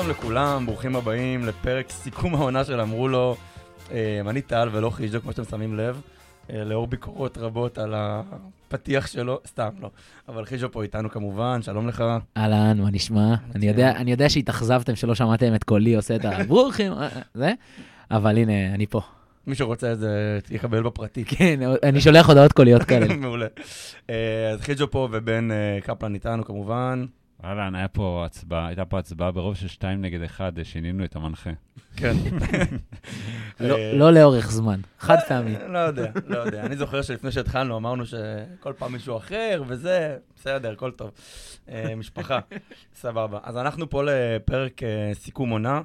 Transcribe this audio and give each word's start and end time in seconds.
שלום 0.00 0.10
לכולם, 0.10 0.66
ברוכים 0.66 0.96
הבאים 0.96 1.46
לפרק 1.46 1.90
סיכום 1.90 2.34
העונה 2.34 2.64
של 2.64 2.80
אמרו 2.80 3.08
לו. 3.08 3.36
אה, 3.90 4.20
אני 4.26 4.42
טל 4.42 4.68
ולא 4.72 4.90
חיג'ו, 4.90 5.20
כמו 5.20 5.32
שאתם 5.32 5.44
שמים 5.44 5.76
לב, 5.76 6.00
אה, 6.50 6.64
לאור 6.64 6.86
ביקורות 6.86 7.38
רבות 7.38 7.78
על 7.78 7.94
הפתיח 7.96 9.06
שלו, 9.06 9.40
סתם 9.46 9.68
לא. 9.80 9.90
אבל 10.28 10.44
חיג'ו 10.44 10.72
פה 10.72 10.82
איתנו 10.82 11.10
כמובן, 11.10 11.62
שלום 11.62 11.88
לך. 11.88 12.04
אהלן, 12.36 12.80
מה 12.80 12.90
נשמע? 12.90 13.34
אני 13.54 13.68
יודע, 13.68 13.90
אני 13.90 14.10
יודע 14.10 14.28
שהתאכזבתם 14.28 14.96
שלא 14.96 15.14
שמעתם 15.14 15.54
את 15.54 15.64
קולי 15.64 15.94
עושה 15.94 16.16
את 16.16 16.24
הברוכים, 16.24 16.92
אה, 17.00 17.08
זה, 17.34 17.52
אבל 18.10 18.38
הנה, 18.38 18.74
אני 18.74 18.86
פה. 18.86 19.00
מי 19.46 19.54
שרוצה 19.54 19.92
את 19.92 19.98
זה 19.98 20.38
יקבל 20.50 20.82
בפרטי. 20.82 21.24
כן, 21.24 21.60
אני 21.82 22.00
שולח 22.00 22.28
הודעות 22.28 22.52
קוליות 22.52 22.82
כאלה. 22.82 23.14
מעולה. 23.16 23.46
אה, 24.10 24.50
אז 24.50 24.60
חיג'ו 24.60 24.90
פה 24.90 25.08
ובן 25.12 25.50
אה, 25.50 25.78
קפלן 25.82 26.14
איתנו 26.14 26.44
כמובן. 26.44 27.04
אהלן, 27.44 27.74
היה 27.74 27.88
פה 27.88 28.22
הצבעה, 28.26 28.66
הייתה 28.66 28.84
פה 28.84 28.98
הצבעה 28.98 29.30
ברוב 29.30 29.54
של 29.54 29.68
שתיים 29.68 30.00
נגד 30.02 30.22
אחד, 30.22 30.58
אה, 30.58 30.64
שינינו 30.64 31.04
את 31.04 31.16
המנחה. 31.16 31.50
כן. 31.96 32.12
לא- 33.60 33.76
אה, 33.76 33.92
לא 33.92 34.12
לאורך 34.12 34.50
זמן, 34.50 34.80
חד 34.98 35.16
פעמי. 35.28 35.54
לא 35.68 35.78
יודע, 35.78 36.10
לא 36.26 36.38
יודע. 36.38 36.66
אני 36.66 36.76
זוכר 36.76 37.02
שלפני 37.02 37.32
שהתחלנו 37.32 37.76
אמרנו 37.76 38.04
שכל 38.06 38.72
פעם 38.78 38.92
מישהו 38.92 39.16
אחר 39.16 39.62
וזה, 39.66 40.16
בסדר, 40.36 40.72
הכל 40.72 40.90
טוב. 40.90 41.10
אה, 41.68 41.94
משפחה, 41.96 42.38
סבבה. 43.00 43.38
אז 43.42 43.56
אנחנו 43.56 43.90
פה 43.90 44.02
לפרק 44.04 44.82
אה, 44.82 45.10
סיכום 45.14 45.50
עונה, 45.50 45.80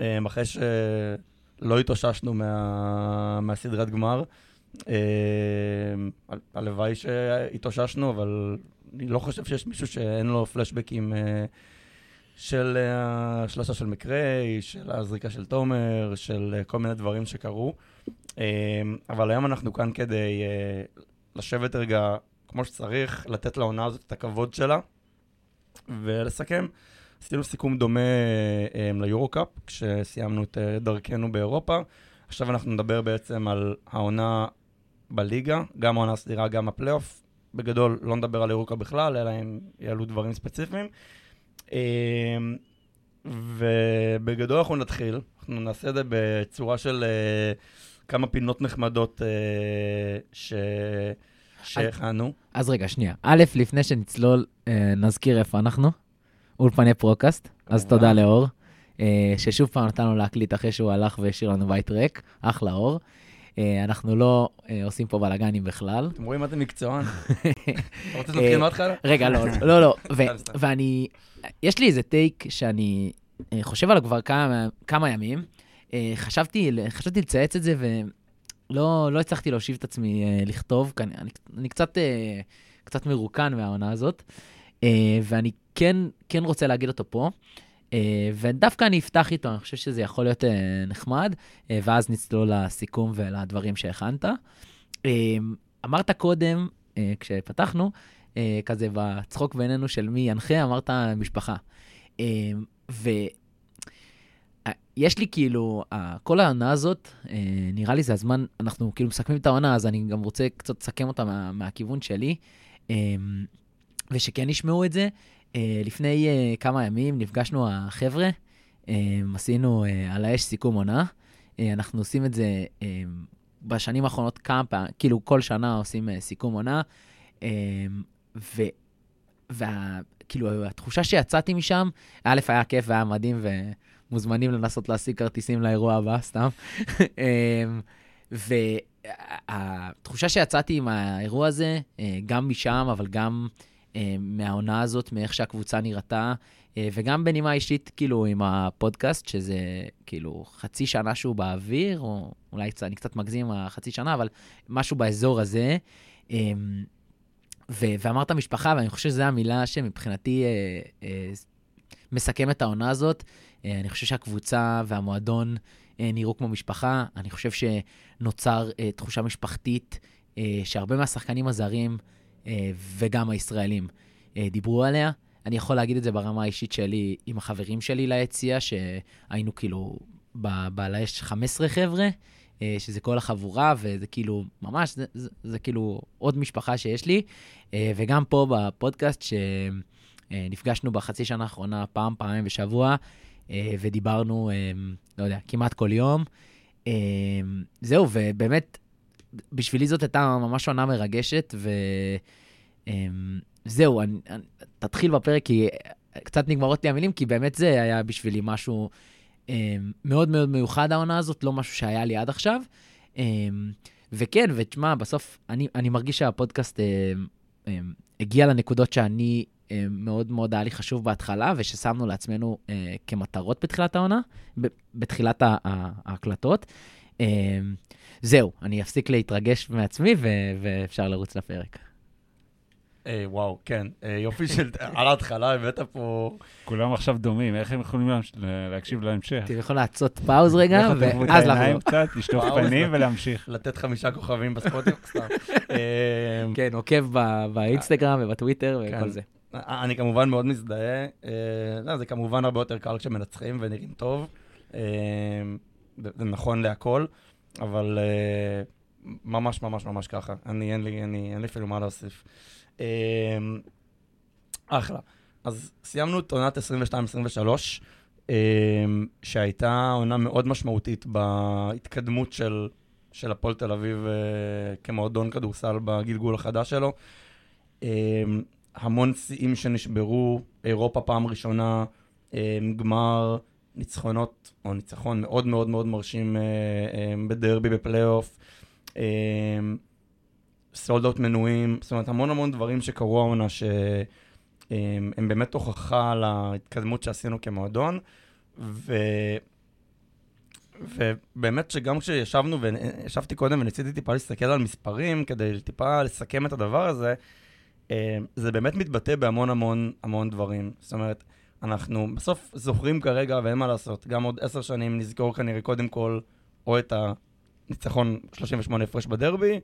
אה, 0.00 0.18
אחרי 0.26 0.44
שלא 0.44 1.78
התאוששנו 1.80 2.34
מה- 2.34 3.40
מהסדרת 3.40 3.90
גמר. 3.90 4.22
אה, 4.88 4.94
ה- 6.32 6.58
הלוואי 6.58 6.94
שהתאוששנו, 6.94 8.10
אבל 8.10 8.56
אני 8.94 9.06
לא 9.06 9.18
חושב 9.18 9.44
שיש 9.44 9.66
מישהו 9.66 9.86
שאין 9.86 10.26
לו 10.26 10.46
פלשבקים 10.46 11.12
אה, 11.12 11.44
של 12.36 12.76
אה, 12.76 13.44
השלושה 13.44 13.74
של 13.74 13.86
מקריי, 13.86 14.62
של 14.62 14.90
הזריקה 14.90 15.30
של 15.30 15.44
תומר, 15.44 16.12
של 16.14 16.54
אה, 16.58 16.64
כל 16.64 16.78
מיני 16.78 16.94
דברים 16.94 17.26
שקרו. 17.26 17.74
אבל 19.10 19.30
היום 19.30 19.46
אנחנו 19.46 19.72
כאן 19.72 19.92
כדי 19.92 20.42
לשבת 21.36 21.76
רגע 21.76 22.16
כמו 22.48 22.64
שצריך, 22.64 23.26
לתת 23.28 23.56
לעונה 23.56 23.84
הזאת 23.84 24.04
את 24.06 24.12
הכבוד 24.12 24.54
שלה, 24.54 24.78
ולסכם. 25.88 26.66
עשינו 27.22 27.44
סיכום 27.44 27.78
דומה 27.78 28.00
ליורו-קאפ, 28.94 29.48
כשסיימנו 29.66 30.42
את 30.42 30.58
דרכנו 30.80 31.32
באירופה. 31.32 31.78
עכשיו 32.28 32.50
אנחנו 32.50 32.72
נדבר 32.72 33.02
בעצם 33.02 33.48
על 33.48 33.74
העונה 33.86 34.46
בליגה, 35.10 35.62
גם 35.78 35.96
העונה 35.96 36.12
הסדירה, 36.12 36.48
גם 36.48 36.68
הפלייאוף. 36.68 37.23
בגדול, 37.54 37.98
לא 38.02 38.16
נדבר 38.16 38.42
על 38.42 38.50
יורוקאפ 38.50 38.74
בכלל, 38.74 39.16
אלא 39.16 39.30
אם 39.30 39.58
יעלו 39.80 40.04
דברים 40.04 40.32
ספציפיים. 40.32 40.86
אה, 41.72 42.38
ובגדול 43.26 44.58
אנחנו 44.58 44.76
נתחיל, 44.76 45.20
אנחנו 45.38 45.60
נעשה 45.60 45.88
את 45.88 45.94
זה 45.94 46.02
בצורה 46.08 46.78
של 46.78 47.04
אה, 47.06 47.52
כמה 48.08 48.26
פינות 48.26 48.60
נחמדות 48.60 49.22
אה, 49.22 50.18
ש... 50.32 50.52
שהכנו. 51.62 52.32
אז 52.54 52.70
רגע, 52.70 52.88
שנייה. 52.88 53.14
א', 53.22 53.44
לפני 53.54 53.82
שנצלול, 53.82 54.46
אה, 54.68 54.94
נזכיר 54.96 55.38
איפה 55.38 55.58
אנחנו. 55.58 55.90
אולפני 56.60 56.94
פרוקאסט, 56.94 57.48
אז 57.66 57.84
כמובן. 57.84 57.96
תודה 57.96 58.12
לאור, 58.12 58.46
ששוב 59.36 59.68
פעם 59.68 59.86
נתנו 59.86 60.16
להקליט 60.16 60.54
אחרי 60.54 60.72
שהוא 60.72 60.92
הלך 60.92 61.18
והשאיר 61.18 61.50
לנו 61.50 61.66
בית 61.66 61.90
ריק, 61.90 62.22
אחלה 62.42 62.72
אור. 62.72 63.00
אה, 63.58 63.84
אנחנו 63.84 64.16
לא 64.16 64.48
אה, 64.70 64.84
עושים 64.84 65.06
פה 65.06 65.18
בלאגנים 65.18 65.64
בכלל. 65.64 66.10
אתם 66.14 66.24
רואים 66.24 66.40
מה 66.40 66.46
זה 66.46 66.56
מקצוען? 66.56 67.04
רוצה 68.16 68.32
שנתחיל 68.32 68.58
מההתחלה? 68.58 68.94
רגע, 69.04 69.28
לא, 69.28 69.46
לא, 69.60 69.80
לא. 69.80 69.94
סתם. 70.36 70.52
ואני, 70.54 71.08
יש 71.62 71.78
לי 71.78 71.86
איזה 71.86 72.02
טייק 72.02 72.44
שאני 72.48 73.12
אה, 73.52 73.58
חושב 73.62 73.90
עליו 73.90 74.02
כבר 74.02 74.20
כמה, 74.86 75.10
ימים. 75.10 75.42
אה, 75.94 76.12
חשבתי, 76.16 76.70
לצייץ 77.16 77.56
את 77.56 77.62
זה 77.62 77.74
ולא 77.78 79.12
לא 79.12 79.20
הצלחתי 79.20 79.50
להושיב 79.50 79.76
את 79.78 79.84
עצמי 79.84 80.24
אה, 80.24 80.44
לכתוב, 80.46 80.92
כי 80.96 81.02
אני, 81.58 81.68
קצת, 81.68 81.98
אה, 81.98 82.40
קצת 82.84 83.06
מרוקן 83.06 83.54
מהעונה 83.54 83.90
הזאת, 83.90 84.22
אה, 84.84 85.18
ואני 85.22 85.50
כן, 85.74 85.96
כן 86.28 86.44
רוצה 86.44 86.66
להגיד 86.66 86.88
אותו 86.88 87.10
פה. 87.10 87.30
אה, 87.94 88.30
ודווקא 88.34 88.84
אני 88.84 88.98
אפתח 88.98 89.32
איתו, 89.32 89.50
אני 89.50 89.58
חושב 89.58 89.76
שזה 89.76 90.02
יכול 90.02 90.24
להיות 90.24 90.44
אה, 90.44 90.84
נחמד, 90.86 91.34
אה, 91.70 91.78
ואז 91.82 92.10
נצלול 92.10 92.52
לסיכום 92.52 93.12
ולדברים 93.14 93.76
שהכנת. 93.76 94.24
אמרת 95.84 96.10
קודם, 96.10 96.68
כשפתחנו, 97.20 97.90
כזה 98.64 98.88
בצחוק 98.92 99.54
בינינו 99.54 99.88
של 99.88 100.08
מי 100.08 100.20
ינחה, 100.20 100.62
אמרת 100.62 100.90
משפחה. 101.16 101.56
ויש 102.90 103.32
לי 105.18 105.26
כאילו, 105.32 105.84
כל 106.22 106.40
העונה 106.40 106.70
הזאת, 106.70 107.08
אה, 107.30 107.36
נראה 107.72 107.94
לי 107.94 108.02
זה 108.02 108.12
הזמן, 108.12 108.44
אנחנו 108.60 108.92
כאילו 108.94 109.08
מסכמים 109.08 109.38
את 109.38 109.46
העונה, 109.46 109.74
אז 109.74 109.86
אני 109.86 110.04
גם 110.08 110.22
רוצה 110.22 110.46
קצת 110.56 110.82
לסכם 110.82 111.08
אותה 111.08 111.24
מה, 111.24 111.52
מהכיוון 111.52 112.00
שלי, 112.00 112.36
ושכן 114.10 114.48
ישמעו 114.48 114.84
את 114.84 114.92
זה. 114.92 115.08
אה, 115.56 115.82
לפני 115.84 116.28
אה, 116.28 116.54
כמה 116.60 116.86
ימים 116.86 117.18
נפגשנו 117.18 117.68
החבר'ה, 117.70 118.30
אה, 118.88 119.20
עשינו 119.34 119.84
אה, 119.84 120.14
על 120.14 120.24
האש 120.24 120.42
סיכום 120.42 120.74
עונה. 120.74 121.04
אה, 121.60 121.72
אנחנו 121.72 121.98
עושים 121.98 122.24
את 122.24 122.34
זה 122.34 122.64
בשנים 123.62 124.04
האחרונות 124.04 124.38
כמה 124.38 124.64
פעמים, 124.64 124.90
כאילו 124.98 125.24
כל 125.24 125.40
שנה 125.40 125.76
עושים 125.76 126.08
אה, 126.08 126.20
סיכום 126.20 126.54
עונה. 126.54 126.82
ו... 128.36 128.62
וה... 129.50 130.00
כאילו, 130.28 130.64
התחושה 130.64 131.04
שיצאתי 131.04 131.54
משם, 131.54 131.88
א', 132.24 132.40
היה 132.48 132.64
כיף 132.64 132.84
והיה 132.88 133.04
מדהים, 133.04 133.44
ומוזמנים 134.10 134.52
לנסות 134.52 134.88
להשיג 134.88 135.16
כרטיסים 135.16 135.62
לאירוע 135.62 135.94
הבא, 135.94 136.18
סתם. 136.20 136.48
והתחושה 139.50 140.28
שיצאתי 140.28 140.76
עם 140.76 140.88
האירוע 140.88 141.46
הזה, 141.46 141.80
גם 142.26 142.48
משם, 142.48 142.86
אבל 142.92 143.06
גם 143.06 143.48
מהעונה 144.20 144.80
הזאת, 144.80 145.12
מאיך 145.12 145.34
שהקבוצה 145.34 145.80
נראתה, 145.80 146.34
אה, 146.76 146.88
וגם 146.92 147.24
בנימה 147.24 147.52
אישית, 147.52 147.90
כאילו, 147.96 148.26
עם 148.26 148.42
הפודקאסט, 148.42 149.28
שזה 149.28 149.58
כאילו 150.06 150.44
חצי 150.56 150.86
שנה 150.86 151.14
שהוא 151.14 151.34
באוויר, 151.36 152.00
או 152.00 152.32
אולי 152.52 152.70
קצת- 152.70 152.86
אני 152.86 152.94
קצת 152.94 153.16
מגזים 153.16 153.46
עם 153.46 153.52
החצי 153.52 153.90
שנה, 153.90 154.14
אבל 154.14 154.28
משהו 154.68 154.96
באזור 154.96 155.40
הזה. 155.40 155.76
אמ, 156.30 156.84
ו- 157.70 157.94
ואמרת 158.00 158.30
משפחה, 158.32 158.74
ואני 158.76 158.88
חושב 158.90 159.08
שזו 159.08 159.22
המילה 159.22 159.66
שמבחינתי 159.66 160.44
אה, 160.44 160.80
אה, 161.02 161.32
מסכם 162.12 162.50
את 162.50 162.62
העונה 162.62 162.90
הזאת. 162.90 163.24
אה, 163.64 163.80
אני 163.80 163.88
חושב 163.90 164.06
שהקבוצה 164.06 164.82
והמועדון 164.86 165.56
אה, 166.00 166.10
נראו 166.14 166.36
כמו 166.36 166.48
משפחה. 166.48 167.04
אני 167.16 167.30
חושב 167.30 167.50
שנוצר 167.50 168.70
אה, 168.80 168.90
תחושה 168.92 169.22
משפחתית 169.22 170.00
אה, 170.38 170.60
שהרבה 170.64 170.96
מהשחקנים 170.96 171.46
הזרים 171.48 171.90
אה, 172.00 172.13
וגם 172.76 173.30
הישראלים 173.30 173.88
אה, 174.36 174.48
דיברו 174.50 174.84
עליה. 174.84 175.10
אני 175.46 175.56
יכול 175.56 175.76
להגיד 175.76 175.96
את 175.96 176.02
זה 176.02 176.12
ברמה 176.12 176.42
האישית 176.42 176.72
שלי 176.72 177.16
עם 177.26 177.38
החברים 177.38 177.80
שלי 177.80 178.06
ליציע, 178.06 178.58
שהיינו 178.60 179.54
כאילו 179.54 179.96
ב- 180.34 180.68
בעל 180.74 180.94
האש 180.94 181.22
15 181.22 181.68
חבר'ה, 181.68 182.08
אה, 182.62 182.76
שזה 182.78 183.00
כל 183.00 183.18
החבורה, 183.18 183.74
וזה 183.78 184.06
כאילו, 184.06 184.44
ממש, 184.62 184.94
זה, 184.94 185.04
זה, 185.14 185.28
זה 185.42 185.58
כאילו 185.58 186.00
עוד 186.18 186.38
משפחה 186.38 186.78
שיש 186.78 187.06
לי. 187.06 187.22
אה, 187.74 187.92
וגם 187.96 188.24
פה 188.24 188.46
בפודקאסט, 188.50 189.24
שנפגשנו 190.30 190.92
בחצי 190.92 191.24
שנה 191.24 191.44
האחרונה 191.44 191.86
פעם, 191.86 192.14
פעמיים 192.18 192.44
בשבוע, 192.44 192.96
אה, 193.50 193.74
ודיברנו, 193.80 194.50
אה, 194.50 194.72
לא 195.18 195.24
יודע, 195.24 195.38
כמעט 195.48 195.74
כל 195.74 195.92
יום. 195.92 196.24
אה, 196.86 196.92
זהו, 197.80 198.08
ובאמת, 198.12 198.78
בשבילי 199.52 199.86
זאת 199.86 200.02
הייתה 200.02 200.38
ממש 200.40 200.68
עונה 200.68 200.86
מרגשת, 200.86 201.54
וזהו, 202.86 204.00
אני, 204.00 204.18
אני, 204.30 204.42
תתחיל 204.78 205.10
בפרק, 205.10 205.44
כי 205.44 205.68
קצת 206.24 206.48
נגמרות 206.48 206.84
לי 206.84 206.90
המילים, 206.90 207.12
כי 207.12 207.26
באמת 207.26 207.54
זה 207.54 207.82
היה 207.82 208.02
בשבילי 208.02 208.40
משהו 208.42 208.90
אה, 209.48 209.76
מאוד 210.04 210.28
מאוד 210.28 210.48
מיוחד 210.48 210.92
העונה 210.92 211.18
הזאת, 211.18 211.44
לא 211.44 211.52
משהו 211.52 211.76
שהיה 211.76 212.04
לי 212.04 212.16
עד 212.16 212.28
עכשיו. 212.28 212.62
אה, 213.18 213.24
וכן, 214.12 214.50
ותשמע, 214.54 214.94
בסוף 214.94 215.38
אני, 215.50 215.68
אני 215.74 215.88
מרגיש 215.88 216.18
שהפודקאסט 216.18 216.80
הגיע 218.20 218.46
לנקודות 218.46 218.92
שאני 218.92 219.44
מאוד 219.90 220.30
מאוד 220.30 220.54
היה 220.54 220.64
לי 220.64 220.70
חשוב 220.70 221.04
בהתחלה, 221.04 221.52
וששמנו 221.56 222.06
לעצמנו 222.06 222.58
אה, 222.70 222.94
כמטרות 223.06 223.64
בתחילת 223.64 223.96
העונה, 223.96 224.20
ב- 224.60 224.66
בתחילת 224.94 225.42
ההקלטות. 225.64 226.66
אה, 227.20 227.58
זהו, 228.22 228.52
אני 228.62 228.82
אפסיק 228.82 229.10
להתרגש 229.10 229.70
מעצמי, 229.70 230.14
ו- 230.18 230.28
ואפשר 230.62 231.08
לרוץ 231.08 231.36
לפרק. 231.36 231.78
אה, 233.06 233.24
וואו, 233.26 233.58
כן. 233.64 233.86
אה, 234.04 234.10
יופי 234.10 234.48
של... 234.48 234.70
על 234.96 235.06
ההתחלה 235.06 235.52
הבאת 235.52 235.80
פה... 235.92 236.36
כולם 236.64 236.92
עכשיו 236.92 237.16
דומים, 237.18 237.54
איך 237.54 237.72
הם 237.72 237.80
יכולים 237.80 238.10
להקשיב 238.70 239.02
להמשך? 239.02 239.42
אתם 239.44 239.58
יכולים 239.58 239.82
לעשות 239.82 240.18
פאוז 240.18 240.54
רגע, 240.54 240.92
איך 241.02 241.16
ואז 241.28 241.46
לחזור. 241.46 241.80
קצת, 241.80 242.08
לשטוף 242.16 242.44
פנים 242.54 242.88
ולהמשיך. 242.92 243.48
לתת 243.52 243.76
חמישה 243.76 244.10
כוכבים 244.10 244.54
בספוטיפ, 244.54 245.06
סתם. 245.10 245.26
אה, 245.70 246.46
כן, 246.54 246.70
עוקב 246.72 247.18
באינסטגרם 247.52 248.20
ובטוויטר 248.22 248.82
כן. 248.88 248.96
וכל 248.98 249.08
זה. 249.08 249.20
אני 249.54 249.96
כמובן 249.96 250.28
מאוד 250.28 250.46
מזדהה. 250.46 251.06
לא, 251.84 251.96
זה 251.96 252.06
כמובן 252.06 252.44
הרבה 252.44 252.60
יותר 252.60 252.78
קל 252.78 252.98
כשמנצחים 252.98 253.58
ונראים 253.60 253.92
טוב. 253.96 254.28
זה 255.98 256.24
נכון 256.24 256.62
להכל, 256.62 257.06
אבל 257.60 257.98
ממש 259.24 259.62
ממש 259.62 259.86
ממש 259.86 260.06
ככה. 260.06 260.34
אני, 260.46 260.72
אין 260.72 260.84
לי, 260.84 261.04
אני, 261.04 261.32
אין 261.32 261.40
לי 261.40 261.46
אפילו 261.46 261.66
מה 261.66 261.80
להוסיף. 261.80 262.24
אה, 262.80 263.38
אחלה. 264.66 264.98
אז 265.44 265.70
סיימנו 265.84 266.18
את 266.18 266.32
עונת 266.32 266.58
22-23, 266.58 266.60
אה, 268.30 268.84
שהייתה 269.22 269.90
עונה 269.90 270.16
מאוד 270.16 270.48
משמעותית 270.48 271.06
בהתקדמות 271.06 272.32
של, 272.32 272.68
של 273.12 273.32
הפועל 273.32 273.54
תל 273.54 273.72
אביב 273.72 274.06
אה, 274.06 274.76
כמועדון 274.84 275.30
כדורסל 275.30 275.78
בגלגול 275.84 276.34
החדש 276.34 276.70
שלו. 276.70 276.92
אה, 277.82 278.22
המון 278.74 279.14
שיאים 279.14 279.56
שנשברו, 279.56 280.40
אירופה 280.64 281.00
פעם 281.00 281.26
ראשונה, 281.26 281.84
גמר 282.76 283.38
ניצחונות, 283.76 284.52
או 284.64 284.74
ניצחון 284.74 285.20
מאוד 285.20 285.46
מאוד 285.46 285.68
מאוד 285.68 285.86
מרשים 285.86 286.36
אה, 286.36 286.42
אה, 286.42 287.14
בדרבי 287.28 287.68
בפלייאוף, 287.68 288.38
סולדות 290.74 291.18
מנויים, 291.20 291.78
זאת 291.82 291.92
אומרת 291.92 292.08
המון 292.08 292.30
המון 292.30 292.50
דברים 292.50 292.80
שקרו 292.80 293.18
העונה 293.18 293.48
שהם 293.48 295.12
הם 295.16 295.28
באמת 295.28 295.54
הוכחה 295.54 296.12
על 296.12 296.24
ההתקדמות 296.24 297.02
שעשינו 297.02 297.40
כמועדון, 297.40 297.98
ו... 298.58 298.96
ובאמת 300.80 301.70
שגם 301.70 301.98
כשישבנו, 301.98 302.58
וישבתי 302.60 303.34
קודם 303.34 303.60
וניסיתי 303.60 303.92
טיפה 303.92 304.12
להסתכל 304.12 304.44
על 304.44 304.58
מספרים 304.58 305.24
כדי 305.24 305.60
טיפה 305.60 306.02
לסכם 306.02 306.46
את 306.46 306.52
הדבר 306.52 306.86
הזה, 306.86 307.14
אה, 307.90 308.18
זה 308.36 308.52
באמת 308.52 308.74
מתבטא 308.74 309.16
בהמון 309.16 309.50
המון 309.50 309.92
המון 310.02 310.30
דברים. 310.30 310.72
זאת 310.80 310.92
אומרת, 310.92 311.24
אנחנו 311.62 312.14
בסוף 312.14 312.50
זוכרים 312.54 313.00
כרגע, 313.00 313.40
ואין 313.44 313.58
מה 313.58 313.66
לעשות, 313.66 314.06
גם 314.06 314.22
עוד 314.22 314.40
עשר 314.40 314.60
שנים 314.60 314.98
נזכור 314.98 315.34
כנראה 315.34 315.60
קודם 315.60 315.88
כל 315.88 316.20
או 316.66 316.78
את 316.78 316.92
הניצחון 317.68 318.18
38 318.32 318.84
הפרש 318.84 319.06
בדרבי, 319.06 319.60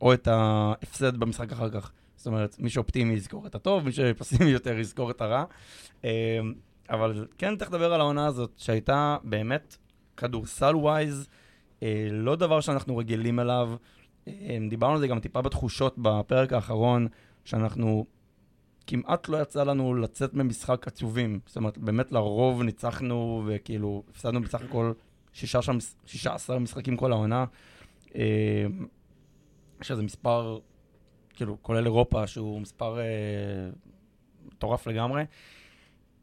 או 0.00 0.14
את 0.14 0.28
ההפסד 0.28 1.16
במשחק 1.16 1.52
אחר 1.52 1.70
כך. 1.70 1.92
זאת 2.16 2.26
אומרת, 2.26 2.56
מי 2.58 2.70
שאופטימי 2.70 3.14
יזכור 3.14 3.46
את 3.46 3.54
הטוב, 3.54 3.84
מי 3.84 3.92
שפסימי 3.92 4.50
יותר 4.50 4.78
יזכור 4.78 5.10
את 5.10 5.20
הרע. 5.20 5.44
אה, 6.04 6.40
אבל 6.90 7.26
כן 7.38 7.56
צריך 7.56 7.70
לדבר 7.70 7.92
על 7.94 8.00
העונה 8.00 8.26
הזאת, 8.26 8.50
שהייתה 8.56 9.16
באמת 9.24 9.76
כדורסל 10.16 10.76
ווייז, 10.76 11.28
אה, 11.82 12.08
לא 12.10 12.36
דבר 12.36 12.60
שאנחנו 12.60 12.96
רגילים 12.96 13.40
אליו. 13.40 13.72
דיברנו 14.68 14.94
על 14.94 15.00
זה 15.00 15.08
גם 15.08 15.20
טיפה 15.20 15.42
בתחושות 15.42 15.94
בפרק 15.98 16.52
האחרון. 16.52 17.08
שאנחנו, 17.44 18.06
כמעט 18.86 19.28
לא 19.28 19.42
יצא 19.42 19.62
לנו 19.62 19.94
לצאת 19.94 20.34
ממשחק 20.34 20.86
עצובים. 20.86 21.40
זאת 21.46 21.56
אומרת, 21.56 21.78
באמת 21.78 22.12
לרוב 22.12 22.62
ניצחנו, 22.62 23.42
וכאילו, 23.46 24.02
הפסדנו 24.10 24.40
בסך 24.42 24.62
הכל 24.62 24.92
16 25.32 26.58
משחקים 26.58 26.96
כל 26.96 27.12
העונה, 27.12 27.44
אה, 28.14 28.66
שזה 29.84 30.02
מספר, 30.02 30.58
כאילו, 31.34 31.56
כולל 31.62 31.84
אירופה, 31.84 32.26
שהוא 32.26 32.60
מספר 32.60 32.98
אה, 32.98 33.04
מטורף 34.46 34.86
לגמרי. 34.86 35.24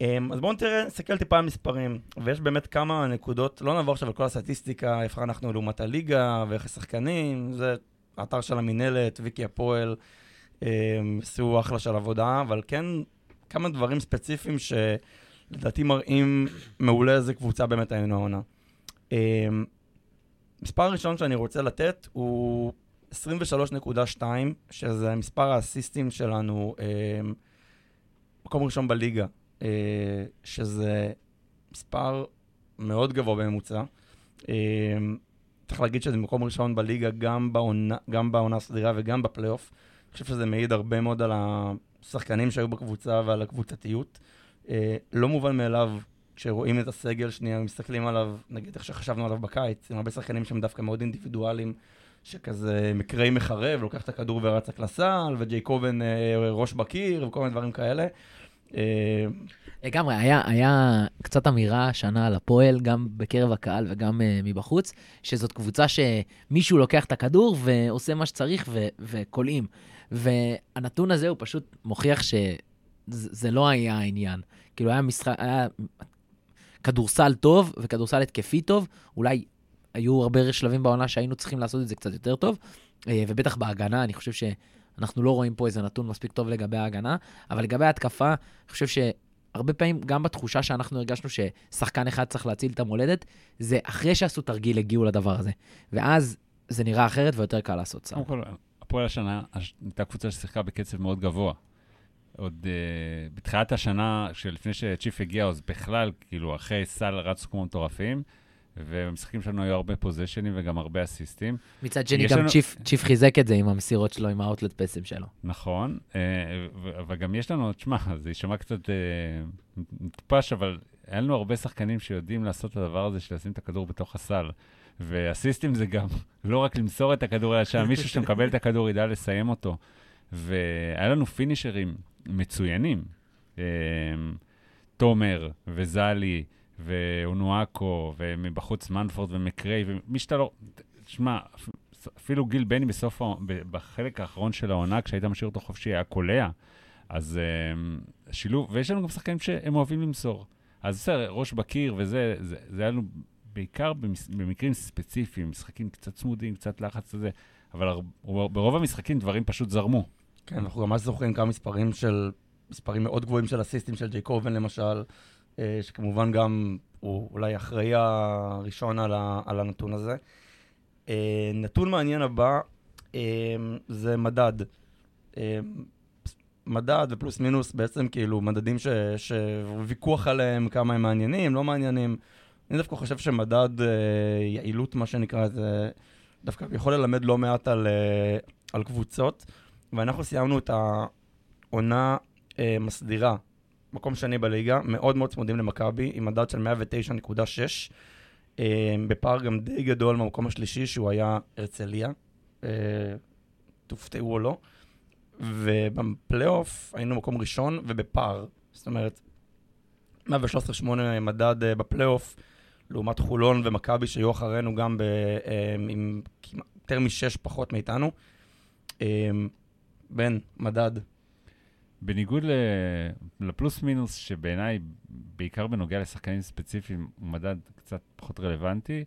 אה, 0.02 0.18
אז 0.32 0.40
בואו 0.40 0.52
נתראה, 0.52 0.84
נסתכל 0.84 1.18
טיפה 1.18 1.38
על 1.38 1.44
מספרים, 1.44 1.98
ויש 2.24 2.40
באמת 2.40 2.66
כמה 2.66 3.06
נקודות, 3.06 3.62
לא 3.62 3.74
נעבור 3.74 3.92
עכשיו 3.92 4.08
על 4.08 4.14
כל 4.14 4.24
הסטטיסטיקה, 4.24 5.02
איפה 5.02 5.22
אנחנו 5.22 5.52
לעומת 5.52 5.80
הליגה, 5.80 6.44
ואיך 6.48 6.64
השחקנים, 6.64 7.52
זה 7.52 7.74
האתר 8.16 8.40
של 8.40 8.58
המינהלת, 8.58 9.20
ויקי 9.22 9.44
הפועל. 9.44 9.96
אמ, 10.62 11.20
עשו 11.22 11.60
אחלה 11.60 11.78
של 11.78 11.96
עבודה, 11.96 12.40
אבל 12.40 12.62
כן 12.66 12.84
כמה 13.50 13.68
דברים 13.68 14.00
ספציפיים 14.00 14.56
שלדעתי 14.58 15.82
מראים 15.82 16.46
מעולה 16.78 17.12
איזה 17.14 17.34
קבוצה 17.34 17.66
באמת 17.66 17.92
היינו 17.92 18.14
העונה. 18.14 18.40
אמ, 19.12 19.64
מספר 20.62 20.82
הראשון 20.82 21.16
שאני 21.16 21.34
רוצה 21.34 21.62
לתת 21.62 22.08
הוא 22.12 22.72
23.2, 23.12 24.22
שזה 24.70 25.14
מספר 25.14 25.52
האסיסטים 25.52 26.10
שלנו, 26.10 26.74
אמ, 26.78 27.34
מקום 28.46 28.62
ראשון 28.62 28.88
בליגה, 28.88 29.26
אה, 29.62 30.24
שזה 30.44 31.12
מספר 31.72 32.24
מאוד 32.78 33.12
גבוה 33.12 33.36
בממוצע. 33.36 33.82
צריך 35.68 35.80
להגיד 35.80 36.02
שזה 36.02 36.16
מקום 36.16 36.44
ראשון 36.44 36.74
בליגה 36.74 37.10
גם 37.10 37.52
בעונה, 37.52 37.96
גם 38.10 38.32
בעונה 38.32 38.56
הסדירה 38.56 38.92
וגם 38.96 39.22
בפלייאוף. 39.22 39.70
אני 39.72 40.12
חושב 40.12 40.24
שזה 40.24 40.46
מעיד 40.46 40.72
הרבה 40.72 41.00
מאוד 41.00 41.22
על 41.22 41.32
השחקנים 41.34 42.50
שהיו 42.50 42.68
בקבוצה 42.68 43.22
ועל 43.26 43.42
הקבוצתיות. 43.42 44.18
אה, 44.68 44.96
לא 45.12 45.28
מובן 45.28 45.56
מאליו 45.56 45.90
כשרואים 46.36 46.80
את 46.80 46.88
הסגל 46.88 47.30
שנייה 47.30 47.60
ומסתכלים 47.60 48.06
עליו, 48.06 48.36
נגיד 48.50 48.74
איך 48.74 48.84
שחשבנו 48.84 49.24
עליו 49.26 49.38
בקיץ, 49.38 49.90
עם 49.90 49.96
הרבה 49.96 50.10
שחקנים 50.10 50.44
שהם 50.44 50.60
דווקא 50.60 50.82
מאוד 50.82 51.00
אינדיבידואליים, 51.00 51.74
שכזה 52.30 52.92
מקרי 52.94 53.30
מחרב, 53.30 53.80
לוקח 53.82 54.02
את 54.02 54.08
הכדור 54.08 54.40
ורצק 54.42 54.78
לסל, 54.78 55.34
וג'ייקובן 55.38 56.02
אה, 56.02 56.50
ראש 56.50 56.72
בקיר 56.72 57.28
וכל 57.28 57.40
מיני 57.40 57.50
דברים 57.50 57.72
כאלה. 57.72 58.06
אה, 58.76 59.26
לגמרי, 59.84 60.14
היה, 60.14 60.42
היה 60.44 61.04
קצת 61.22 61.46
אמירה 61.46 61.88
השנה 61.88 62.26
על 62.26 62.34
הפועל, 62.34 62.80
גם 62.80 63.08
בקרב 63.16 63.52
הקהל 63.52 63.86
וגם 63.90 64.20
uh, 64.20 64.24
מבחוץ, 64.44 64.92
שזאת 65.22 65.52
קבוצה 65.52 65.86
שמישהו 65.88 66.78
לוקח 66.78 67.04
את 67.04 67.12
הכדור 67.12 67.56
ועושה 67.60 68.14
מה 68.14 68.26
שצריך 68.26 68.68
וקולעים. 68.98 69.66
והנתון 70.10 71.10
הזה 71.10 71.28
הוא 71.28 71.36
פשוט 71.40 71.76
מוכיח 71.84 72.22
שזה 72.22 73.50
לא 73.50 73.68
היה 73.68 73.98
העניין. 73.98 74.40
כאילו, 74.76 74.90
היה 74.90 75.02
משחק, 75.02 75.34
היה 75.38 75.66
כדורסל 76.84 77.34
טוב 77.34 77.74
וכדורסל 77.76 78.22
התקפי 78.22 78.60
טוב, 78.60 78.88
אולי 79.16 79.44
היו 79.94 80.22
הרבה 80.22 80.52
שלבים 80.52 80.82
בעונה 80.82 81.08
שהיינו 81.08 81.36
צריכים 81.36 81.58
לעשות 81.58 81.82
את 81.82 81.88
זה 81.88 81.94
קצת 81.94 82.12
יותר 82.12 82.36
טוב, 82.36 82.58
אה, 83.08 83.24
ובטח 83.28 83.56
בהגנה, 83.56 84.04
אני 84.04 84.14
חושב 84.14 84.32
שאנחנו 84.32 85.22
לא 85.22 85.30
רואים 85.30 85.54
פה 85.54 85.66
איזה 85.66 85.82
נתון 85.82 86.06
מספיק 86.06 86.32
טוב 86.32 86.48
לגבי 86.48 86.76
ההגנה, 86.76 87.16
אבל 87.50 87.62
לגבי 87.62 87.84
ההתקפה, 87.84 88.28
אני 88.28 88.72
חושב 88.72 88.86
שהרבה 88.86 89.72
פעמים, 89.72 90.00
גם 90.00 90.22
בתחושה 90.22 90.62
שאנחנו 90.62 90.98
הרגשנו 90.98 91.30
ששחקן 91.30 92.06
אחד 92.06 92.24
צריך 92.24 92.46
להציל 92.46 92.72
את 92.72 92.80
המולדת, 92.80 93.24
זה 93.58 93.78
אחרי 93.82 94.14
שעשו 94.14 94.42
תרגיל 94.42 94.78
הגיעו 94.78 95.04
לדבר 95.04 95.38
הזה. 95.38 95.50
ואז 95.92 96.36
זה 96.68 96.84
נראה 96.84 97.06
אחרת 97.06 97.34
ויותר 97.36 97.60
קל 97.60 97.76
לעשות 97.76 98.06
סל. 98.06 98.16
הפועל 98.82 99.04
השנה 99.04 99.42
הייתה 99.82 100.04
קבוצה 100.04 100.30
ששיחקה 100.30 100.62
בקצב 100.62 101.00
מאוד 101.00 101.20
גבוה. 101.20 101.52
עוד 102.38 102.66
uh, 102.66 103.34
בתחילת 103.34 103.72
השנה, 103.72 104.28
שלפני 104.32 104.74
שצ'יף 104.74 105.20
הגיע, 105.20 105.46
אז 105.46 105.60
בכלל, 105.60 106.12
כאילו, 106.28 106.56
אחרי 106.56 106.86
סל 106.86 107.14
רצו 107.14 107.50
כמו 107.50 107.64
מטורפים, 107.64 108.22
ובמשחקים 108.86 109.42
שלנו 109.42 109.62
היו 109.62 109.74
הרבה 109.74 109.96
פוזיישנים 109.96 110.52
וגם 110.56 110.78
הרבה 110.78 111.04
אסיסטים. 111.04 111.56
מצד 111.82 112.08
שני, 112.08 112.26
גם 112.26 112.38
לנו... 112.38 112.48
צ'יף, 112.48 112.76
צ'יף 112.84 113.04
חיזק 113.04 113.38
את 113.38 113.46
זה 113.46 113.54
עם 113.54 113.68
המסירות 113.68 114.12
שלו, 114.12 114.28
עם 114.28 114.40
האוטלט 114.40 114.72
פסם 114.72 115.04
שלו. 115.04 115.26
נכון, 115.44 115.98
אבל 116.98 117.16
גם 117.16 117.34
יש 117.34 117.50
לנו, 117.50 117.72
תשמע, 117.72 117.96
זה 118.22 118.30
יישמע 118.30 118.56
קצת 118.56 118.86
uh, 118.86 119.80
מטופש, 120.00 120.52
אבל 120.52 120.78
היה 121.06 121.20
לנו 121.20 121.34
הרבה 121.34 121.56
שחקנים 121.56 122.00
שיודעים 122.00 122.44
לעשות 122.44 122.70
את 122.70 122.76
הדבר 122.76 123.06
הזה 123.06 123.20
של 123.20 123.34
לשים 123.34 123.52
את 123.52 123.58
הכדור 123.58 123.86
בתוך 123.86 124.14
הסל. 124.14 124.50
ואסיסטים 125.00 125.74
זה 125.74 125.86
גם 125.86 126.06
לא 126.44 126.58
רק 126.58 126.76
למסור 126.76 127.14
את 127.14 127.22
הכדור, 127.22 127.56
אלא 127.56 127.64
שהמישהו 127.64 128.08
שמקבל 128.08 128.48
את 128.48 128.54
הכדור 128.54 128.90
ידע 128.90 129.06
לסיים 129.06 129.48
אותו. 129.48 129.76
והיה 130.32 131.08
לנו 131.08 131.26
פינישרים 131.26 131.94
מצוינים. 132.26 133.02
אמ, 133.58 133.62
תומר 134.96 135.50
וזלי 135.66 136.44
ואונואקו, 136.78 138.14
ומבחוץ 138.18 138.90
מנפורד 138.90 139.32
ומקריי, 139.32 139.84
ומי 139.86 140.18
שאתה 140.18 140.36
לא... 140.36 140.50
תשמע, 141.04 141.38
אפילו 142.16 142.46
גיל 142.46 142.64
בני 142.64 142.86
בסוף, 142.86 143.22
בחלק 143.46 144.20
האחרון 144.20 144.52
של 144.52 144.70
העונה, 144.70 145.02
כשהיית 145.02 145.24
משאיר 145.24 145.48
אותו 145.48 145.60
חופשי, 145.60 145.90
היה 145.90 146.04
קולע. 146.04 146.48
אז 147.08 147.40
um, 147.40 148.32
שילוב, 148.32 148.68
ויש 148.70 148.90
לנו 148.90 149.02
גם 149.02 149.08
שחקנים 149.08 149.38
שהם 149.38 149.74
אוהבים 149.74 150.02
למסור. 150.02 150.46
אז 150.82 150.96
בסדר, 150.96 151.30
ראש 151.30 151.52
בקיר 151.52 151.94
וזה, 151.96 152.36
זה, 152.40 152.56
זה 152.68 152.82
היה 152.82 152.90
לנו 152.90 153.02
בעיקר. 153.52 153.92
במקרים 154.30 154.72
ספציפיים, 154.72 155.50
משחקים 155.50 155.90
קצת 155.90 156.14
צמודים, 156.14 156.54
קצת 156.54 156.80
לחץ 156.80 157.14
וזה, 157.14 157.30
אבל. 157.74 157.88
ברוב 158.24 158.76
המשחקים 158.76 159.18
דברים 159.18 159.44
פשוט 159.44 159.70
זרמו. 159.70 160.04
כן, 160.46 160.56
אנחנו 160.56 160.86
ממש 160.86 161.00
זוכרים 161.00 161.34
כמה 161.34 161.44
מספרים 161.44 161.92
של, 161.92 162.30
מספרים 162.70 163.02
מאוד 163.02 163.24
גבוהים 163.24 163.46
של 163.46 163.60
אסיסטים 163.60 163.96
של 163.96 164.08
ג'יי 164.08 164.22
קובן 164.22 164.52
למשל, 164.52 165.02
שכמובן 165.82 166.32
גם 166.32 166.76
הוא 167.00 167.30
אולי 167.32 167.56
אחראי 167.56 167.94
הראשון 167.94 168.98
על, 168.98 169.12
ה... 169.14 169.40
על 169.46 169.60
הנתון 169.60 169.92
הזה. 169.92 170.16
אה, 171.08 171.50
נתון 171.54 171.90
מעניין 171.90 172.22
הבא 172.22 172.60
אה, 173.14 173.56
זה 173.88 174.16
מדד. 174.16 174.52
מדד 176.68 177.06
ופלוס 177.10 177.40
מינוס 177.40 177.72
בעצם 177.72 178.08
כאילו 178.08 178.40
מדדים 178.40 178.76
שוויכוח 179.16 180.26
עליהם, 180.26 180.68
כמה 180.68 180.94
הם 180.94 181.02
מעניינים, 181.02 181.54
לא 181.54 181.64
מעניינים. 181.64 182.16
אני 182.70 182.78
דווקא 182.78 182.96
חושב 182.96 183.18
שמדד 183.18 183.80
אה, 183.80 183.86
יעילות, 184.42 184.94
מה 184.94 185.06
שנקרא, 185.06 185.48
זה 185.48 185.90
דווקא 186.44 186.66
יכול 186.72 186.94
ללמד 186.94 187.24
לא 187.24 187.38
מעט 187.38 187.68
על, 187.68 187.86
אה, 187.86 188.38
על 188.72 188.84
קבוצות, 188.84 189.44
ואנחנו 189.92 190.24
סיימנו 190.24 190.58
את 190.58 190.70
העונה 190.70 192.16
אה, 192.58 192.76
מסדירה, 192.80 193.36
מקום 193.92 194.14
שני 194.14 194.38
בליגה, 194.38 194.80
מאוד 194.84 195.16
מאוד 195.16 195.30
צמודים 195.32 195.56
למכבי, 195.56 196.10
עם 196.14 196.24
מדד 196.24 196.50
של 196.50 196.66
109.6, 196.66 197.92
אה, 198.58 198.94
בפער 199.08 199.44
גם 199.44 199.60
די 199.60 199.82
גדול 199.82 200.16
מהמקום 200.16 200.46
השלישי, 200.46 200.86
שהוא 200.86 201.10
היה 201.10 201.38
הרצליה, 201.56 202.08
אה, 202.64 202.68
תופתעו 203.86 204.32
או 204.32 204.38
לא, 204.38 204.58
ובפלייאוף 205.40 206.94
היינו 206.94 207.14
מקום 207.14 207.38
ראשון 207.38 207.78
ובפער, 207.86 208.46
זאת 208.72 208.86
אומרת, 208.86 209.20
113.8 210.28 210.84
מדד 211.20 211.64
אה, 211.64 211.74
בפלייאוף, 211.74 212.36
לעומת 212.90 213.18
חולון 213.18 213.62
ומכבי 213.64 214.06
שהיו 214.06 214.30
אחרינו 214.30 214.74
גם 214.74 214.98
ב, 214.98 215.02
עם 215.88 216.22
כמעט- 216.42 216.66
יותר 216.82 217.00
משש 217.00 217.36
פחות 217.36 217.72
מאיתנו. 217.72 218.10
בן, 220.10 220.38
מדד. 220.56 220.90
בניגוד. 222.02 222.44
לפלוס 223.40 223.82
מינוס, 223.82 224.14
שבעיניי, 224.14 224.78
בעיקר 225.08 225.66
בנוגע 225.66 226.00
לשחקנים 226.00 226.40
ספציפיים, 226.40 227.08
הוא 227.20 227.28
מדד 227.28 227.56
קצת 227.76 228.00
פחות 228.16 228.40
רלוונטי, 228.40 229.04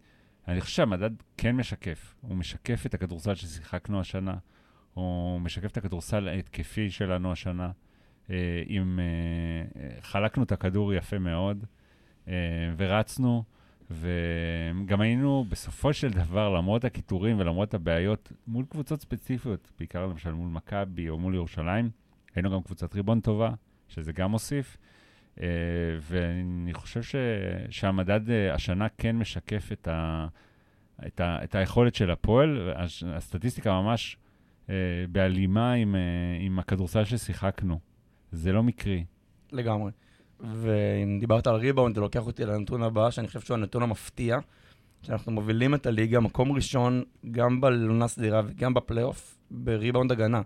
אני 0.48 0.62
חושב 0.62 0.76
שהמדד 0.76 1.10
כן 1.38 1.56
משקף. 1.56 2.16
הוא 2.22 2.38
משקף 2.38 2.86
את 2.86 2.94
הכדורסל 2.94 3.36
ששיחקנו 3.36 4.00
השנה, 4.00 4.36
הוא 4.94 5.42
משקף 5.42 5.72
את 5.72 5.78
הכדורסל 5.78 6.28
ההתקפי 6.28 6.92
שלנו 6.92 7.32
השנה. 7.32 7.72
עם, 8.66 9.00
אה, 9.00 9.82
אה, 9.82 10.02
חלקנו 10.02 10.44
את 10.44 10.52
הכדור 10.52 10.94
יפה 10.94 11.20
מאוד, 11.20 11.66
אה, 12.28 12.34
ורצנו, 12.78 13.44
וגם 13.92 15.02
היינו 15.02 15.46
בסופו 15.50 15.94
של 15.94 16.10
דבר, 16.10 16.50
למרות 16.50 16.86
הקיטורים 16.86 17.40
ולמרות 17.40 17.74
הבעיות, 17.74 18.32
מול 18.48 18.66
קבוצות 18.70 19.02
ספציפיות, 19.02 19.72
בעיקר 19.80 20.08
למשל 20.08 20.32
מול 20.32 20.50
מכבי 20.50 21.10
או 21.10 21.18
מול 21.20 21.36
ירושלים, 21.36 21.90
היינו 22.36 22.52
גם 22.52 22.62
קבוצת 22.62 22.96
ריבון 22.96 23.20
טובה, 23.20 23.52
שזה 23.88 24.12
גם 24.12 24.32
מוסיף. 24.32 24.78
Uh, 25.36 25.42
ואני 26.02 26.74
חושב 26.74 27.04
ש, 27.04 27.16
שהמדד 27.70 28.28
uh, 28.28 28.56
השנה 28.56 28.88
כן 28.98 29.16
משקף 29.16 29.70
את, 29.72 29.88
ה, 29.88 30.28
את, 31.08 31.20
ה, 31.20 31.44
את 31.44 31.56
היכולת 31.56 31.96
של 31.96 32.12
הפועל. 32.12 32.74
הש- 32.76 33.04
הסטטיסטיקה 33.04 33.82
ממש 33.82 34.18
uh, 34.68 34.70
בהלימה 35.10 35.74
עם, 35.74 35.96
uh, 35.96 35.98
עם 36.46 36.60
הכדורסל 36.60 37.04
ששיחקנו. 37.04 37.80
זה 38.32 38.52
לא 38.52 38.64
מקרי. 38.64 39.06
לגמרי. 39.52 39.92
ואם 40.40 41.18
דיברת 41.20 41.48
על 41.48 41.56
ריבאונד, 41.56 41.96
זה 41.96 42.02
לוקח 42.02 42.26
אותי 42.26 42.46
לנתון 42.46 42.84
הבא, 42.84 43.12
שאני 43.12 43.28
חושב 43.28 43.40
שהוא 43.40 43.56
הנתון 43.58 43.84
המפתיע, 43.84 44.38
שאנחנו 45.02 45.32
מובילים 45.32 45.76
את 45.76 45.86
הליגה, 45.86 46.20
מקום 46.20 46.52
ראשון, 46.52 47.04
גם 47.32 47.62
בלונה 47.62 48.08
סדירה 48.08 48.42
וגם 48.46 48.74
בפלייאוף, 48.74 49.38
בריבאונד 49.52 50.12
הגנה. 50.12 50.42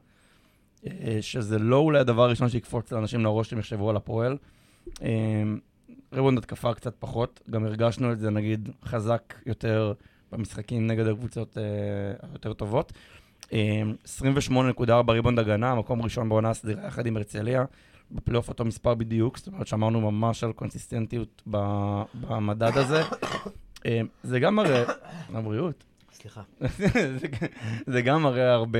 אה, 0.87 1.17
שזה 1.21 1.59
לא 1.59 1.77
אולי 1.77 1.99
הדבר 1.99 2.23
הראשון 2.23 2.49
שיקפוץ 2.49 2.91
לאנשים 2.91 3.23
לראש 3.23 3.49
שהם 3.49 3.59
יחשבו 3.59 3.89
על 3.89 3.95
הפועל. 3.95 4.37
אה, 5.01 5.43
ריבאונד 6.13 6.37
התקפה 6.37 6.73
קצת 6.73 6.95
פחות, 6.99 7.41
גם 7.49 7.65
הרגשנו 7.65 8.11
את 8.11 8.19
זה 8.19 8.29
נגיד 8.29 8.69
חזק 8.85 9.33
יותר 9.45 9.93
במשחקים 10.31 10.87
נגד 10.87 11.07
הקבוצות 11.07 11.57
אה, 11.57 11.63
היותר 12.31 12.53
טובות. 12.53 12.93
אה, 13.53 13.81
28.4 14.49 15.11
ריבאונד 15.11 15.39
הגנה, 15.39 15.75
מקום 15.75 16.01
ראשון 16.01 16.29
בעונה 16.29 16.49
הסדירה 16.49 16.87
יחד 16.87 17.05
עם 17.05 17.17
הרצליה. 17.17 17.65
בפלייאוף 18.11 18.49
אותו 18.49 18.65
מספר 18.65 18.93
בדיוק, 18.93 19.37
זאת 19.37 19.47
אומרת 19.47 19.67
שאמרנו 19.67 20.11
ממש 20.11 20.43
על 20.43 20.53
קונסיסטנטיות 20.53 21.41
במדד 22.13 22.77
הזה. 22.77 23.01
זה 24.23 24.39
גם 24.39 24.55
מראה, 24.55 24.83
לבריאות, 25.35 25.83
סליחה. 26.11 26.41
זה, 27.93 28.01
גם 28.01 28.23
מראה 28.23 28.53
הרבה 28.53 28.79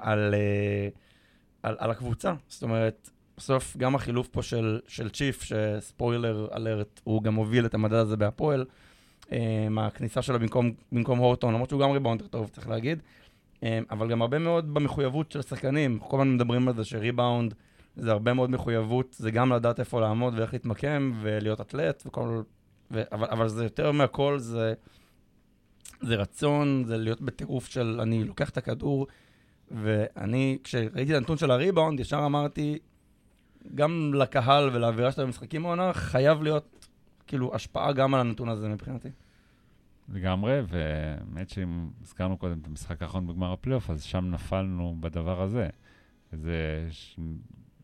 על, 0.00 0.34
אה, 0.34 0.88
על, 1.64 1.76
על 1.78 1.90
הקבוצה. 1.90 2.34
זאת 2.48 2.62
אומרת, 2.62 3.10
בסוף 3.36 3.76
גם 3.76 3.94
החילוף 3.94 4.28
פה 4.28 4.42
של, 4.42 4.80
של 4.88 5.10
צ'יף, 5.10 5.42
שספוילר 5.42 6.48
אלרט, 6.56 7.00
הוא 7.04 7.22
גם 7.22 7.34
הוביל 7.34 7.66
את 7.66 7.74
המדד 7.74 7.94
הזה 7.94 8.16
בהפועל. 8.16 8.64
אה, 9.32 9.68
הכניסה 9.78 10.22
שלו 10.22 10.40
במקום, 10.40 10.72
במקום 10.92 11.18
הורטון, 11.18 11.54
למרות 11.54 11.68
שהוא 11.68 11.80
גם 11.80 11.90
ריבאונדר 11.90 12.26
טוב, 12.26 12.50
צריך 12.52 12.68
להגיד. 12.68 12.98
אה, 13.62 13.78
אבל 13.90 14.10
גם 14.10 14.22
הרבה 14.22 14.38
מאוד 14.38 14.74
במחויבות 14.74 15.32
של 15.32 15.38
השחקנים. 15.38 15.98
כל 15.98 16.16
הזמן 16.16 16.34
מדברים 16.34 16.68
על 16.68 16.74
זה 16.74 16.84
שריבאונד 16.84 17.54
זה 17.96 18.10
הרבה 18.10 18.32
מאוד 18.34 18.50
מחויבות, 18.50 19.16
זה 19.18 19.30
גם 19.30 19.52
לדעת 19.52 19.80
איפה 19.80 20.00
לעמוד 20.00 20.34
ואיך 20.38 20.52
להתמקם 20.52 21.12
ולהיות 21.20 21.60
אתלט 21.60 22.02
וכל... 22.06 22.42
ו... 22.90 23.02
אבל, 23.12 23.26
אבל 23.30 23.48
זה 23.48 23.64
יותר 23.64 23.92
מהכל, 23.92 24.38
זה, 24.38 24.74
זה 26.00 26.14
רצון, 26.14 26.84
זה 26.86 26.96
להיות 26.96 27.20
בטירוף 27.20 27.66
של 27.66 27.98
אני 28.02 28.24
לוקח 28.24 28.50
את 28.50 28.56
הכדור, 28.56 29.06
ואני, 29.70 30.58
כשראיתי 30.64 31.12
את 31.12 31.16
הנתון 31.16 31.36
של 31.36 31.50
הריבאונד, 31.50 32.00
ישר 32.00 32.22
אמרתי, 32.26 32.78
גם 33.74 34.12
לקהל 34.14 34.70
ולאווירה 34.72 35.12
של 35.12 35.22
המשחקים 35.22 35.66
העונה, 35.66 35.92
חייב 35.92 36.42
להיות 36.42 36.88
כאילו 37.26 37.54
השפעה 37.54 37.92
גם 37.92 38.14
על 38.14 38.20
הנתון 38.20 38.48
הזה 38.48 38.68
מבחינתי. 38.68 39.08
לגמרי, 40.08 40.60
והאמת 40.68 41.50
שאם 41.50 41.88
הזכרנו 42.02 42.36
קודם 42.36 42.58
את 42.58 42.66
המשחק 42.66 43.02
האחרון 43.02 43.26
בגמר 43.26 43.52
הפלייאוף, 43.52 43.90
אז 43.90 44.02
שם 44.02 44.30
נפלנו 44.30 44.96
בדבר 45.00 45.42
הזה. 45.42 45.68
זה 46.32 46.86
ש... 46.90 47.18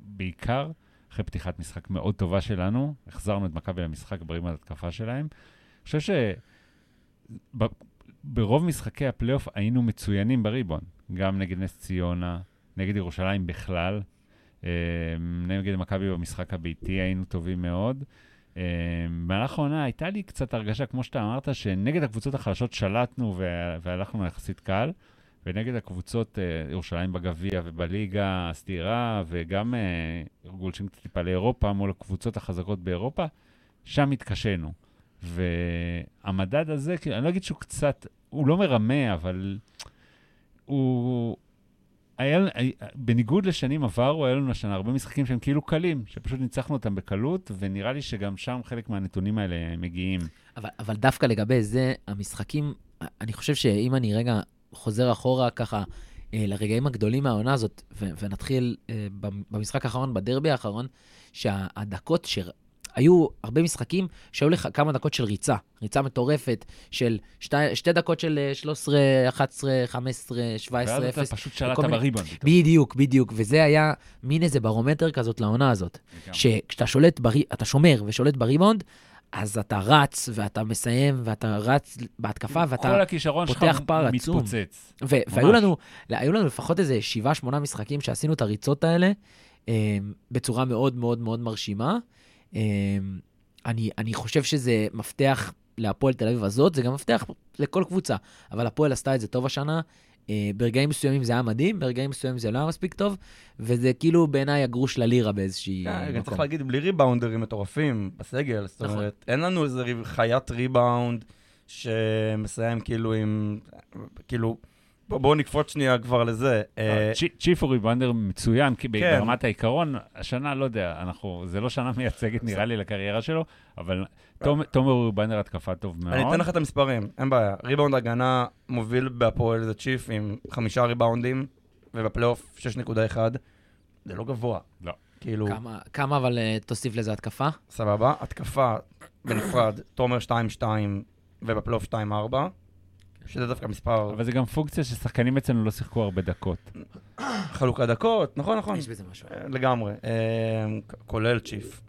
בעיקר 0.00 0.70
אחרי 1.12 1.24
פתיחת 1.24 1.58
משחק 1.58 1.90
מאוד 1.90 2.14
טובה 2.14 2.40
שלנו, 2.40 2.94
החזרנו 3.06 3.46
את 3.46 3.54
מכבי 3.54 3.82
למשחק 3.82 4.22
ברימת 4.22 4.54
התקפה 4.54 4.90
שלהם. 4.90 5.28
אני 5.30 5.84
חושב 5.84 6.14
שברוב 8.24 8.64
משחקי 8.64 9.06
הפלייאוף 9.06 9.48
היינו 9.54 9.82
מצוינים 9.82 10.42
בריבון, 10.42 10.80
גם 11.14 11.38
נגד 11.38 11.58
נס 11.58 11.78
ציונה, 11.78 12.38
נגד 12.76 12.96
ירושלים 12.96 13.46
בכלל, 13.46 14.00
אה, 14.64 14.70
נגד 15.46 15.76
מכבי 15.76 16.10
במשחק 16.10 16.54
הביתי 16.54 16.92
היינו 16.92 17.24
טובים 17.24 17.62
מאוד. 17.62 18.04
אה, 18.56 18.62
במהלך 19.10 19.58
העונה 19.58 19.84
הייתה 19.84 20.10
לי 20.10 20.22
קצת 20.22 20.54
הרגשה, 20.54 20.86
כמו 20.86 21.04
שאתה 21.04 21.22
אמרת, 21.22 21.48
שנגד 21.54 22.02
הקבוצות 22.02 22.34
החלשות 22.34 22.72
שלטנו 22.72 23.34
וה- 23.36 23.46
והלכנו 23.82 24.26
יחסית 24.26 24.60
קל, 24.60 24.90
ונגד 25.46 25.74
הקבוצות, 25.74 26.38
אה, 26.38 26.70
ירושלים 26.70 27.12
בגביע 27.12 27.60
ובליגה 27.64 28.50
הסדירה, 28.50 29.22
וגם 29.26 29.74
אה, 29.74 30.50
גולשים 30.50 30.88
קצת 30.88 31.02
טיפה 31.02 31.22
לאירופה 31.22 31.72
מול 31.72 31.90
הקבוצות 31.90 32.36
החזקות 32.36 32.78
באירופה, 32.78 33.24
שם 33.84 34.10
התקשינו. 34.10 34.72
והמדד 35.22 36.70
הזה, 36.70 36.94
אני 37.06 37.24
לא 37.24 37.28
אגיד 37.28 37.42
שהוא 37.42 37.58
קצת, 37.58 38.06
הוא 38.30 38.46
לא 38.46 38.56
מרמה, 38.56 39.14
אבל 39.14 39.58
הוא... 40.70 41.36
היה, 42.18 42.46
בניגוד 42.94 43.46
לשנים 43.46 43.84
עברו, 43.84 44.26
היה 44.26 44.34
לנו 44.34 44.50
השנה 44.50 44.74
הרבה 44.74 44.92
משחקים 44.92 45.26
שהם 45.26 45.38
כאילו 45.38 45.62
קלים, 45.62 46.02
שפשוט 46.06 46.40
ניצחנו 46.40 46.74
אותם 46.76 46.94
בקלות, 46.94 47.50
ונראה 47.58 47.92
לי 47.92 48.02
שגם 48.02 48.36
שם 48.36 48.60
חלק 48.64 48.90
מהנתונים 48.90 49.38
האלה 49.38 49.76
מגיעים. 49.76 50.20
אבל, 50.56 50.68
אבל 50.78 50.96
דווקא 50.96 51.26
לגבי 51.26 51.62
זה, 51.62 51.94
המשחקים, 52.06 52.74
אני 53.20 53.32
חושב 53.32 53.54
שאם 53.54 53.94
אני 53.94 54.14
רגע 54.14 54.40
חוזר 54.72 55.12
אחורה 55.12 55.50
ככה 55.50 55.82
אה, 56.34 56.44
לרגעים 56.46 56.86
הגדולים 56.86 57.22
מהעונה 57.22 57.52
הזאת, 57.52 57.82
ונתחיל 58.20 58.76
אה, 58.90 59.06
במ- 59.20 59.42
במשחק 59.50 59.84
האחרון, 59.84 60.14
בדרבי 60.14 60.50
האחרון, 60.50 60.86
שהדקות 61.32 62.24
ש... 62.24 62.38
היו 62.94 63.26
הרבה 63.44 63.62
משחקים 63.62 64.08
שהיו 64.32 64.50
לך 64.50 64.68
כמה 64.74 64.92
דקות 64.92 65.14
של 65.14 65.24
ריצה, 65.24 65.56
ריצה 65.82 66.02
מטורפת 66.02 66.64
של 66.90 67.18
שתי, 67.40 67.56
שתי 67.74 67.92
דקות 67.92 68.20
של 68.20 68.38
אה, 68.38 68.54
13, 68.54 68.98
11, 69.28 69.70
15, 69.86 70.38
17, 70.56 70.96
ואז 70.98 71.04
0. 71.18 71.28
אתה 71.28 71.36
פשוט 71.36 71.52
שלטת 71.52 71.78
בריבון. 71.78 72.24
פתאום. 72.24 72.38
בדיוק, 72.44 72.94
בדיוק, 72.94 73.32
וזה 73.36 73.64
היה 73.64 73.92
מין 74.22 74.42
איזה 74.42 74.60
ברומטר 74.60 75.10
כזאת 75.10 75.40
לעונה 75.40 75.70
הזאת. 75.70 75.98
שכשאתה 76.32 76.86
שולט, 76.86 77.20
ברי, 77.20 77.42
אתה 77.52 77.64
שומר 77.64 78.02
ושולט 78.06 78.36
בריבאונד, 78.36 78.84
אז 79.32 79.58
אתה 79.58 79.78
רץ, 79.78 80.28
ואתה 80.32 80.64
מסיים, 80.64 81.20
ואתה 81.24 81.56
רץ 81.56 81.98
בהתקפה, 82.18 82.64
ואתה... 82.68 82.88
כל 82.88 83.00
הכישרון 83.00 83.46
שלך 83.46 83.58
פותח 83.58 83.80
פער 83.86 84.06
עצום. 84.06 84.36
מתפוצץ. 84.36 84.92
ו- 85.02 85.16
והיו 85.26 85.52
לנו, 85.52 85.76
היו 86.08 86.32
לנו 86.32 86.46
לפחות 86.46 86.80
איזה 86.80 87.02
שבעה, 87.02 87.34
שמונה 87.34 87.60
משחקים 87.60 88.00
שעשינו 88.00 88.32
את 88.32 88.42
הריצות 88.42 88.84
האלה 88.84 89.12
אה, 89.68 89.98
בצורה 90.30 90.64
מאוד 90.64 90.96
מאוד 90.96 91.20
מאוד 91.20 91.40
מרשימה. 91.40 91.98
אה, 92.56 92.60
אני, 93.66 93.90
אני 93.98 94.14
חושב 94.14 94.42
שזה 94.42 94.86
מפתח 94.92 95.52
להפועל 95.78 96.14
תל 96.14 96.28
אביב 96.28 96.44
הזאת, 96.44 96.74
זה 96.74 96.82
גם 96.82 96.94
מפתח 96.94 97.24
לכל 97.58 97.84
קבוצה, 97.88 98.16
אבל 98.52 98.66
הפועל 98.66 98.92
עשתה 98.92 99.14
את 99.14 99.20
זה 99.20 99.26
טוב 99.26 99.46
השנה. 99.46 99.80
אה, 100.30 100.50
ברגעים 100.56 100.88
מסוימים 100.88 101.24
זה 101.24 101.32
היה 101.32 101.42
מדהים, 101.42 101.80
ברגעים 101.80 102.10
מסוימים 102.10 102.38
זה 102.38 102.50
לא 102.50 102.58
היה 102.58 102.68
מספיק 102.68 102.94
טוב, 102.94 103.16
וזה 103.60 103.92
כאילו 103.92 104.26
בעיניי 104.26 104.62
הגרוש 104.62 104.98
ללירה 104.98 105.32
באיזושהי 105.32 105.84
כן, 105.84 106.06
גם 106.06 106.12
מקום. 106.12 106.22
צריך 106.22 106.40
להגיד, 106.40 106.62
בלי 106.62 106.78
ריבאונדרים 106.78 107.40
מטורפים 107.40 108.10
בסגל, 108.16 108.66
זאת 108.66 108.82
נכון. 108.82 108.96
אומרת, 108.96 109.24
אין 109.28 109.40
לנו 109.40 109.64
איזה 109.64 109.84
חיית 110.04 110.50
ריבאונד 110.50 111.24
שמסיים 111.66 112.80
כאילו 112.80 113.14
עם, 113.14 113.58
כאילו, 114.28 114.56
בואו 115.10 115.34
נקפוץ 115.34 115.72
שנייה 115.72 115.98
כבר 115.98 116.24
לזה. 116.24 116.62
אה, 116.78 117.12
צ'י- 117.14 117.28
צ'יף 117.38 117.62
הוא 117.62 117.70
ריבנדר 117.72 118.12
מצוין, 118.12 118.74
כי 118.74 118.88
כן. 118.88 119.18
ברמת 119.18 119.44
העיקרון, 119.44 119.94
השנה, 120.14 120.54
לא 120.54 120.64
יודע, 120.64 120.96
אנחנו, 121.02 121.42
זה 121.46 121.60
לא 121.60 121.68
שנה 121.70 121.92
מייצגת 121.96 122.44
נראה 122.44 122.64
לי 122.64 122.76
לקריירה 122.76 123.22
שלו, 123.22 123.44
אבל 123.78 124.04
תום- 124.44 124.62
תומר 124.64 124.90
הוא 124.90 125.06
ריבנדר 125.06 125.38
התקפה 125.38 125.74
טוב 125.74 125.96
מאוד. 126.04 126.12
אני 126.14 126.28
אתן 126.28 126.40
לך 126.40 126.48
את 126.48 126.56
המספרים, 126.56 127.08
אין 127.18 127.30
בעיה. 127.30 127.54
ריבאונד 127.64 127.94
הגנה 127.94 128.46
מוביל 128.68 129.08
בהפועל 129.08 129.64
זה 129.64 129.74
צ'יף 129.74 130.08
עם 130.12 130.36
חמישה 130.50 130.84
ריבאונדים, 130.84 131.46
ובפלייאוף 131.94 132.58
6.1. 132.58 133.16
זה 134.04 134.14
לא 134.14 134.24
גבוה. 134.24 134.58
לא. 134.82 134.92
כאילו, 135.20 135.46
כמה- 135.46 135.78
כמה 135.92 136.16
אבל 136.16 136.38
אה, 136.38 136.56
תוסיף 136.66 136.96
לזה 136.96 137.12
התקפה? 137.12 137.48
סבבה, 137.70 138.14
התקפה 138.20 138.74
בנפרד, 139.24 139.80
תומר 139.94 140.18
2-2 140.20 140.62
ובפלייאוף 141.42 141.84
2-4, 141.84 142.48
שזה 143.30 143.46
דווקא 143.46 143.66
מספר 143.66 144.10
אבל 144.10 144.24
זה 144.24 144.32
גם 144.32 144.44
פונקציה 144.44 144.84
ששחקנים 144.84 145.36
אצלנו 145.36 145.64
לא 145.64 145.70
שיחקו 145.70 146.02
הרבה 146.02 146.22
דקות. 146.22 146.70
חלוקת 147.52 147.88
דקות, 147.88 148.38
נכון, 148.38 148.58
נכון. 148.58 148.76
יש 148.76 148.88
בזה 148.88 149.04
משהו. 149.10 149.28
אה, 149.30 149.48
לגמרי, 149.48 149.92
אה, 150.04 150.66
כולל 151.06 151.38
צ'יף. 151.38 151.82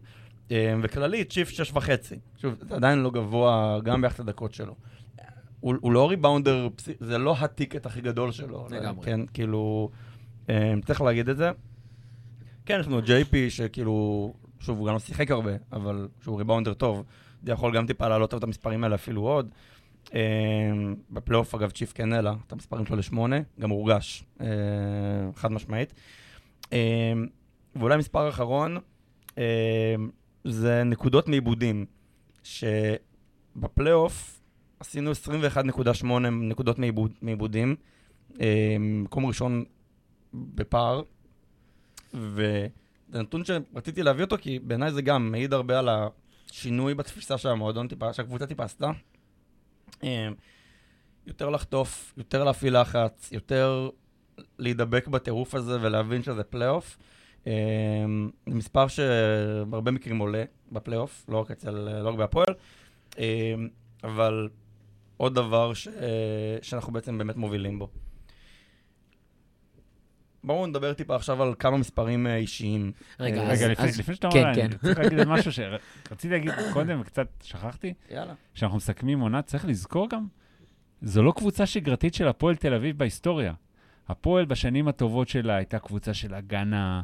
אה, 0.51 0.74
וכללית, 0.83 1.31
צ'יף 1.31 1.50
שש 1.50 1.71
וחצי. 1.71 2.15
שוב, 2.38 2.55
זה 2.69 2.75
עדיין 2.75 3.00
לא 3.00 3.12
גבוה 3.12 3.79
גם 3.83 4.01
ביחס 4.01 4.19
לדקות 4.19 4.53
שלו. 4.53 4.75
הוא, 5.60 5.75
הוא 5.81 5.91
לא 5.91 6.10
ריבאונדר, 6.10 6.67
זה 7.00 7.17
לא 7.17 7.36
הטיקט 7.39 7.86
הכי 7.86 8.01
גדול 8.01 8.31
שלו. 8.31 8.67
לגמרי. 8.71 9.05
כן, 9.05 9.19
כאילו, 9.33 9.89
צריך 10.86 11.01
להגיד 11.01 11.29
את 11.29 11.38
זה. 11.38 11.51
כן, 12.65 12.77
יש 12.79 12.88
לנו 12.88 13.01
ג'יי 13.01 13.24
פי, 13.24 13.50
שכאילו, 13.50 14.33
שוב, 14.60 14.77
הוא 14.77 14.88
גם 14.88 14.93
לא 14.93 15.00
שיחק 15.00 15.31
הרבה, 15.31 15.51
אבל 15.71 16.07
שהוא 16.24 16.38
ריבאונדר 16.38 16.74
טוב, 16.74 17.03
זה 17.43 17.51
יכול 17.51 17.75
גם 17.75 17.88
טיפה 17.88 18.07
להעלות 18.07 18.33
את 18.33 18.43
המספרים 18.43 18.83
האלה 18.83 18.95
אפילו 18.95 19.21
עוד. 19.21 19.50
אה, 20.13 20.19
בפלייאוף, 21.09 21.55
אגב, 21.55 21.69
צ'יף 21.69 21.93
העלה 21.99 22.33
את 22.47 22.51
המספרים 22.51 22.85
שלו 22.85 22.95
לשמונה, 22.95 23.35
גם 23.59 23.69
הורגש, 23.69 24.23
אה, 24.41 24.47
חד 25.35 25.51
משמעית. 25.51 25.93
אה, 26.73 27.13
ואולי 27.75 27.97
מספר 27.97 28.29
אחרון, 28.29 28.77
אה, 29.37 29.95
זה 30.43 30.83
נקודות 30.83 31.27
מעיבודים, 31.27 31.85
שבפלייאוף 32.43 34.41
עשינו 34.79 35.11
21.8 35.11 36.05
נקודות 36.29 36.79
מעיבוד, 36.79 37.11
מעיבודים, 37.21 37.75
מקום 38.79 39.25
ראשון 39.25 39.63
בפער, 40.33 41.01
וזה 42.13 42.67
נתון 43.19 43.45
שרציתי 43.45 44.03
להביא 44.03 44.23
אותו, 44.23 44.35
כי 44.41 44.59
בעיניי 44.59 44.91
זה 44.91 45.01
גם 45.01 45.31
מעיד 45.31 45.53
הרבה 45.53 45.79
על 45.79 45.89
השינוי 45.89 46.93
בתפיסה 46.93 47.37
שהמועדון 47.37 47.87
טיפה, 47.87 48.13
שהקבוצה 48.13 48.47
טיפה 48.47 48.63
עשתה. 48.63 48.91
אה, 50.03 50.29
יותר 51.27 51.50
לחטוף, 51.50 52.13
יותר 52.17 52.43
להפעיל 52.43 52.81
לחץ, 52.81 53.29
יותר 53.31 53.89
להידבק 54.60 55.07
בטירוף 55.07 55.55
הזה 55.55 55.77
ולהבין 55.81 56.24
שזה 56.24 56.43
פלייאוף. 56.43 56.98
זה 57.45 57.51
מספר 58.48 58.88
שבהרבה 58.88 59.91
מקרים 59.91 60.17
עולה 60.17 60.43
בפלייאוף, 60.71 61.25
לא 61.29 61.38
רק 61.38 61.51
אצל, 61.51 61.71
לא 62.01 62.10
רק 62.10 62.15
בהפועל, 62.15 62.53
אה, 63.19 63.53
אבל 64.03 64.50
עוד 65.17 65.36
דבר 65.36 65.74
ש, 65.74 65.88
שאנחנו 66.62 66.93
בעצם 66.93 67.17
באמת 67.17 67.36
מובילים 67.36 67.79
בו. 67.79 67.88
בואו 70.43 70.67
נדבר 70.67 70.93
טיפה 70.93 71.15
עכשיו 71.15 71.43
על 71.43 71.53
כמה 71.60 71.77
מספרים 71.77 72.27
אה, 72.27 72.36
אישיים. 72.36 72.91
רגע, 73.19 73.41
אה, 73.41 73.51
אז- 73.51 73.62
רגע, 73.62 73.71
לפני- 73.71 73.86
אז- 73.89 74.00
לפני 74.00 74.15
שאתה 74.15 74.29
כן, 74.31 74.39
אומר, 74.41 74.55
כן. 74.55 74.62
אני 74.65 74.77
צריך 74.77 75.00
להגיד 75.00 75.24
משהו 75.27 75.51
שרציתי 75.51 76.29
להגיד 76.29 76.51
קודם 76.74 77.01
וקצת 77.01 77.27
שכחתי. 77.43 77.93
יאללה. 78.12 78.33
כשאנחנו 78.53 78.77
מסכמים 78.77 79.19
עונה, 79.19 79.41
צריך 79.41 79.65
לזכור 79.65 80.10
גם, 80.10 80.27
זו 81.01 81.24
לא 81.24 81.33
קבוצה 81.38 81.65
שגרתית 81.65 82.13
של 82.13 82.27
הפועל 82.27 82.55
תל 82.55 82.74
אביב 82.74 82.98
בהיסטוריה. 82.98 83.53
הפועל 84.10 84.45
בשנים 84.45 84.88
הטובות 84.88 85.29
שלה 85.29 85.55
הייתה 85.55 85.79
קבוצה 85.79 86.13
של 86.13 86.33
הגנה, 86.33 87.01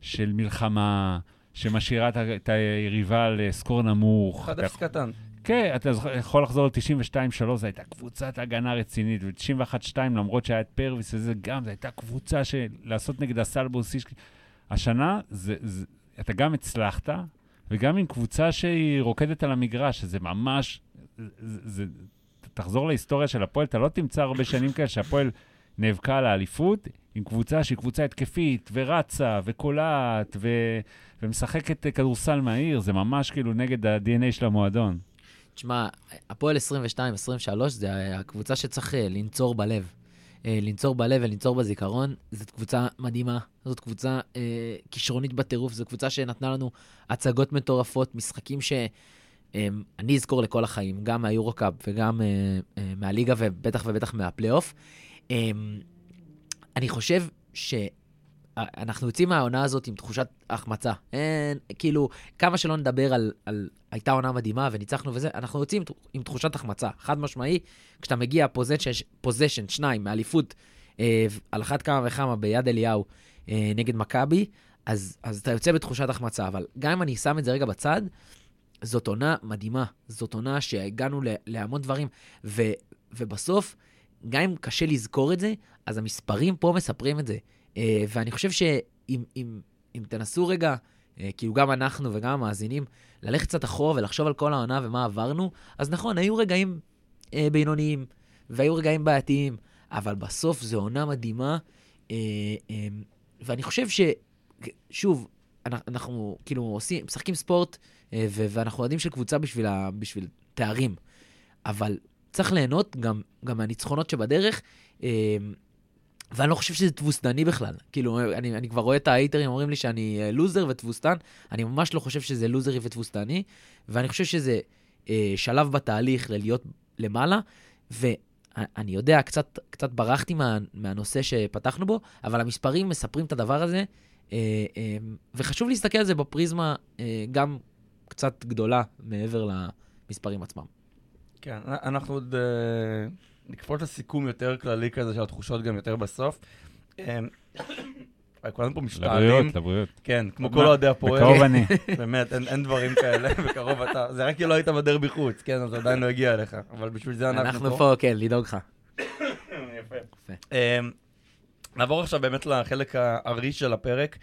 של 0.00 0.32
מלחמה, 0.32 1.18
שמשאירה 1.54 2.08
את 2.36 2.48
היריבה 2.48 3.30
לסקור 3.30 3.82
נמוך. 3.82 4.48
1-0 4.48 4.78
קטן. 4.78 5.10
כן, 5.46 5.72
אתה 5.76 5.90
יכול 6.18 6.42
לחזור 6.42 6.66
ל-92-3, 6.66 7.56
זו 7.56 7.66
הייתה 7.66 7.84
קבוצת 7.84 8.38
הגנה 8.38 8.74
רצינית, 8.74 9.22
ו-91-2, 9.24 9.98
למרות 9.98 10.44
שהיה 10.44 10.60
את 10.60 10.68
פרוויס 10.74 11.14
וזה 11.14 11.32
גם, 11.40 11.64
זו 11.64 11.70
הייתה 11.70 11.90
קבוצה 11.90 12.44
של 12.44 12.66
לעשות 12.84 13.20
נגד 13.20 13.38
הסלבוס 13.38 13.94
איש... 13.94 14.04
השנה, 14.70 15.20
זה, 15.30 15.54
זה, 15.60 15.84
אתה 16.20 16.32
גם 16.32 16.54
הצלחת, 16.54 17.08
וגם 17.70 17.96
עם 17.96 18.06
קבוצה 18.06 18.52
שהיא 18.52 19.02
רוקדת 19.02 19.42
על 19.42 19.52
המגרש, 19.52 20.00
שזה 20.00 20.20
ממש... 20.20 20.80
זה, 21.18 21.60
זה, 21.64 21.84
תחזור 22.54 22.88
להיסטוריה 22.88 23.28
של 23.28 23.42
הפועל, 23.42 23.66
אתה 23.66 23.78
לא 23.78 23.88
תמצא 23.88 24.22
הרבה 24.22 24.44
שנים 24.44 24.72
כאלה 24.72 24.88
שהפועל 24.88 25.30
נאבקה 25.78 26.18
על 26.18 26.26
האליפות, 26.26 26.88
עם 27.14 27.24
קבוצה 27.24 27.64
שהיא 27.64 27.78
קבוצה 27.78 28.04
התקפית, 28.04 28.70
ורצה, 28.72 29.40
וקולעת, 29.44 30.36
ו... 30.40 30.48
ומשחקת 31.22 31.86
כדורסל 31.94 32.40
מהיר, 32.40 32.80
זה 32.80 32.92
ממש 32.92 33.30
כאילו 33.30 33.52
נגד 33.52 33.86
ה-DNA 33.86 34.32
של 34.32 34.46
המועדון. 34.46 34.98
תשמע, 35.56 35.88
הפועל 36.30 36.56
22-23 36.56 37.68
זה 37.68 38.18
הקבוצה 38.18 38.56
שצריך 38.56 38.94
אה, 38.94 39.08
לנצור 39.08 39.54
בלב. 39.54 39.92
אה, 40.46 40.58
לנצור 40.62 40.94
בלב 40.94 41.20
ולנצור 41.24 41.54
בזיכרון, 41.54 42.14
זאת 42.32 42.50
קבוצה 42.50 42.86
מדהימה, 42.98 43.38
זאת 43.64 43.80
קבוצה 43.80 44.20
אה, 44.36 44.76
כישרונית 44.90 45.32
בטירוף, 45.32 45.72
זו 45.72 45.84
קבוצה 45.86 46.10
שנתנה 46.10 46.50
לנו 46.50 46.70
הצגות 47.10 47.52
מטורפות, 47.52 48.14
משחקים 48.14 48.60
שאני 48.60 50.16
אזכור 50.16 50.42
לכל 50.42 50.64
החיים, 50.64 51.00
גם 51.02 51.22
מהיורו-קאפ 51.22 51.74
וגם 51.86 52.20
אה, 52.20 52.26
אה, 52.78 52.92
מהליגה 52.96 53.34
ובטח 53.38 53.82
ובטח 53.86 54.14
מהפלייאוף. 54.14 54.74
אה, 55.30 55.50
אני 56.76 56.88
חושב 56.88 57.24
ש... 57.54 57.74
אנחנו 58.56 59.06
יוצאים 59.06 59.28
מהעונה 59.28 59.62
הזאת 59.62 59.86
עם 59.86 59.94
תחושת 59.94 60.28
החמצה. 60.50 60.92
אין, 61.12 61.58
כאילו, 61.78 62.08
כמה 62.38 62.56
שלא 62.56 62.76
נדבר 62.76 63.14
על, 63.14 63.32
על 63.46 63.68
הייתה 63.90 64.12
עונה 64.12 64.32
מדהימה 64.32 64.68
וניצחנו 64.72 65.14
וזה, 65.14 65.28
אנחנו 65.34 65.60
יוצאים 65.60 65.82
עם 66.14 66.22
תחושת 66.22 66.54
החמצה. 66.54 66.88
חד 66.98 67.18
משמעי, 67.18 67.58
כשאתה 68.02 68.16
מגיע 68.16 68.46
פוזיישן, 69.20 69.68
שניים 69.68 70.04
מאליפות, 70.04 70.54
אה, 71.00 71.26
על 71.52 71.62
אחת 71.62 71.82
כמה 71.82 72.02
וכמה 72.06 72.36
ביד 72.36 72.68
אליהו 72.68 73.04
אה, 73.48 73.72
נגד 73.76 73.96
מכבי, 73.96 74.46
אז, 74.86 75.18
אז 75.22 75.38
אתה 75.38 75.52
יוצא 75.52 75.72
בתחושת 75.72 76.10
החמצה. 76.10 76.48
אבל 76.48 76.66
גם 76.78 76.92
אם 76.92 77.02
אני 77.02 77.16
שם 77.16 77.38
את 77.38 77.44
זה 77.44 77.52
רגע 77.52 77.66
בצד, 77.66 78.02
זאת 78.82 79.06
עונה 79.06 79.36
מדהימה. 79.42 79.84
זאת 80.08 80.34
עונה 80.34 80.60
שהגענו 80.60 81.22
ל- 81.22 81.34
להמון 81.46 81.80
דברים, 81.80 82.08
ו, 82.44 82.62
ובסוף, 83.12 83.76
גם 84.28 84.42
אם 84.42 84.54
קשה 84.60 84.86
לזכור 84.86 85.32
את 85.32 85.40
זה, 85.40 85.54
אז 85.86 85.98
המספרים 85.98 86.56
פה 86.56 86.72
מספרים 86.76 87.18
את 87.18 87.26
זה. 87.26 87.36
אה, 87.76 88.04
ואני 88.08 88.30
חושב 88.30 88.50
שאם 88.50 89.24
אם, 89.36 89.60
אם 89.94 90.02
תנסו 90.08 90.46
רגע, 90.46 90.76
אה, 91.20 91.30
כאילו 91.36 91.54
גם 91.54 91.70
אנחנו 91.70 92.14
וגם 92.14 92.30
המאזינים, 92.30 92.84
ללכת 93.22 93.46
קצת 93.46 93.64
אחורה 93.64 93.94
ולחשוב 93.94 94.26
על 94.26 94.34
כל 94.34 94.52
העונה 94.52 94.80
ומה 94.82 95.04
עברנו, 95.04 95.50
אז 95.78 95.90
נכון, 95.90 96.18
היו 96.18 96.36
רגעים 96.36 96.80
אה, 97.34 97.48
בינוניים, 97.52 98.06
והיו 98.50 98.74
רגעים 98.74 99.04
בעייתיים, 99.04 99.56
אבל 99.90 100.14
בסוף 100.14 100.62
זו 100.62 100.80
עונה 100.80 101.06
מדהימה, 101.06 101.58
ואני 103.40 103.62
חושב 103.62 103.88
ש... 103.88 104.00
שוב, 104.90 105.28
אנחנו, 105.66 106.38
כאילו 106.44 106.62
עושים, 106.62 107.04
משחקים 107.04 107.34
ספורט, 107.34 107.76
ואנחנו 108.12 108.78
אוהדים 108.80 108.98
של 108.98 109.10
קבוצה 109.10 109.38
בשביל, 109.38 109.66
ה- 109.66 109.90
בשביל 109.90 110.28
תארים, 110.54 110.94
אבל 111.66 111.98
צריך 112.32 112.52
ליהנות 112.52 112.96
גם, 113.00 113.22
גם 113.44 113.56
מהניצחונות 113.56 114.10
שבדרך. 114.10 114.62
ואני 116.32 116.50
לא 116.50 116.54
חושב 116.54 116.74
שזה 116.74 116.90
תבוסתני 116.90 117.44
בכלל. 117.44 117.74
כאילו, 117.92 118.32
אני, 118.32 118.56
אני 118.56 118.68
כבר 118.68 118.82
רואה 118.82 118.96
את 118.96 119.08
ההייטרים 119.08 119.50
אומרים 119.50 119.70
לי 119.70 119.76
שאני 119.76 120.18
אה, 120.22 120.30
לוזר 120.30 120.66
ותבוסתן, 120.68 121.14
אני 121.52 121.64
ממש 121.64 121.94
לא 121.94 122.00
חושב 122.00 122.20
שזה 122.20 122.48
לוזרי 122.48 122.78
ותבוסתני, 122.82 123.42
ואני 123.88 124.08
חושב 124.08 124.24
שזה 124.24 124.60
אה, 125.08 125.32
שלב 125.36 125.72
בתהליך 125.72 126.30
ללהיות 126.30 126.64
למעלה, 126.98 127.40
ואני 127.90 128.92
יודע, 128.92 129.22
קצת, 129.22 129.58
קצת 129.70 129.90
ברחתי 129.90 130.34
מה, 130.34 130.58
מהנושא 130.74 131.22
שפתחנו 131.22 131.86
בו, 131.86 132.00
אבל 132.24 132.40
המספרים 132.40 132.88
מספרים 132.88 133.26
את 133.26 133.32
הדבר 133.32 133.62
הזה, 133.62 133.84
אה, 134.32 134.38
אה, 134.76 134.96
וחשוב 135.34 135.68
להסתכל 135.68 135.98
על 135.98 136.04
זה 136.04 136.14
בפריזמה 136.14 136.74
אה, 137.00 137.24
גם 137.30 137.58
קצת 138.08 138.44
גדולה 138.44 138.82
מעבר 139.00 139.48
למספרים 140.08 140.42
עצמם. 140.42 140.64
כן, 141.40 141.58
אנחנו 141.66 142.14
עוד 142.14 142.34
אה, 142.34 143.08
נקפוץ 143.48 143.82
לסיכום 143.82 144.26
יותר 144.26 144.56
כללי 144.56 144.90
כזה 144.90 145.14
של 145.14 145.22
התחושות 145.22 145.62
גם 145.62 145.76
יותר 145.76 145.96
בסוף. 145.96 146.38
אה, 146.98 147.18
כולנו 148.52 148.74
פה 148.74 148.80
משתעלים. 148.80 149.28
לבריאות, 149.28 149.54
לבריאות. 149.54 149.88
כן, 150.04 150.26
כמו 150.36 150.52
כל? 150.52 150.66
אוהדי 150.66 150.86
הפועל. 150.86 151.22
בקרוב 151.22 151.42
אני. 151.42 151.64
באמת, 151.98 152.32
אין, 152.32 152.48
אין 152.48 152.62
דברים 152.62 152.94
כאלה, 152.94 153.34
בקרוב 153.48 153.82
אתה, 153.82 154.06
זה 154.12 154.24
רק 154.24 154.36
כי 154.36 154.44
לא 154.44 154.54
היית 154.54 154.68
בדרבי 154.68 155.08
חוץ, 155.08 155.42
כן, 155.42 155.60
אז 155.62 155.74
עדיין 155.74 156.00
לא 156.00 156.06
הגיע 156.06 156.34
אליך, 156.34 156.56
אבל 156.70 156.88
בשביל 156.88 157.14
זה 157.14 157.30
אנחנו, 157.30 157.44
אנחנו 157.46 157.76
פה, 157.76 157.94
כן, 157.98 158.16
לדאוג 158.16 158.44
לך. 158.44 158.56
יפה. 159.78 159.96
אמ, 160.52 160.90
נעבור 161.76 162.00
עכשיו 162.02 162.20
באמת 162.20 162.46
לחלק 162.46 162.94
הארי 162.96 163.52
של 163.52 163.72
הפרק. 163.72 164.18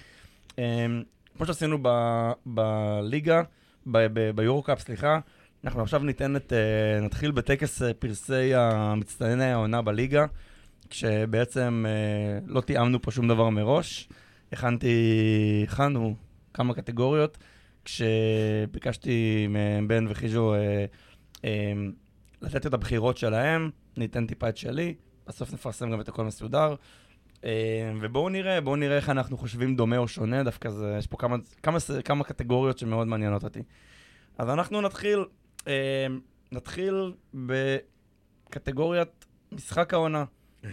אמ, 0.58 1.04
כמו 1.38 1.46
שעשינו 1.46 1.78
ב- 1.82 2.32
בליגה, 2.46 3.42
ב- 3.88 4.08
ב- 4.14 4.32
ביורו-קאפ, 4.36 4.80
סליחה, 4.80 5.20
אנחנו 5.64 5.82
עכשיו 5.82 6.04
ניתן 6.04 6.36
את, 6.36 6.54
אה, 6.54 7.02
נתחיל 7.02 7.32
בטקס 7.32 7.82
אה, 7.82 7.94
פרסי 7.94 8.56
המצטייני 8.56 9.52
העונה 9.52 9.82
בליגה, 9.82 10.26
כשבעצם 10.90 11.86
אה, 11.88 12.40
לא 12.46 12.62
תיאמנו 12.62 13.02
פה 13.02 13.12
שום 13.12 13.28
דבר 13.28 13.50
מראש. 13.50 14.10
הכנתי, 14.52 15.66
הכנו 15.68 16.16
כמה 16.54 16.74
קטגוריות, 16.74 17.38
כשביקשתי 17.86 19.48
מבן 19.50 20.06
וחיז'ו 20.10 20.54
לתת 22.42 22.66
את 22.66 22.74
הבחירות 22.74 23.18
שלהם, 23.18 23.70
ניתן 23.98 24.26
טיפה 24.28 24.50
את 24.50 24.58
שלי, 24.58 24.96
בסוף 25.28 25.54
נפרסם 25.54 25.92
גם 25.92 26.02
את 26.02 26.10
הכל 26.10 26.24
מסודר. 26.24 26.76
ובואו 28.02 28.30
נראה, 28.30 28.62
בואו 28.62 28.76
נראה 28.76 28.96
איך 28.96 29.10
אנחנו 29.10 29.38
חושבים 29.38 29.76
דומה 29.76 29.98
או 29.98 30.08
שונה, 30.08 30.44
דווקא 30.44 30.70
זה, 30.70 30.96
יש 31.00 31.08
פה 31.08 31.18
כמה, 31.18 31.36
כמה, 31.64 31.78
כמה 32.06 32.24
קטגוריות 32.24 32.78
שמאוד 32.78 33.08
מעניינות 33.08 33.44
אותי. 33.44 33.64
אז 34.38 34.50
אנחנו 34.50 34.82
נתחיל, 34.82 35.26
נתחיל 36.52 37.14
בקטגוריית 38.50 39.26
משחק 39.52 39.94
העונה. 39.94 40.24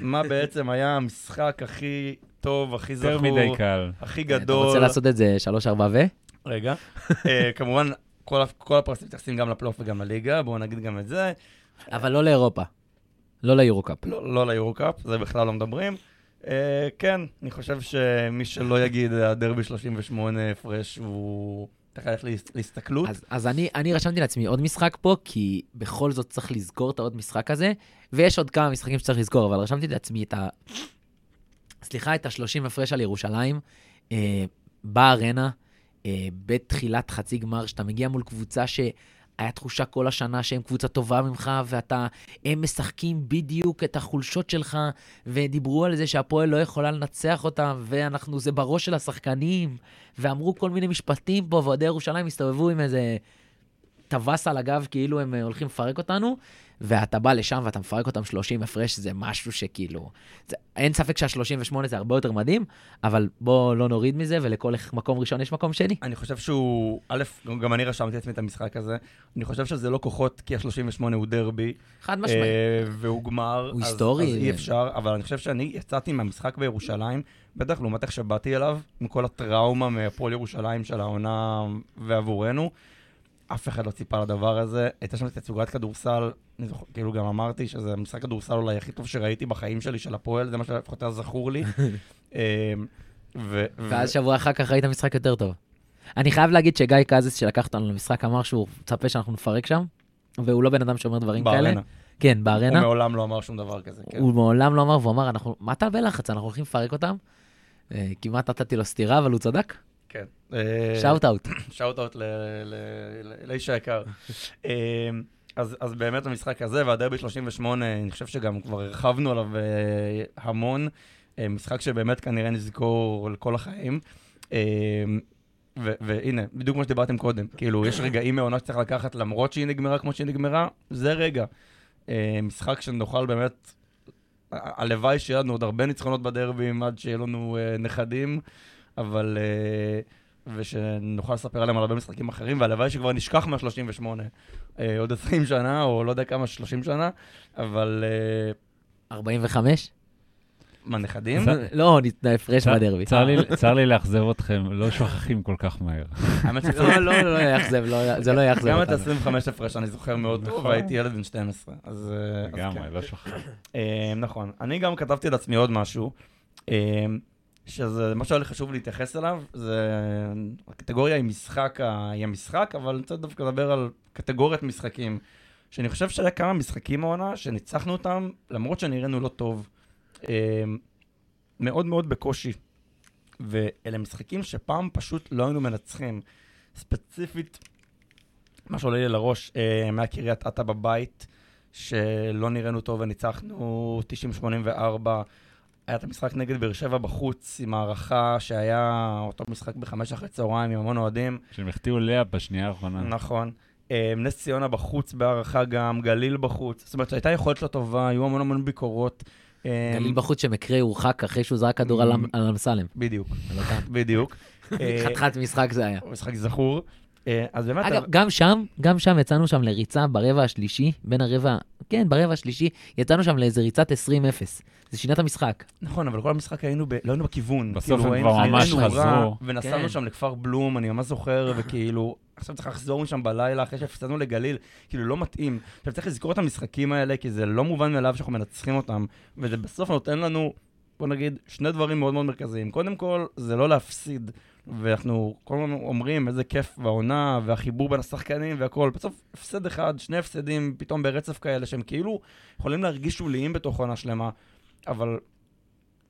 מה 0.00 0.22
בעצם 0.29 0.70
היה 0.70 0.96
המשחק 0.96 1.61
הכי 1.64 2.14
טוב, 2.40 2.74
הכי 2.74 2.96
זכור, 2.96 3.11
יותר 3.11 3.22
מדי 3.22 3.48
קל. 3.57 3.90
הכי 4.00 4.22
אתה 4.22 4.38
גדול. 4.38 4.66
רוצה 4.66 4.79
לעשות 4.79 5.07
את 5.07 5.16
זה 5.16 5.37
3-4 5.66 5.81
ו? 5.90 5.98
רגע. 6.46 6.74
אה, 7.26 7.50
כמובן, 7.57 7.88
כל, 8.24 8.42
ה- 8.42 8.46
כל 8.59 8.76
הפרסים 8.76 9.07
מתייחסים 9.07 9.37
גם 9.37 9.50
לפלייאוף 9.50 9.76
וגם 9.81 10.03
לליגה, 10.03 10.42
בואו 10.42 10.59
נגיד 10.59 10.81
גם 10.81 10.98
את 10.98 11.07
זה. 11.07 11.33
אבל 11.92 12.12
לא 12.12 12.24
לאירופה. 12.24 12.62
לא 13.42 13.57
ליורו-קאפ. 13.57 13.98
לא, 14.07 14.35
לא 14.35 14.46
ליורו-קאפ, 14.46 14.94
זה 15.05 15.18
בכלל 15.18 15.46
לא 15.46 15.53
מדברים. 15.53 15.96
אה, 16.46 16.88
כן, 16.98 17.20
אני 17.42 17.50
חושב 17.50 17.81
שמי 17.81 18.44
שלא 18.44 18.85
יגיד 18.85 19.12
הדרבי 19.12 19.62
38 19.64 20.50
הפרש, 20.50 20.96
הוא 20.98 21.68
ללכת 21.98 22.24
להס- 22.24 22.44
להסתכלות. 22.55 23.09
אז, 23.09 23.24
אז 23.31 23.46
אני, 23.46 23.68
אני 23.74 23.94
רשמתי 23.94 24.20
לעצמי 24.20 24.46
עוד 24.46 24.61
משחק 24.61 24.96
פה, 25.00 25.16
כי 25.24 25.62
בכל 25.74 26.12
זאת 26.12 26.31
צריך 26.31 26.53
לזכור 26.53 26.90
את 26.90 26.98
העוד 26.98 27.16
משחק 27.16 27.50
הזה, 27.50 27.72
ויש 28.12 28.38
עוד 28.38 28.50
כמה 28.50 28.70
משחקים 28.70 28.98
שצריך 28.98 29.18
לזכור, 29.18 29.46
אבל 29.46 29.62
רשמתי 29.62 29.87
לעצמי 29.88 30.22
את 30.22 30.35
ה... 30.35 30.48
סליחה, 31.83 32.14
את 32.14 32.26
ה-30 32.26 32.66
הפרש 32.66 32.92
על 32.92 33.00
ירושלים, 33.00 33.61
אה, 34.12 34.44
בארנה, 34.85 35.50
אה, 36.07 36.29
בתחילת 36.46 37.11
חצי 37.11 37.38
גמר, 37.38 37.66
שאתה 37.66 37.85
מגיע 37.85 38.09
מול 38.09 38.22
קבוצה 38.22 38.64
שהיה 39.40 39.53
תחושה 39.53 39.85
כל 39.85 40.07
השנה 40.07 40.42
שהם 40.42 40.62
קבוצה 40.62 40.88
טובה 40.88 41.22
ממך, 41.22 41.50
ואתה, 41.64 42.07
הם 42.44 42.62
משחקים 42.62 43.29
בדיוק 43.29 43.85
את 43.85 43.96
החולשות 43.96 44.50
שלך, 44.50 44.79
ודיברו 45.26 45.85
על 45.85 45.96
זה 45.96 46.07
שהפועל 46.07 46.48
לא 46.48 46.57
יכולה 46.57 46.90
לנצח 46.90 47.44
אותם, 47.44 47.76
ואנחנו, 47.81 48.40
זה 48.40 48.53
בראש 48.53 48.85
של 48.85 48.94
השחקנים, 48.94 49.76
ואמרו 50.18 50.55
כל 50.55 50.70
מיני 50.70 50.87
משפטים 50.87 51.46
פה, 51.48 51.57
ואוהדי 51.57 51.85
ירושלים 51.85 52.26
הסתובבו 52.26 52.68
עם 52.68 52.81
איזה 52.81 53.16
טווס 54.09 54.46
על 54.46 54.57
הגב, 54.57 54.87
כאילו 54.90 55.20
הם 55.20 55.35
אה, 55.35 55.42
הולכים 55.42 55.66
לפרק 55.66 55.98
אותנו, 55.98 56.37
ואתה 56.81 57.19
בא 57.19 57.33
לשם 57.33 57.61
ואתה 57.64 57.79
מפרק 57.79 58.07
אותם 58.07 58.25
30 58.25 58.62
הפרש, 58.62 58.99
זה 58.99 59.11
משהו 59.14 59.53
שכאילו... 59.53 60.11
זה, 60.49 60.57
אין 60.77 60.93
ספק 60.93 61.19
שה-38 61.19 61.87
זה 61.87 61.97
הרבה 61.97 62.16
יותר 62.16 62.33
מדהים, 62.33 62.64
אבל 63.05 63.29
בוא 63.40 63.75
לא 63.77 63.88
נוריד 63.88 64.16
מזה, 64.16 64.38
ולכל 64.43 64.75
מקום 64.93 65.19
ראשון 65.19 65.40
יש 65.40 65.53
מקום 65.53 65.73
שני. 65.73 65.97
אני 66.03 66.16
חושב 66.16 66.37
שהוא, 66.37 67.01
א', 67.09 67.23
גם 67.61 67.75
אני 67.75 67.85
רשמתי 67.85 68.14
לעצמי 68.14 68.33
את 68.33 68.38
המשחק 68.38 68.77
הזה, 68.77 68.97
אני 69.37 69.45
חושב 69.45 69.66
שזה 69.66 69.90
לא 69.90 69.99
כוחות, 70.03 70.40
כי 70.47 70.55
ה-38 70.57 71.14
הוא 71.14 71.27
דרבי, 71.27 71.73
חד 72.03 72.21
משמעית. 72.21 72.43
אה, 72.43 72.85
והוא 72.90 73.25
גמר, 73.25 73.71
הוא 73.73 73.81
אז- 73.83 73.88
היסטורי, 73.88 74.31
אז 74.31 74.37
אי 74.37 74.51
אפשר, 74.51 74.90
אבל 74.95 75.12
אני 75.12 75.23
חושב 75.23 75.38
שאני 75.38 75.71
יצאתי 75.75 76.12
מהמשחק 76.12 76.59
בירושלים, 76.59 77.23
בטח 77.57 77.81
לעומת 77.81 78.03
איך 78.03 78.12
שבאתי 78.12 78.57
אליו, 78.57 78.81
עם 79.01 79.09
כל 79.09 79.25
הטראומה 79.25 79.88
מהפועל 79.90 80.33
ירושלים 80.33 80.85
של 80.85 81.01
העונה 81.01 81.62
ועבורנו, 81.97 82.71
אף 83.55 83.69
אחד 83.69 83.87
לא 83.87 83.91
ציפה 83.91 84.23
לדבר 84.23 84.59
הזה. 84.59 84.89
הייתה 85.01 85.17
שם 85.17 85.29
תצוגת 85.29 85.71
כדורסל, 85.71 86.31
אני 86.59 86.69
זוכר, 86.69 86.85
כאילו 86.95 87.13
גם 87.13 87.27
אמרתי 87.27 87.69
שזה 87.69 87.93
המשחק 87.93 88.23
כדורסל 88.23 88.55
אולי 88.55 88.77
הכי 88.77 88.93
טוב 88.93 89.07
שראיתי 89.07 89.47
בחיים 89.47 89.81
שלי 89.81 89.99
של 89.99 90.15
הפועל, 90.15 90.51
זה 90.51 90.57
מה 90.57 90.65
שלפחות 90.65 91.03
היה 91.03 91.13
זכור 91.13 91.53
לי. 91.53 91.65
אה, 92.35 92.73
ו- 93.37 93.65
ו- 93.79 93.91
ואז 93.91 94.11
שבוע 94.11 94.37
אחר 94.37 94.53
כך 94.53 94.71
ראית 94.71 94.85
משחק 94.85 95.15
יותר 95.15 95.35
טוב. 95.35 95.55
אני 96.17 96.31
חייב 96.31 96.51
להגיד 96.51 96.77
שגיא 96.77 96.97
קזיס, 97.07 97.37
שלקח 97.37 97.67
אותנו 97.67 97.89
למשחק, 97.89 98.25
אמר 98.25 98.43
שהוא 98.43 98.67
מצפה 98.81 99.09
שאנחנו 99.09 99.33
נפרק 99.33 99.67
שם, 99.67 99.85
והוא 100.39 100.63
לא 100.63 100.71
בן 100.71 100.83
אדם 100.83 100.97
שאומר 100.97 101.19
דברים 101.19 101.45
כאלה. 101.45 101.63
בארנה. 101.63 101.81
כן, 102.21 102.37
הוא 102.37 102.45
בארנה. 102.45 102.81
מעולם 102.81 103.17
לא 103.17 103.25
אמר 103.25 103.41
שום 103.41 103.57
דבר 103.57 103.83
כזה, 103.83 104.03
כן. 104.11 104.19
הוא 104.19 104.35
מעולם 104.35 104.75
לא 104.75 104.83
אמר, 104.83 104.99
והוא 105.01 105.13
אמר, 105.13 105.29
אנחנו, 105.29 105.57
מה 105.61 105.73
אתה 105.73 105.91
בלחץ? 105.91 106.31
אנחנו 106.31 106.45
הולכים 106.45 106.63
לפרק 106.63 106.93
אותם. 106.93 107.17
אה, 107.95 108.09
כמעט 108.23 108.51
נתתי 108.51 108.77
לו 108.77 108.85
סטירה, 108.85 109.19
אבל 109.19 109.31
הוא 109.31 109.39
צדק. 109.39 109.75
כן. 110.11 110.25
Shout 111.01 111.25
out. 111.25 111.49
Shout-out 111.71 112.16
לאיש 113.44 113.68
היקר. 113.68 114.03
אה, 114.66 115.11
אז, 115.57 115.77
אז 115.81 115.94
באמת 115.94 116.27
המשחק 116.27 116.62
הזה, 116.62 116.87
והדרבי 116.87 117.18
38, 117.18 117.92
אני 118.03 118.11
חושב 118.11 118.27
שגם 118.27 118.61
כבר 118.61 118.81
הרחבנו 118.81 119.31
עליו 119.31 119.57
אה, 119.57 119.62
המון. 120.37 120.88
אה, 121.38 121.49
משחק 121.49 121.81
שבאמת 121.81 122.20
כנראה 122.20 122.51
נזכור 122.51 123.31
לכל 123.31 123.55
החיים. 123.55 124.01
ו- 125.79 125.92
והנה, 126.01 126.42
בדיוק 126.55 126.75
כמו 126.75 126.85
שדיברתם 126.85 127.18
קודם, 127.18 127.46
כאילו, 127.57 127.87
יש 127.87 128.01
רגעים 128.01 128.37
מעונה 128.37 128.59
שצריך 128.59 128.79
לקחת 128.79 129.14
למרות 129.14 129.53
שהיא 129.53 129.66
נגמרה 129.66 129.99
כמו 129.99 130.12
שהיא 130.12 130.27
נגמרה, 130.27 130.68
זה 130.90 131.12
רגע. 131.12 131.44
אה, 132.09 132.38
משחק 132.42 132.81
שנוכל 132.81 133.27
באמת, 133.27 133.73
הלוואי 134.53 135.18
שיהיה 135.18 135.40
לנו 135.40 135.53
עוד 135.53 135.62
הרבה 135.62 135.87
ניצחונות 135.87 136.23
בדרבים 136.23 136.83
עד 136.83 136.99
שיהיה 136.99 137.16
לנו 137.16 137.59
אה, 137.61 137.79
נכדים, 137.79 138.40
אבל... 139.01 139.39
אה, 139.41 140.01
ושנוכל 140.57 141.35
לספר 141.35 141.63
עליהם 141.63 141.77
על 141.77 141.83
הרבה 141.83 141.95
משחקים 141.95 142.29
אחרים, 142.29 142.61
והלוואי 142.61 142.91
שכבר 142.91 143.13
נשכח 143.13 143.47
מה-38 143.47 144.05
אה, 144.79 144.99
עוד 144.99 145.13
20 145.13 145.47
שנה, 145.47 145.83
או 145.83 146.05
לא 146.05 146.11
יודע 146.11 146.25
כמה, 146.25 146.47
30 146.47 146.83
שנה, 146.83 147.11
אבל... 147.57 148.05
אה, 149.11 149.17
45? 149.17 149.91
מה, 150.85 150.99
נכדים? 150.99 151.43
לא, 151.73 152.01
הפרש 152.35 152.67
בדרבי. 152.69 153.05
צר 153.57 153.75
לי- 153.75 153.87
לאכזב 153.87 154.23
אתכם, 154.31 154.65
לא 154.71 154.91
שוכחים 154.91 155.43
כל 155.43 155.55
כך 155.59 155.83
מהר. 155.83 156.05
האמת 156.43 156.63
שזה 156.63 156.83
לא, 156.83 156.99
לא, 157.01 157.23
לא 157.35 157.39
יאכזב, 157.39 157.85
לא- 157.87 158.21
זה 158.21 158.33
לא 158.33 158.41
יאכזב 158.41 158.69
גם 158.69 158.83
את 158.83 158.89
אותנו. 158.93 159.13
ה-25 159.13 159.49
הפרש 159.51 159.77
אני 159.77 159.87
זוכר 159.87 160.17
מאוד 160.17 160.45
טוב. 160.45 160.65
והייתי 160.65 160.95
ילד 160.95 161.13
בן 161.13 161.25
12. 161.25 161.75
אז 161.85 162.13
אה, 162.13 162.45
אז 162.45 162.51
כן. 162.53 162.59
לגמרי, 162.59 162.91
לא 162.91 163.03
שוכחים. 163.03 163.33
אה, 163.75 164.13
נכון. 164.17 164.53
אני 164.61 164.79
גם 164.79 164.97
כתבתי 164.97 165.31
לעצמי 165.31 165.57
עוד 165.57 165.71
משהו, 165.71 166.13
אה, 166.71 166.77
שזה, 167.71 168.15
מה 168.15 168.25
שהיה 168.25 168.39
לי 168.39 168.45
חשוב 168.45 168.73
להתייחס 168.73 169.17
אליו, 169.17 169.43
זה, 169.53 169.87
הקטגוריה 170.69 171.17
היא 171.17 171.25
משחק, 171.25 171.79
היא 172.13 172.25
המשחק, 172.25 172.75
אבל 172.75 172.89
אני 172.89 173.01
רוצה 173.01 173.17
דווקא 173.17 173.43
לדבר 173.43 173.73
על 173.73 173.91
קטגוריית 174.13 174.63
משחקים, 174.63 175.19
שאני 175.71 175.89
חושב 175.89 176.09
שהיה 176.09 176.31
כמה 176.31 176.53
משחקים 176.53 177.05
העונה 177.05 177.37
שניצחנו 177.37 177.93
אותם, 177.93 178.31
למרות 178.51 178.81
שנראינו 178.81 179.21
לא 179.21 179.29
טוב, 179.29 179.69
אה, 180.29 180.65
מאוד 181.61 181.87
מאוד 181.87 182.09
בקושי. 182.09 182.53
ואלה 183.41 183.99
משחקים 183.99 184.43
שפעם 184.43 184.89
פשוט 184.93 185.29
לא 185.33 185.45
היינו 185.45 185.61
מנצחים. 185.61 186.21
ספציפית, 186.77 187.59
מה 188.69 188.79
שעולה 188.79 188.99
לי 188.99 189.09
לראש, 189.09 189.53
אה, 189.57 189.91
מהקריית 189.91 190.47
אתא 190.47 190.63
בבית, 190.63 191.27
שלא 191.73 192.51
נראינו 192.51 192.81
טוב 192.81 193.01
וניצחנו 193.01 194.01
90-84. 194.43 195.23
היה 195.87 195.97
את 195.97 196.05
המשחק 196.05 196.35
נגד 196.35 196.61
באר 196.61 196.73
שבע 196.73 196.99
בחוץ, 196.99 197.61
עם 197.64 197.75
הערכה 197.75 198.37
שהיה 198.40 199.19
אותו 199.27 199.45
משחק 199.49 199.77
בחמש 199.77 200.12
אחרי 200.12 200.29
צהריים 200.29 200.71
עם 200.71 200.79
המון 200.79 200.97
אוהדים. 200.97 201.38
שהם 201.51 201.69
החטיאו 201.69 201.99
לאה 201.99 202.25
בשנייה 202.25 202.69
האחרונה. 202.69 203.03
נכון. 203.03 203.51
אה, 203.90 204.12
נס 204.16 204.37
ציונה 204.37 204.69
בחוץ 204.69 205.12
בהערכה 205.12 205.64
גם, 205.64 206.01
גליל 206.01 206.37
בחוץ. 206.37 206.85
זאת 206.85 206.95
אומרת, 206.95 207.12
הייתה 207.12 207.31
יכולת 207.31 207.62
לא 207.62 207.69
טובה, 207.69 208.09
היו 208.09 208.25
המון 208.25 208.40
המון 208.40 208.64
ביקורות. 208.64 209.25
אה, 209.66 209.93
גליל 209.95 210.12
בחוץ 210.12 210.43
שמקרה 210.43 210.81
הורחק 210.81 211.25
אחרי 211.25 211.45
שהוא 211.45 211.59
זרק 211.59 211.77
כדור 211.77 212.03
על 212.03 212.12
אמ- 212.12 212.25
על 212.33 212.49
אמסלם. 212.49 212.87
בדיוק. 212.97 213.29
בדיוק. 213.88 214.37
חתיכת 215.05 215.37
משחק 215.37 215.73
זה 215.73 215.87
היה. 215.87 216.01
משחק 216.11 216.35
זכור. 216.35 216.83
אה, 217.29 217.47
אז 217.53 217.66
באמת... 217.66 217.85
אגב, 217.85 218.05
גם 218.11 218.31
שם, 218.31 218.64
גם 218.81 218.99
שם 218.99 219.19
יצאנו 219.19 219.49
שם 219.49 219.62
לריצה 219.62 220.07
ברבע 220.07 220.43
השלישי, 220.43 220.93
בין 221.05 221.21
הרבע, 221.21 221.59
כן, 221.90 222.09
ברבע 222.09 222.33
השלישי, 222.33 222.68
יצאנו 222.98 223.24
שם 223.24 223.37
לאיזה 223.37 223.61
ריצת 223.61 223.92
20-0. 223.92 223.94
זה 224.90 224.98
שינה 224.98 225.14
את 225.14 225.18
המשחק. 225.18 225.64
נכון, 225.83 226.09
אבל 226.09 226.22
כל 226.22 226.31
המשחק 226.31 226.64
היינו, 226.64 226.87
ב... 226.88 226.94
לא 227.05 227.12
היינו 227.12 227.24
בכיוון. 227.24 227.74
בסוף 227.74 228.00
כאילו, 228.00 228.14
הם 228.14 228.22
כבר 228.22 228.46
ממש 228.46 228.74
חזרו. 228.74 229.37
ונסענו 229.42 229.83
כן. 229.83 229.88
שם 229.88 230.05
לכפר 230.05 230.35
בלום, 230.35 230.79
אני 230.79 230.90
ממש 230.90 231.07
זוכר, 231.07 231.53
וכאילו, 231.57 232.16
עכשיו 232.37 232.57
צריך 232.57 232.68
לחזור 232.68 233.03
משם 233.03 233.22
בלילה 233.22 233.62
אחרי 233.62 233.79
שהפסדנו 233.79 234.18
לגליל, 234.18 234.57
כאילו 234.88 235.05
לא 235.05 235.16
מתאים. 235.16 235.59
עכשיו 235.79 235.92
צריך 235.92 236.07
לזכור 236.07 236.33
את 236.33 236.38
המשחקים 236.38 236.92
האלה, 236.92 237.16
כי 237.16 237.31
זה 237.31 237.46
לא 237.46 237.64
מובן 237.64 237.92
מאליו 237.92 238.16
שאנחנו 238.16 238.33
מנצחים 238.33 238.76
אותם, 238.76 239.05
וזה 239.38 239.57
בסוף 239.57 239.90
נותן 239.90 240.18
לנו, 240.18 240.53
בוא 240.98 241.09
נגיד, 241.09 241.38
שני 241.46 241.72
דברים 241.72 242.00
מאוד 242.00 242.14
מאוד 242.14 242.26
מרכזיים. 242.26 242.70
קודם 242.70 242.96
כל, 242.96 243.26
זה 243.37 243.57
לא 243.57 243.68
להפסיד, 243.68 244.31
ואנחנו 244.66 245.37
כל 245.44 245.55
הזמן 245.55 245.73
אומרים 245.73 246.29
איזה 246.29 246.44
כיף 246.44 246.79
והעונה, 246.79 247.40
והחיבור 247.44 247.88
בין 247.88 248.01
השחקנים 248.01 248.57
והכל. 248.59 248.90
בסוף, 248.94 249.23
הפסד 249.35 249.66
אחד, 249.66 249.94
שני 249.99 250.16
הפסדים 250.18 250.75
פתאום 250.79 251.03
ברצף 251.03 251.38
כאלה, 251.38 251.66
שהם 251.66 251.83
כאילו 251.83 252.20
יכולים 252.59 252.83
להרגיש 252.83 253.14
שוליים 253.14 253.53
בתוך 253.53 253.79
עונה 253.79 253.96
שלמה, 253.96 254.31
אבל 254.88 255.18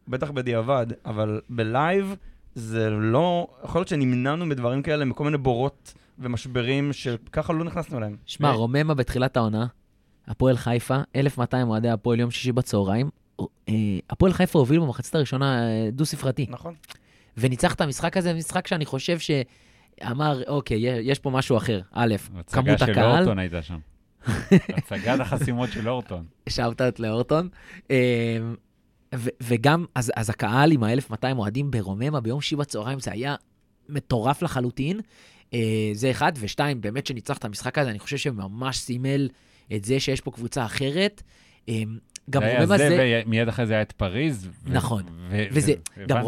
בטח 0.09 0.31
בדיעבד, 0.31 0.87
אבל 1.05 1.41
בלייב 1.49 2.17
זה 2.55 2.91
לא, 2.91 3.47
יכול 3.65 3.79
להיות 3.79 3.89
שנמנענו 3.89 4.47
מדברים 4.47 4.83
כאלה 4.83 5.05
מכל 5.05 5.25
מיני 5.25 5.39
בורות 5.39 5.95
ומשברים 6.19 6.93
שככה 6.93 7.53
לא 7.53 7.65
נכנסנו 7.65 7.99
אליהם. 7.99 8.17
שמע, 8.27 8.49
ו- 8.49 8.57
רוממה 8.57 8.95
בתחילת 8.95 9.37
העונה, 9.37 9.67
הפועל 10.27 10.57
חיפה, 10.57 10.99
1,200 11.17 11.69
אוהדי 11.69 11.91
הפועל 11.91 12.21
יום 12.21 12.31
שישי 12.31 12.53
בצהריים. 12.53 13.11
אה, 13.69 13.75
הפועל 14.11 14.33
חיפה 14.33 14.59
הוביל 14.59 14.81
במחצית 14.81 15.15
הראשונה 15.15 15.69
אה, 15.69 15.91
דו-ספרתי, 15.93 16.47
נכון. 16.49 16.75
וניצח 17.41 17.75
את 17.75 17.81
המשחק 17.81 18.17
הזה, 18.17 18.35
משחק 18.35 18.67
שאני 18.67 18.85
חושב 18.85 19.19
שאמר, 19.19 20.43
אוקיי, 20.49 20.79
יש 21.01 21.19
פה 21.19 21.31
משהו 21.31 21.57
אחר. 21.57 21.81
א', 21.93 22.15
הצגה 22.39 22.63
כמות 22.63 22.79
של 22.79 22.91
הקהל, 22.91 23.19
אורטון 23.19 23.39
הייתה 23.39 23.63
שם. 23.63 23.79
הצגת 24.77 25.21
החסימות 25.21 25.73
של 25.73 25.89
אורטון. 25.89 26.25
שאוטאוט 26.49 26.99
לאורטון. 26.99 27.49
ו- 29.15 29.31
וגם, 29.43 29.85
אז, 29.95 30.13
אז 30.17 30.31
הקהל 30.31 30.73
עם 30.73 30.83
ה-1200 30.85 31.37
אוהדים 31.37 31.71
ברוממה 31.71 32.21
ביום 32.21 32.41
שישי 32.41 32.57
בצהריים, 32.57 33.01
זה 33.01 33.13
היה 33.13 33.35
מטורף 33.89 34.43
לחלוטין. 34.43 35.01
אה, 35.55 35.91
זה 35.93 36.11
אחד, 36.11 36.33
ושתיים, 36.41 36.81
באמת 36.81 37.07
שניצח 37.07 37.39
את 37.39 37.45
המשחק 37.45 37.79
הזה, 37.79 37.91
אני 37.91 37.99
חושב 37.99 38.17
שממש 38.17 38.79
סימל 38.79 39.29
את 39.77 39.85
זה 39.85 40.01
שיש 40.01 40.21
פה 40.21 40.31
קבוצה 40.31 40.65
אחרת. 40.65 41.23
גם 42.31 42.43
רוממה 42.43 42.79
זה, 42.79 42.89
זה... 42.89 43.23
ומיד 43.27 43.49
אחרי 43.49 43.67
זה 43.67 43.73
היה 43.73 43.83
את 43.83 43.93
פריז. 43.93 44.51
נכון. 44.67 45.03
ו- 45.31 45.45
וזה, 45.53 45.73
גם 46.09 46.21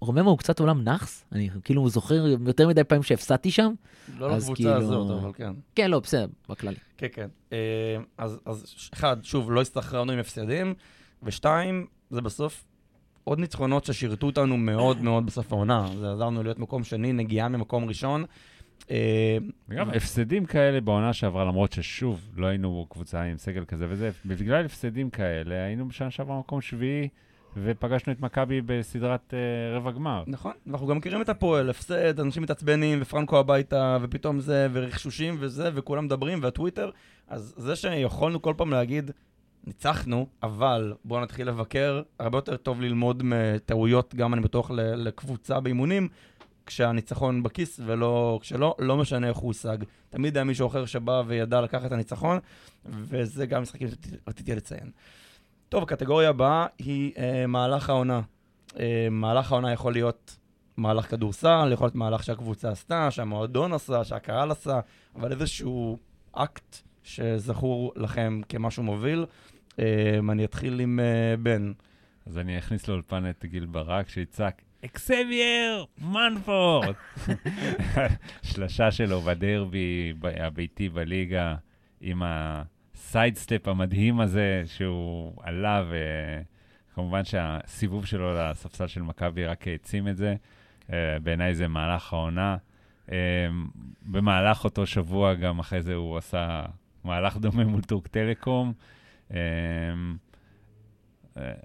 רוממה 0.00 0.30
הוא, 0.30 0.38
קצת 0.38 0.60
עולם 0.60 0.84
נאחס, 0.84 1.24
אני 1.32 1.48
כאילו 1.64 1.88
זוכר 1.88 2.14
יותר 2.46 2.68
מדי 2.68 2.84
פעמים 2.84 3.02
שהפסדתי 3.02 3.50
שם. 3.50 3.72
לא 4.18 4.30
אז 4.32 4.42
לקבוצה 4.42 4.62
כאילו- 4.62 4.76
הזאת, 4.76 5.22
אבל 5.22 5.32
כן. 5.32 5.52
כן, 5.74 5.90
לא, 5.90 6.00
בסדר, 6.00 6.26
בכללי. 6.48 6.76
כן, 6.98 7.06
כן. 7.12 7.28
אה, 7.52 7.58
אז, 8.18 8.40
אז 8.46 8.64
אחד, 8.94 9.16
שוב, 9.22 9.50
לא 9.52 9.60
הסתחררנו 9.60 10.12
עם 10.12 10.18
הפסדים, 10.18 10.74
ושתיים, 11.22 11.86
זה 12.10 12.20
בסוף 12.20 12.64
עוד 13.24 13.38
ניצחונות 13.38 13.84
ששירתו 13.84 14.26
אותנו 14.26 14.56
מאוד 14.56 15.02
מאוד 15.02 15.26
בסוף 15.26 15.52
העונה. 15.52 15.86
זה 16.00 16.12
עזר 16.12 16.26
לנו 16.26 16.42
להיות 16.42 16.58
מקום 16.58 16.84
שני, 16.84 17.12
נגיעה 17.12 17.48
ממקום 17.48 17.84
ראשון. 17.84 18.24
אה, 18.90 19.38
וגם 19.68 19.90
הפסדים 19.90 20.46
כאלה 20.46 20.80
בעונה 20.80 21.12
שעברה, 21.12 21.44
למרות 21.44 21.72
ששוב, 21.72 22.20
לא 22.36 22.46
היינו 22.46 22.86
קבוצה 22.90 23.22
עם 23.22 23.38
סגל 23.38 23.64
כזה 23.64 23.86
וזה, 23.88 24.10
בגלל 24.24 24.64
הפסדים 24.64 25.10
כאלה, 25.10 25.64
היינו 25.64 25.88
בשנה 25.88 26.10
שעברה 26.10 26.38
מקום 26.38 26.60
שביעי, 26.60 27.08
ופגשנו 27.56 28.12
את 28.12 28.20
מכבי 28.20 28.60
בסדרת 28.60 29.34
אה, 29.34 29.76
רבע 29.76 29.90
גמר. 29.90 30.24
נכון, 30.26 30.52
ואנחנו 30.66 30.86
גם 30.86 30.96
מכירים 30.96 31.22
את 31.22 31.28
הפועל, 31.28 31.70
הפסד, 31.70 32.20
אנשים 32.20 32.42
מתעצבנים, 32.42 32.98
ופרנקו 33.02 33.38
הביתה, 33.38 33.98
ופתאום 34.02 34.40
זה, 34.40 34.68
ורכשושים 34.72 35.36
וזה, 35.38 35.70
וכולם 35.74 36.04
מדברים, 36.04 36.38
והטוויטר. 36.42 36.90
אז 37.28 37.54
זה 37.56 37.76
שיכולנו 37.76 38.42
כל 38.42 38.54
פעם 38.56 38.70
להגיד, 38.70 39.10
ניצחנו, 39.66 40.26
אבל 40.42 40.94
בואו 41.04 41.20
נתחיל 41.20 41.48
לבקר, 41.48 42.02
הרבה 42.18 42.38
יותר 42.38 42.56
טוב 42.56 42.80
ללמוד 42.80 43.22
מטעויות, 43.24 44.14
גם 44.14 44.34
אני 44.34 44.42
בטוח 44.42 44.70
לקבוצה 44.74 45.60
באימונים, 45.60 46.08
כשהניצחון 46.70 47.42
בכיס 47.42 47.80
ולא, 47.84 48.38
כשלא, 48.42 48.74
לא 48.78 48.96
משנה 48.96 49.28
איך 49.28 49.36
הוא 49.36 49.46
הושג. 49.46 49.78
תמיד 50.10 50.36
היה 50.36 50.44
מישהו 50.44 50.66
אחר 50.66 50.86
שבא 50.86 51.22
וידע 51.26 51.60
לקחת 51.60 51.86
את 51.86 51.92
הניצחון, 51.92 52.38
וזה 52.84 53.46
גם 53.46 53.62
משחקים 53.62 53.88
שרציתי 53.88 54.54
לציין. 54.54 54.90
טוב, 55.68 55.82
הקטגוריה 55.82 56.28
הבאה 56.28 56.66
היא 56.78 57.12
אה, 57.18 57.46
מהלך 57.46 57.90
העונה. 57.90 58.20
אה, 58.78 59.08
מהלך 59.10 59.52
העונה 59.52 59.72
יכול 59.72 59.92
להיות 59.92 60.36
מהלך 60.76 61.10
כדורסל, 61.10 61.70
יכול 61.72 61.84
להיות 61.84 61.94
מהלך 61.94 62.22
שהקבוצה 62.24 62.70
עשתה, 62.70 63.10
שהמועדון 63.10 63.72
עשה, 63.72 64.04
שהקהל 64.04 64.50
עשה, 64.50 64.80
אבל 65.16 65.32
איזשהו 65.32 65.98
אקט 66.32 66.76
שזכור 67.02 67.92
לכם 67.96 68.40
כמשהו 68.48 68.82
מוביל. 68.82 69.26
אה, 69.78 70.18
אני 70.28 70.44
אתחיל 70.44 70.80
עם 70.80 71.00
אה, 71.00 71.36
בן. 71.36 71.72
אז 72.26 72.38
אני 72.38 72.58
אכניס 72.58 72.88
לאולפן 72.88 73.30
את 73.30 73.44
גיל 73.44 73.66
ברק, 73.66 74.08
שיצעק, 74.08 74.62
אקסבייר 74.84 75.84
מנפורד. 75.98 76.94
שלשה 78.42 78.90
שלו 78.90 79.20
בדרבי 79.20 80.12
הביתי 80.22 80.88
בליגה, 80.88 81.54
עם 82.00 82.22
ה 82.24 82.40
sidestep 82.40 83.68
המדהים 83.68 84.20
הזה, 84.20 84.62
שהוא 84.66 85.32
עלה, 85.42 85.84
וכמובן 86.92 87.24
שהסיבוב 87.24 88.06
שלו 88.06 88.34
לספסל 88.34 88.86
של 88.86 89.02
מכבי 89.02 89.46
רק 89.46 89.68
העצים 89.68 90.08
את 90.08 90.16
זה. 90.16 90.34
אה, 90.92 91.18
בעיניי 91.22 91.54
זה 91.54 91.68
מהלך 91.68 92.12
העונה. 92.12 92.56
אה, 93.12 93.16
במהלך 94.02 94.64
אותו 94.64 94.86
שבוע, 94.86 95.34
גם 95.34 95.58
אחרי 95.58 95.82
זה 95.82 95.94
הוא 95.94 96.18
עשה 96.18 96.62
מהלך 97.04 97.36
דומה 97.36 97.64
מול 97.64 97.82
טורק 97.82 98.06
טלקום. 98.06 98.72
אה, 99.34 99.38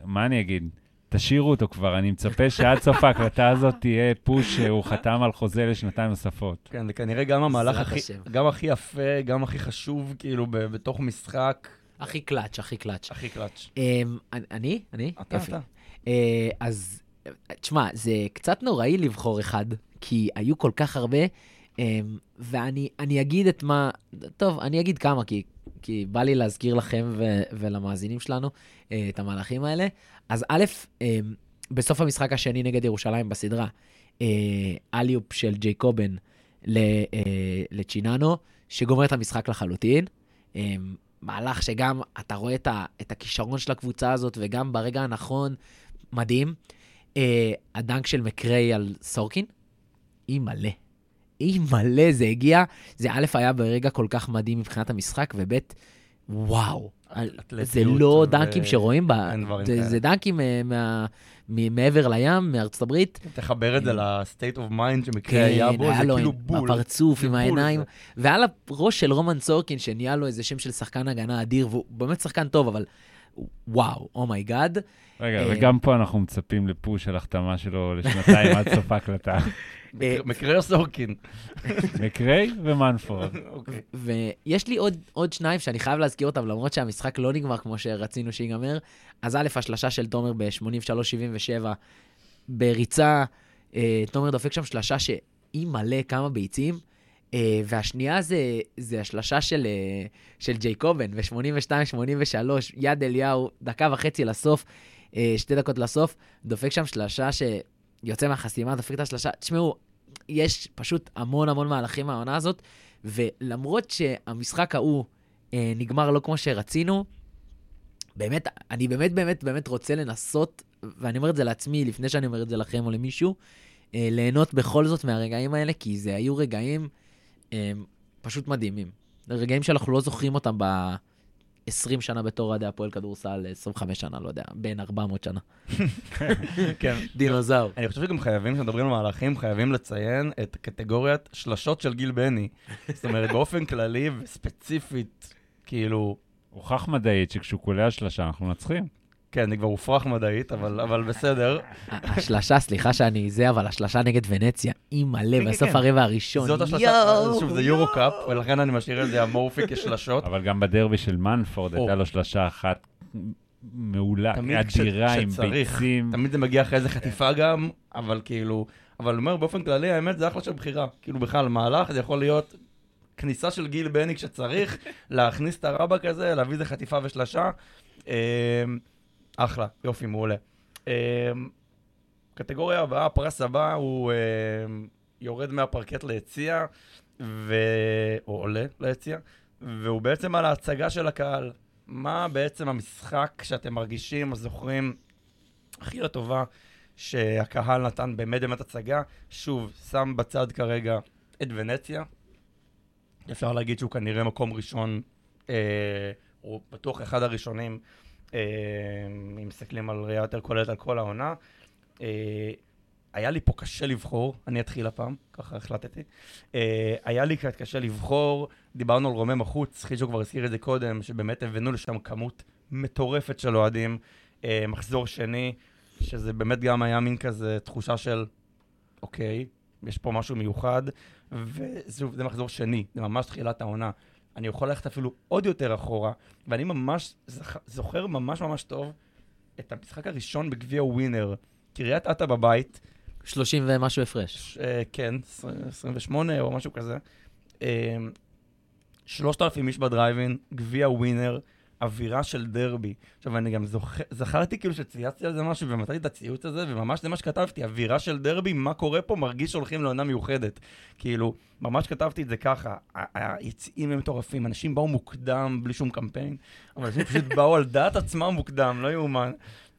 מה 0.03 0.25
אני 0.25 0.39
אגיד? 0.41 0.69
תשאירו 1.15 1.49
אותו 1.49 1.67
כבר, 1.67 1.99
אני 1.99 2.11
מצפה 2.11 2.49
שעד 2.49 2.81
סוף 2.81 3.03
ההקלטה 3.03 3.49
הזאת 3.49 3.75
תהיה 3.79 4.15
פוש 4.23 4.55
שהוא 4.55 4.83
חתם 4.83 5.23
על 5.23 5.31
חוזה 5.31 5.65
לשנתיים 5.65 6.09
נוספות. 6.09 6.69
כן, 6.71 6.87
זה 6.87 6.93
כנראה 6.93 7.23
גם 7.23 7.43
המהלך 7.43 7.77
בעזרת 7.77 8.19
הכי. 8.21 8.31
גם 8.31 8.47
הכי 8.47 8.67
יפה, 8.67 9.21
גם 9.25 9.43
הכי 9.43 9.59
חשוב, 9.59 10.15
כאילו, 10.19 10.45
ב- 10.47 10.57
בתוך 10.57 10.99
משחק, 10.99 11.67
הכי 11.99 12.21
קלאץ', 12.21 12.59
הכי 12.59 12.77
קלאץ'. 12.77 13.11
הכי 13.11 13.29
קלאץ'. 13.29 13.69
אמ, 13.77 14.17
אני? 14.33 14.81
אני? 14.93 15.11
אתה. 15.21 15.37
אתה. 15.37 15.59
אה, 16.07 16.49
אז, 16.59 17.01
תשמע, 17.61 17.87
זה 17.93 18.11
קצת 18.33 18.63
נוראי 18.63 18.97
לבחור 18.97 19.39
אחד, 19.39 19.65
כי 20.01 20.29
היו 20.35 20.57
כל 20.57 20.71
כך 20.75 20.97
הרבה, 20.97 21.17
אמ, 21.79 22.17
ואני 22.39 22.89
אני 22.99 23.21
אגיד 23.21 23.47
את 23.47 23.63
מה... 23.63 23.89
טוב, 24.37 24.59
אני 24.59 24.79
אגיד 24.79 24.97
כמה, 24.97 25.23
כי, 25.23 25.43
כי 25.85 26.05
בא 26.11 26.23
לי 26.23 26.35
להזכיר 26.35 26.73
לכם 26.73 27.11
ו, 27.17 27.41
ולמאזינים 27.51 28.19
שלנו 28.19 28.49
אה, 28.91 29.05
את 29.09 29.19
המהלכים 29.19 29.63
האלה. 29.63 29.87
אז 30.29 30.45
א', 30.49 30.63
אמ, 31.01 31.33
בסוף 31.71 32.01
המשחק 32.01 32.33
השני 32.33 32.63
נגד 32.63 32.85
ירושלים 32.85 33.29
בסדרה, 33.29 33.67
אה, 34.21 34.27
אליופ 34.93 35.33
של 35.33 35.53
ג'ייקובן 35.53 36.15
ל- 36.65 36.77
אה, 37.13 37.63
לצ'יננו, 37.71 38.37
שגומר 38.69 39.05
את 39.05 39.11
המשחק 39.11 39.49
לחלוטין. 39.49 40.05
אמ, 40.55 40.95
מהלך 41.21 41.63
שגם 41.63 42.01
אתה 42.19 42.35
רואה 42.35 42.55
את, 42.55 42.67
ה, 42.67 42.85
את 43.01 43.11
הכישרון 43.11 43.59
של 43.59 43.71
הקבוצה 43.71 44.11
הזאת, 44.13 44.37
וגם 44.41 44.73
ברגע 44.73 45.01
הנכון, 45.01 45.55
מדהים. 46.13 46.53
אה, 47.17 47.51
הדנק 47.75 48.07
של 48.07 48.21
מקריי 48.21 48.73
על 48.73 48.95
סורקין, 49.01 49.45
אי 50.29 50.39
מלא. 50.39 50.69
אי 51.41 51.59
מלא 51.71 52.11
זה 52.11 52.25
הגיע. 52.25 52.63
זה 52.97 53.11
א', 53.11 53.25
היה 53.33 53.53
ברגע 53.53 53.89
כל 53.89 54.07
כך 54.09 54.29
מדהים 54.29 54.59
מבחינת 54.59 54.89
המשחק, 54.89 55.33
וב', 55.37 55.53
וואו. 56.29 56.91
זה 57.61 57.83
לא 57.85 58.05
ו- 58.05 58.25
דנקים 58.25 58.65
שרואים, 58.65 59.07
ב... 59.07 59.13
זה. 59.65 59.83
זה 59.83 59.99
דנקים 59.99 60.39
אה, 60.39 60.61
מה, 60.65 61.05
מעבר 61.49 62.07
לים, 62.07 62.51
מארצות 62.51 62.81
הברית. 62.81 63.19
תחבר 63.33 63.77
את 63.77 63.83
זה 63.83 63.91
כן. 63.91 63.95
ל-state 63.97 64.57
of 64.57 64.71
mind 64.71 65.05
שמקרה 65.05 65.45
היה 65.45 65.71
בו, 65.71 65.83
היה 65.83 65.97
זה 65.97 66.03
לו 66.03 66.15
כאילו 66.15 66.29
עם- 66.29 66.35
בול. 66.39 66.69
בפרצוף, 66.69 67.21
זה 67.21 67.27
עם 67.27 67.35
העיניים. 67.35 67.79
זה. 67.79 67.85
ועל 68.17 68.43
הראש 68.69 68.99
של 68.99 69.13
רומן 69.13 69.39
סורקין, 69.39 69.79
שנהיה 69.79 70.15
לו 70.15 70.25
איזה 70.27 70.43
שם 70.43 70.59
של 70.59 70.71
שחקן 70.71 71.07
הגנה 71.07 71.41
אדיר, 71.41 71.67
והוא 71.67 71.83
באמת 71.89 72.21
שחקן 72.21 72.47
טוב, 72.47 72.67
אבל 72.67 72.85
וואו, 73.67 74.09
oh 74.15 74.31
my 74.31 74.46
God. 74.46 74.77
רגע, 75.19 75.39
אה, 75.39 75.47
וגם 75.51 75.79
פה 75.79 75.95
אנחנו 75.95 76.19
מצפים 76.19 76.67
לפוש 76.67 77.03
של 77.03 77.15
החתמה 77.15 77.57
שלו 77.57 77.95
לשנתיים 77.95 78.55
עד 78.57 78.69
סוף 78.75 78.91
ההקלטה. 78.91 79.37
אה, 80.01 80.17
מקרה 80.25 80.61
סורקין. 80.61 81.15
מקריי 82.03 82.51
ומנפורד. 82.63 83.35
אוקיי. 83.49 83.81
ויש 83.93 84.67
לי 84.67 84.77
עוד, 84.77 84.97
עוד 85.13 85.33
שניים 85.33 85.59
שאני 85.59 85.79
חייב 85.79 85.99
להזכיר 85.99 86.27
אותם, 86.27 86.47
למרות 86.47 86.73
שהמשחק 86.73 87.19
לא 87.19 87.33
נגמר 87.33 87.57
כמו 87.57 87.77
שרצינו 87.77 88.31
שיגמר. 88.31 88.77
אז 89.21 89.35
א', 89.35 89.47
השלשה 89.55 89.89
של 89.89 90.05
תומר 90.07 90.33
ב-83-77, 90.33 91.65
בריצה, 92.47 93.23
אה, 93.75 94.03
תומר 94.11 94.29
דופק 94.29 94.53
שם 94.53 94.63
שלשה 94.63 94.99
שאי 94.99 95.65
מלא 95.65 96.01
כמה 96.07 96.29
ביצים. 96.29 96.79
אה, 97.35 97.61
והשנייה 97.65 98.21
זה, 98.21 98.37
זה 98.77 99.01
השלשה 99.01 99.41
של, 99.41 99.65
אה, 99.65 100.05
של 100.39 100.53
ג'ייקובן, 100.53 101.11
ב-82-83, 101.11 102.37
יד 102.77 103.03
אליהו, 103.03 103.49
דקה 103.61 103.89
וחצי 103.91 104.25
לסוף, 104.25 104.65
אה, 105.15 105.33
שתי 105.37 105.55
דקות 105.55 105.79
לסוף, 105.79 106.15
דופק 106.45 106.69
שם 106.69 106.85
שלשה 106.85 107.29
שיוצא 107.31 108.27
מהחסימה, 108.27 108.75
דופק 108.75 108.93
את 108.93 108.99
השלשה. 108.99 109.29
תשמעו, 109.39 109.75
יש 110.29 110.67
פשוט 110.75 111.09
המון 111.15 111.49
המון 111.49 111.67
מהלכים 111.67 112.05
מהעונה 112.05 112.35
הזאת, 112.35 112.61
ולמרות 113.05 113.91
שהמשחק 113.91 114.75
ההוא 114.75 115.05
אה, 115.53 115.73
נגמר 115.75 116.11
לא 116.11 116.19
כמו 116.19 116.37
שרצינו, 116.37 117.05
באמת, 118.15 118.47
אני 118.71 118.87
באמת 118.87 119.13
באמת 119.13 119.43
באמת 119.43 119.67
רוצה 119.67 119.95
לנסות, 119.95 120.63
ואני 120.83 121.17
אומר 121.17 121.29
את 121.29 121.35
זה 121.35 121.43
לעצמי 121.43 121.85
לפני 121.85 122.09
שאני 122.09 122.27
אומר 122.27 122.43
את 122.43 122.49
זה 122.49 122.57
לכם 122.57 122.85
או 122.85 122.91
למישהו, 122.91 123.35
אה, 123.95 124.07
ליהנות 124.11 124.53
בכל 124.53 124.87
זאת 124.87 125.03
מהרגעים 125.03 125.53
האלה, 125.53 125.73
כי 125.73 125.97
זה 125.97 126.15
היו 126.15 126.37
רגעים 126.37 126.87
אה, 127.53 127.71
פשוט 128.21 128.47
מדהימים. 128.47 128.91
רגעים 129.29 129.63
שאנחנו 129.63 129.93
לא 129.93 130.01
זוכרים 130.01 130.35
אותם 130.35 130.57
ב-20 131.67 132.01
שנה 132.01 132.23
בתור 132.23 132.49
אוהדי 132.49 132.65
הפועל 132.65 132.91
כדורסל, 132.91 133.45
25 133.51 133.99
שנה, 133.99 134.19
לא 134.19 134.27
יודע, 134.27 134.43
בין 134.53 134.79
400 134.79 135.23
שנה. 135.23 135.39
כן. 136.79 136.95
דינוזאור. 137.15 137.71
אני 137.77 137.87
חושב 137.87 138.01
שגם 138.01 138.19
חייבים, 138.19 138.53
כשמדברים 138.55 138.85
על 138.85 138.91
מהלכים, 138.91 139.37
חייבים 139.37 139.73
לציין 139.73 140.31
את 140.43 140.57
קטגוריית 140.61 141.29
שלשות 141.33 141.81
של 141.81 141.93
גיל 141.93 142.11
בני. 142.11 142.47
זאת 142.93 143.05
אומרת, 143.05 143.31
באופן 143.31 143.65
כללי 143.65 144.09
וספציפית, 144.09 145.33
כאילו, 145.65 146.17
הוכח 146.49 146.87
מדעית 146.87 147.31
שכשהוא 147.31 147.61
קולע 147.61 147.91
שלושה 147.91 148.23
אנחנו 148.23 148.45
מנצחים. 148.45 148.87
כן, 149.35 149.41
אני 149.41 149.57
כבר 149.57 149.67
הופרך 149.67 150.05
מדעית, 150.05 150.51
אבל, 150.51 150.79
אבל 150.81 151.03
בסדר. 151.03 151.59
השלשה, 151.89 152.59
סליחה 152.59 152.93
שאני 152.93 153.29
זה, 153.29 153.49
אבל 153.49 153.67
השלשה 153.67 154.03
נגד 154.03 154.21
ונציה, 154.27 154.73
היא 154.91 155.05
מלא 155.05 155.37
כן, 155.39 155.45
בסוף 155.45 155.69
כן. 155.69 155.75
הרבע 155.75 156.03
הראשון. 156.03 156.47
זאת 156.47 156.61
השלשה, 156.61 156.83
יואו, 156.83 157.39
שוב, 157.39 157.53
זה 157.53 157.61
יורו 157.61 157.87
קאפ, 157.87 158.13
ולכן 158.29 158.59
אני 158.59 158.71
משאיר 158.71 159.03
את 159.03 159.07
זה 159.07 159.23
אמורפי 159.23 159.61
כשלשות. 159.67 160.23
אבל 160.23 160.41
גם 160.41 160.59
בדרבי 160.59 160.97
של 160.97 161.17
מנפורד. 161.17 161.75
הייתה 161.75 161.95
לו 161.95 162.05
שלושה 162.05 162.47
אחת 162.47 162.87
מעולה, 163.73 164.33
אדירה, 164.59 165.13
עם. 165.13 165.29
ביצים. 165.29 166.09
תמיד 166.11 166.31
זה 166.31 166.37
מגיע 166.37 166.61
אחרי 166.61 166.77
איזה 166.77 166.89
חטיפה 166.89 167.33
גם, 167.33 167.69
אבל 167.95 168.21
כאילו, 168.25 168.65
אבל 168.99 169.17
אומר, 169.17 169.37
באופן 169.37 169.63
כללי, 169.63 169.91
האמת, 169.91 170.19
זה 170.19 170.27
אחלה 170.27 170.41
של 170.41 170.53
בחירה. 170.53 170.87
כאילו, 171.01 171.19
בכלל, 171.19 171.47
מהלך, 171.47 171.91
זה 171.91 171.99
יכול 171.99 172.19
להיות 172.19 172.55
כניסה 173.17 173.51
של 173.51 173.67
גיל 173.67 173.87
בני 173.87 174.15
כשצריך, 174.15 174.77
להכניס 175.09 175.57
את 175.59 175.65
הרבאק 175.65 176.05
הזה, 176.05 176.35
להביא 176.35 176.53
איזה 176.53 176.65
חטיפה 176.65 176.97
ושלשה. 177.03 177.49
אחלה, 179.37 179.67
יופי, 179.83 180.05
מעולה. 180.05 180.35
אמ, 180.87 180.93
קטגוריה 182.33 182.81
הבאה, 182.81 183.05
הפרס 183.05 183.41
הבא 183.41 183.73
הוא 183.73 184.11
אמ, 184.65 184.87
יורד 185.21 185.51
מהפרקט 185.51 186.03
ליציע, 186.03 186.65
ו... 187.19 187.55
או 188.27 188.37
עולה 188.37 188.65
ליציע, 188.79 189.17
והוא 189.61 190.01
בעצם 190.01 190.35
על 190.35 190.45
ההצגה 190.45 190.89
של 190.89 191.07
הקהל. 191.07 191.51
מה 191.87 192.27
בעצם 192.27 192.69
המשחק 192.69 193.43
שאתם 193.43 193.73
מרגישים 193.73 194.31
או 194.31 194.35
זוכרים 194.35 194.95
הכי 195.81 195.99
לטובה 195.99 196.43
שהקהל 196.95 197.81
נתן 197.81 198.17
באמת 198.17 198.61
הצגה? 198.61 199.01
שוב, 199.29 199.71
שם 199.91 200.13
בצד 200.15 200.51
כרגע 200.51 200.99
את 201.41 201.47
ונציה. 201.55 202.03
אפשר 203.31 203.51
להגיד 203.51 203.79
שהוא 203.79 203.91
כנראה 203.91 204.23
מקום 204.23 204.53
ראשון, 204.53 205.01
אה, 205.49 206.11
הוא 206.41 206.61
בטוח 206.71 207.01
אחד 207.01 207.23
הראשונים, 207.23 207.79
אם 208.35 209.47
מסתכלים 209.47 209.89
על 209.89 209.97
ראייה 209.97 210.21
יותר 210.21 210.41
כוללת 210.41 210.69
על 210.69 210.75
כל 210.75 210.97
העונה. 210.97 211.33
אה, 212.01 212.51
היה 213.13 213.31
לי 213.31 213.39
פה 213.39 213.53
קשה 213.57 213.87
לבחור, 213.87 214.35
אני 214.47 214.59
אתחיל 214.59 214.87
הפעם, 214.87 215.15
ככה 215.33 215.55
החלטתי. 215.55 216.03
אה, 216.55 216.95
היה 217.03 217.25
לי 217.25 217.37
קצת 217.37 217.55
קשה 217.55 217.79
לבחור, 217.79 218.47
דיברנו 218.75 219.09
על 219.09 219.13
רומם 219.15 219.41
החוץ, 219.41 219.83
חישו 219.83 220.07
כבר 220.07 220.19
הזכיר 220.19 220.45
את 220.45 220.51
זה 220.51 220.57
קודם, 220.57 221.01
שבאמת 221.01 221.43
הבאנו 221.43 221.71
לשם 221.71 221.99
כמות 221.99 222.43
מטורפת 222.71 223.39
של 223.39 223.57
אוהדים, 223.57 223.97
אה, 224.43 224.65
מחזור 224.67 225.07
שני, 225.07 225.53
שזה 226.01 226.33
באמת 226.33 226.59
גם 226.59 226.81
היה 226.81 226.99
מין 226.99 227.17
כזה 227.17 227.57
תחושה 227.63 227.97
של, 227.97 228.25
אוקיי, 229.01 229.45
יש 229.83 229.97
פה 229.97 230.11
משהו 230.11 230.35
מיוחד, 230.35 230.83
ושוב, 231.31 232.15
זה 232.15 232.23
מחזור 232.23 232.49
שני, 232.49 232.85
זה 232.95 233.01
ממש 233.01 233.25
תחילת 233.25 233.61
העונה. 233.61 233.91
אני 234.35 234.47
יכול 234.47 234.69
ללכת 234.69 234.85
אפילו 234.85 235.13
עוד 235.27 235.45
יותר 235.45 235.75
אחורה, 235.75 236.11
ואני 236.47 236.63
ממש 236.63 237.13
זכ- 237.31 237.57
זוכר 237.67 238.07
ממש 238.07 238.41
ממש 238.41 238.63
טוב 238.63 238.91
את 239.59 239.71
המשחק 239.71 240.07
הראשון 240.07 240.49
בגביע 240.49 240.83
ווינר. 240.83 241.35
קריית 241.73 242.07
אתא 242.07 242.25
בבית, 242.25 242.79
30 243.23 243.63
ומשהו 243.67 244.01
הפרש. 244.03 244.35
ש- 244.53 244.57
אה, 244.57 244.81
כן, 244.93 245.15
20 245.25 245.55
28 245.67 246.41
או 246.41 246.51
משהו 246.51 246.73
כזה. 246.73 246.97
אה, 247.61 247.97
3,000 249.05 249.67
איש 249.67 249.77
בדרייבין, 249.77 250.37
גביע 250.53 250.89
ווינר, 250.89 251.39
אווירה 251.81 252.23
של 252.23 252.45
דרבי. 252.45 252.93
עכשיו, 253.17 253.37
אני 253.37 253.51
גם 253.51 253.65
זוכר, 253.65 254.03
זכרתי 254.09 254.57
כאילו 254.57 254.73
שצייצתי 254.73 255.25
על 255.25 255.33
זה 255.33 255.43
משהו 255.43 255.69
ומצאתי 255.69 255.97
את 255.97 256.05
הציוץ 256.05 256.45
הזה, 256.45 256.65
וממש 256.67 257.01
זה 257.01 257.09
מה 257.09 257.17
שכתבתי, 257.17 257.63
אווירה 257.63 257.99
של 257.99 258.19
דרבי, 258.19 258.53
מה 258.53 258.73
קורה 258.73 259.01
פה? 259.01 259.15
מרגיש 259.15 259.51
שהולכים 259.51 259.83
לעונה 259.83 260.03
מיוחדת. 260.03 260.59
כאילו, 260.97 261.33
ממש 261.61 261.87
כתבתי 261.87 262.21
את 262.21 262.27
זה 262.27 262.37
ככה, 262.37 262.75
ה- 262.95 263.35
היציאים 263.35 263.91
הם 263.91 263.97
מטורפים, 263.97 264.45
אנשים 264.45 264.75
באו 264.75 264.87
מוקדם, 264.87 265.59
בלי 265.63 265.73
שום 265.73 265.89
קמפיין, 265.89 266.37
אבל 266.77 266.85
אנשים 266.85 267.03
פשוט 267.03 267.23
באו 267.35 267.55
על 267.55 267.63
דעת 267.65 267.95
עצמם 267.95 268.29
מוקדם, 268.33 268.79
לא 268.81 268.91
יאומן. 268.91 269.31